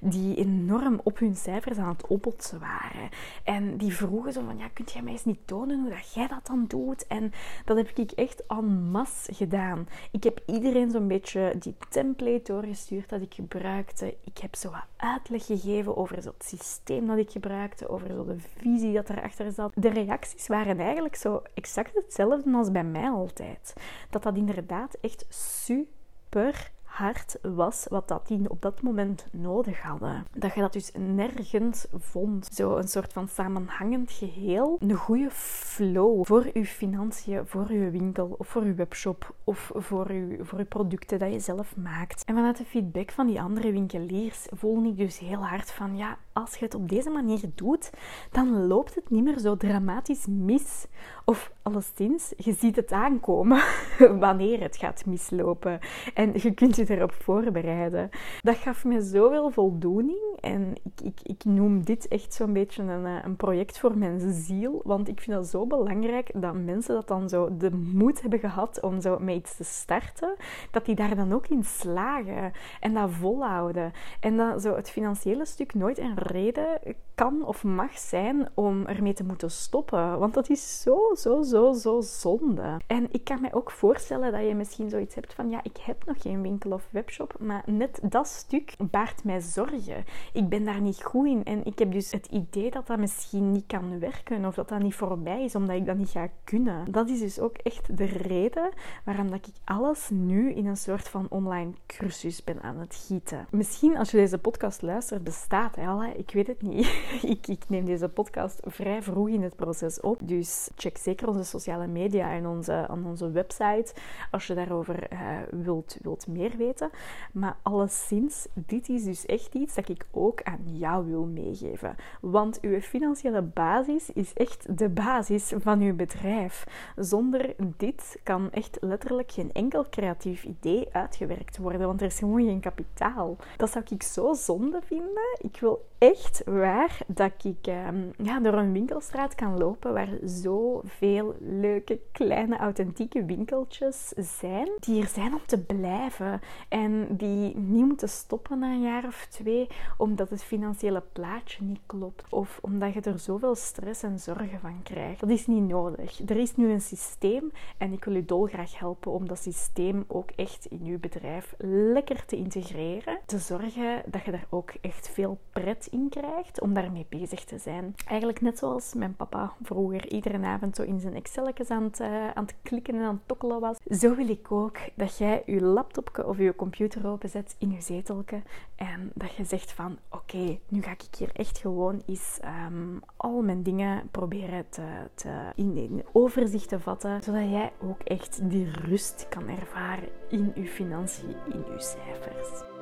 die 0.00 0.36
enorm 0.36 1.00
op 1.02 1.18
hun 1.18 1.36
cijfers 1.36 1.78
aan 1.78 1.88
het 1.88 2.06
opbotsen 2.06 2.60
waren. 2.60 3.08
En 3.44 3.76
die 3.76 3.94
vroegen 3.94 4.32
zo 4.32 4.42
van, 4.44 4.58
ja, 4.58 4.68
kunt 4.68 4.92
jij 4.92 5.02
mij 5.02 5.12
eens 5.12 5.24
niet 5.24 5.46
tonen 5.46 5.80
hoe 5.80 5.90
dat 5.90 6.12
jij 6.12 6.28
dat 6.28 6.46
dan 6.46 6.64
doet? 6.68 7.06
En 7.06 7.32
dat 7.64 7.76
heb 7.76 7.88
ik 7.88 8.10
echt 8.10 8.46
en 8.46 8.90
masse 8.90 9.34
gedaan. 9.34 9.88
Ik 10.10 10.24
heb 10.24 10.42
iedereen 10.46 10.90
zo'n 10.90 11.08
beetje 11.08 11.54
die 11.58 11.76
template 11.88 12.52
doorgestuurd 12.52 13.08
dat 13.08 13.20
ik 13.20 13.34
gebruikte. 13.34 14.16
Ik 14.24 14.38
heb 14.38 14.54
zo 14.54 14.70
wat 14.70 14.86
uitleg 14.96 15.46
gegeven 15.46 15.96
over 15.96 16.16
het 16.16 16.44
systeem 16.44 17.06
dat 17.06 17.18
ik 17.18 17.30
gebruikte, 17.30 17.88
over 17.88 18.08
zo 18.08 18.24
de 18.24 18.38
visie 18.56 18.92
dat 18.92 19.10
erachter 19.10 19.52
zat. 19.52 19.72
De 19.74 19.88
reacties 19.88 20.46
waren 20.46 20.78
eigenlijk 20.78 21.16
zo 21.16 21.42
exact 21.54 21.94
hetzelfde 21.94 22.52
als 22.52 22.70
bij 22.70 22.84
mij 22.84 23.10
altijd. 23.10 23.72
Dat 24.10 24.22
dat 24.22 24.36
inderdaad 24.36 24.96
echt 25.00 25.26
super 25.28 26.70
hard 26.92 27.38
was 27.42 27.86
wat 27.90 28.08
dat 28.08 28.26
die 28.26 28.50
op 28.50 28.62
dat 28.62 28.82
moment 28.82 29.26
nodig 29.30 29.80
hadden. 29.80 30.26
Dat 30.36 30.54
je 30.54 30.60
dat 30.60 30.72
dus 30.72 30.90
nergens 30.98 31.86
vond. 31.92 32.48
Zo 32.52 32.76
een 32.76 32.88
soort 32.88 33.12
van 33.12 33.28
samenhangend 33.28 34.10
geheel. 34.10 34.76
Een 34.80 34.94
goede 34.94 35.30
flow 35.30 36.24
voor 36.24 36.50
je 36.54 36.66
financiën, 36.66 37.46
voor 37.46 37.72
je 37.72 37.90
winkel 37.90 38.34
of 38.38 38.48
voor 38.48 38.66
je 38.66 38.74
webshop 38.74 39.34
of 39.44 39.70
voor 39.74 40.12
je, 40.12 40.38
voor 40.40 40.58
je 40.58 40.64
producten 40.64 41.18
dat 41.18 41.32
je 41.32 41.40
zelf 41.40 41.76
maakt. 41.76 42.24
En 42.24 42.34
vanuit 42.34 42.56
de 42.56 42.64
feedback 42.64 43.10
van 43.10 43.26
die 43.26 43.40
andere 43.40 43.72
winkeliers 43.72 44.46
voel 44.50 44.84
ik 44.84 44.96
dus 44.96 45.18
heel 45.18 45.46
hard 45.46 45.70
van 45.70 45.96
ja, 45.96 46.18
als 46.32 46.54
je 46.54 46.64
het 46.64 46.74
op 46.74 46.88
deze 46.88 47.10
manier 47.10 47.40
doet, 47.54 47.90
dan 48.30 48.66
loopt 48.66 48.94
het 48.94 49.10
niet 49.10 49.24
meer 49.24 49.38
zo 49.38 49.56
dramatisch 49.56 50.26
mis. 50.26 50.86
Of 51.24 51.52
alleszins, 51.62 52.32
je 52.36 52.52
ziet 52.52 52.76
het 52.76 52.92
aankomen 52.92 53.62
wanneer 54.24 54.60
het 54.60 54.76
gaat 54.76 55.06
mislopen. 55.06 55.78
En 56.14 56.32
je 56.34 56.54
kunt 56.54 56.76
je 56.76 56.90
erop 56.90 57.12
voorbereiden. 57.12 58.10
Dat 58.40 58.56
gaf 58.56 58.84
me 58.84 59.02
zoveel 59.02 59.50
voldoening. 59.50 60.36
En 60.40 60.74
ik, 60.82 61.00
ik, 61.02 61.20
ik 61.22 61.44
noem 61.44 61.84
dit 61.84 62.08
echt 62.08 62.34
zo'n 62.34 62.52
beetje 62.52 62.82
een, 62.82 63.06
eh, 63.06 63.24
een 63.24 63.36
project 63.36 63.78
voor 63.78 63.98
mijn 63.98 64.32
ziel. 64.32 64.80
Want 64.84 65.08
ik 65.08 65.20
vind 65.20 65.36
dat 65.36 65.46
zo 65.46 65.66
belangrijk 65.66 66.30
dat 66.34 66.54
mensen 66.54 66.94
dat 66.94 67.08
dan 67.08 67.28
zo 67.28 67.56
de 67.56 67.70
moed 67.72 68.20
hebben 68.22 68.38
gehad 68.38 68.80
om 68.80 69.00
zo 69.00 69.18
met 69.18 69.34
iets 69.34 69.56
te 69.56 69.64
starten. 69.64 70.34
Dat 70.70 70.84
die 70.84 70.94
daar 70.94 71.16
dan 71.16 71.32
ook 71.32 71.46
in 71.46 71.64
slagen. 71.64 72.52
En 72.80 72.94
dat 72.94 73.10
volhouden. 73.10 73.92
En 74.20 74.36
dat 74.36 74.62
zo 74.62 74.76
het 74.76 74.90
financiële 74.90 75.46
stuk 75.46 75.74
nooit 75.74 75.98
een 75.98 76.16
reden 76.22 76.80
kan 77.14 77.44
of 77.44 77.64
mag 77.64 77.98
zijn 77.98 78.48
om 78.54 78.86
ermee 78.86 79.12
te 79.12 79.24
moeten 79.24 79.50
stoppen. 79.50 80.18
Want 80.18 80.34
dat 80.34 80.50
is 80.50 80.82
zo, 80.82 81.14
zo, 81.14 81.42
zo, 81.42 81.72
zo 81.72 82.00
zonde. 82.00 82.80
En 82.86 83.06
ik 83.10 83.24
kan 83.24 83.40
me 83.40 83.52
ook 83.52 83.70
voorstellen 83.70 84.32
dat 84.32 84.46
je 84.46 84.54
misschien 84.54 84.90
zoiets 84.90 85.14
hebt 85.14 85.34
van, 85.34 85.50
ja, 85.50 85.60
ik 85.62 85.76
heb 85.76 86.04
nog 86.04 86.22
geen 86.22 86.42
winkel 86.42 86.72
of 86.72 86.88
webshop, 86.90 87.34
maar 87.38 87.62
net 87.66 88.00
dat 88.02 88.26
stuk 88.26 88.74
baart 88.90 89.24
mij 89.24 89.40
zorgen. 89.40 90.04
Ik 90.32 90.48
ben 90.48 90.64
daar 90.64 90.80
niet 90.80 91.02
goed 91.02 91.26
in 91.26 91.44
en 91.44 91.64
ik 91.64 91.78
heb 91.78 91.92
dus 91.92 92.12
het 92.12 92.26
idee 92.26 92.70
dat 92.70 92.86
dat 92.86 92.98
misschien 92.98 93.52
niet 93.52 93.66
kan 93.66 93.98
werken 93.98 94.44
of 94.44 94.54
dat 94.54 94.68
dat 94.68 94.82
niet 94.82 94.94
voorbij 94.94 95.44
is, 95.44 95.54
omdat 95.54 95.76
ik 95.76 95.86
dat 95.86 95.96
niet 95.96 96.10
ga 96.10 96.28
kunnen. 96.44 96.92
Dat 96.92 97.08
is 97.08 97.20
dus 97.20 97.40
ook 97.40 97.56
echt 97.56 97.96
de 97.96 98.04
reden 98.04 98.70
waarom 99.04 99.30
dat 99.30 99.46
ik 99.46 99.54
alles 99.64 100.08
nu 100.10 100.52
in 100.52 100.66
een 100.66 100.76
soort 100.76 101.08
van 101.08 101.26
online 101.28 101.72
cursus 101.86 102.44
ben 102.44 102.62
aan 102.62 102.78
het 102.78 103.04
gieten. 103.06 103.46
Misschien 103.50 103.96
als 103.96 104.10
je 104.10 104.16
deze 104.16 104.38
podcast 104.38 104.82
luistert, 104.82 105.24
bestaat 105.24 105.76
hij 105.76 105.88
al, 105.88 106.02
ik 106.16 106.30
weet 106.30 106.46
het 106.46 106.62
niet. 106.62 106.86
ik, 107.34 107.46
ik 107.46 107.68
neem 107.68 107.84
deze 107.84 108.08
podcast 108.08 108.60
vrij 108.64 109.02
vroeg 109.02 109.28
in 109.28 109.42
het 109.42 109.56
proces 109.56 110.00
op, 110.00 110.18
dus 110.22 110.70
check 110.76 110.96
zeker 110.96 111.28
onze 111.28 111.44
sociale 111.44 111.86
media 111.86 112.30
en 112.30 112.46
onze, 112.46 112.86
aan 112.88 113.06
onze 113.06 113.30
website 113.30 113.94
als 114.30 114.46
je 114.46 114.54
daarover 114.54 115.12
uh, 115.12 115.18
wilt, 115.50 115.96
wilt 116.02 116.26
meer 116.26 116.56
weten. 116.56 116.90
Maar 117.32 117.56
alleszins, 117.62 118.46
dit 118.54 118.88
is 118.88 119.04
dus 119.04 119.26
echt 119.26 119.54
iets 119.54 119.74
dat 119.74 119.88
ik 119.88 120.06
ook 120.10 120.42
aan 120.42 120.60
jou 120.64 121.06
wil 121.06 121.24
meegeven. 121.24 121.96
Want 122.20 122.60
uw 122.60 122.80
financiële 122.80 123.42
basis 123.42 124.10
is 124.12 124.32
echt 124.32 124.78
de 124.78 124.88
basis 124.88 125.52
van 125.56 125.80
uw 125.80 125.94
bedrijf. 125.94 126.66
Zonder 126.96 127.54
dit 127.76 128.20
kan 128.22 128.50
echt 128.50 128.76
letterlijk 128.80 129.32
geen 129.32 129.52
enkel 129.52 129.86
creatief 129.90 130.44
idee 130.44 130.88
uitgewerkt 130.92 131.58
worden, 131.58 131.86
want 131.86 132.00
er 132.00 132.06
is 132.06 132.18
gewoon 132.18 132.44
geen 132.44 132.60
kapitaal. 132.60 133.36
Dat 133.56 133.70
zou 133.70 133.84
ik 133.88 134.02
zo 134.02 134.32
zonde 134.32 134.80
vinden. 134.84 135.38
Ik 135.38 135.60
wil 135.60 135.84
echt 136.02 136.42
waar 136.44 136.98
dat 137.06 137.32
ik 137.44 137.66
ehm, 137.66 138.02
ja, 138.22 138.40
door 138.40 138.52
een 138.54 138.72
winkelstraat 138.72 139.34
kan 139.34 139.58
lopen 139.58 139.92
waar 139.92 140.08
zoveel 140.24 141.34
leuke, 141.40 142.00
kleine, 142.12 142.56
authentieke 142.56 143.24
winkeltjes 143.24 144.08
zijn, 144.16 144.68
die 144.80 145.02
er 145.02 145.08
zijn 145.08 145.34
om 145.34 145.40
te 145.46 145.58
blijven 145.58 146.40
en 146.68 147.06
die 147.10 147.56
niet 147.56 147.84
moeten 147.84 148.08
stoppen 148.08 148.58
na 148.58 148.72
een 148.72 148.82
jaar 148.82 149.06
of 149.06 149.26
twee, 149.30 149.68
omdat 149.96 150.30
het 150.30 150.44
financiële 150.44 151.02
plaatje 151.12 151.64
niet 151.64 151.80
klopt 151.86 152.24
of 152.28 152.58
omdat 152.62 152.92
je 152.92 153.00
er 153.00 153.18
zoveel 153.18 153.54
stress 153.54 154.02
en 154.02 154.18
zorgen 154.18 154.60
van 154.60 154.82
krijgt. 154.82 155.20
Dat 155.20 155.30
is 155.30 155.46
niet 155.46 155.68
nodig. 155.68 156.28
Er 156.28 156.36
is 156.36 156.56
nu 156.56 156.70
een 156.70 156.80
systeem 156.80 157.52
en 157.78 157.92
ik 157.92 158.04
wil 158.04 158.14
u 158.14 158.24
dolgraag 158.24 158.78
helpen 158.78 159.12
om 159.12 159.28
dat 159.28 159.38
systeem 159.38 160.04
ook 160.06 160.30
echt 160.30 160.66
in 160.66 160.80
uw 160.84 160.98
bedrijf 160.98 161.54
lekker 161.58 162.24
te 162.24 162.36
integreren. 162.36 163.18
Te 163.26 163.38
zorgen 163.38 164.02
dat 164.06 164.24
je 164.24 164.30
daar 164.30 164.46
ook 164.50 164.72
echt 164.80 165.08
veel 165.08 165.38
pret 165.50 165.90
krijgt 166.10 166.60
om 166.60 166.74
daarmee 166.74 167.06
bezig 167.08 167.44
te 167.44 167.58
zijn. 167.58 167.94
Eigenlijk 168.06 168.40
net 168.40 168.58
zoals 168.58 168.94
mijn 168.94 169.16
papa 169.16 169.52
vroeger 169.62 170.12
iedere 170.12 170.46
avond 170.46 170.76
zo 170.76 170.82
in 170.82 171.00
zijn 171.00 171.14
Excelletjes 171.14 171.70
aan 171.70 171.82
het, 171.82 172.00
uh, 172.00 172.30
aan 172.30 172.44
het 172.44 172.54
klikken 172.62 172.94
en 172.94 173.00
aan 173.00 173.14
het 173.14 173.28
tokkelen 173.28 173.60
was. 173.60 173.76
Zo 174.00 174.14
wil 174.14 174.28
ik 174.28 174.52
ook 174.52 174.78
dat 174.94 175.18
jij 175.18 175.42
je 175.46 175.62
laptopje 175.62 176.26
of 176.26 176.38
je 176.38 176.54
computer 176.54 177.06
openzet 177.06 177.56
in 177.58 177.70
je 177.70 177.80
zetelke 177.80 178.42
en 178.76 179.10
dat 179.14 179.34
je 179.34 179.44
zegt 179.44 179.72
van 179.72 179.98
oké, 180.10 180.58
nu 180.68 180.82
ga 180.82 180.90
ik 180.90 181.14
hier 181.18 181.30
echt 181.32 181.58
gewoon 181.58 182.02
eens 182.06 182.40
um, 182.68 183.00
al 183.16 183.42
mijn 183.42 183.62
dingen 183.62 184.08
proberen 184.10 184.68
te, 184.68 184.86
te 185.14 185.52
in, 185.54 185.76
in 185.76 186.04
overzicht 186.12 186.68
te 186.68 186.80
vatten, 186.80 187.22
zodat 187.22 187.50
jij 187.50 187.72
ook 187.82 188.00
echt 188.00 188.50
die 188.50 188.70
rust 188.70 189.26
kan 189.28 189.48
ervaren 189.48 190.08
in 190.28 190.52
je 190.54 190.66
financiën, 190.66 191.34
in 191.52 191.58
je 191.58 191.80
cijfers. 191.80 192.81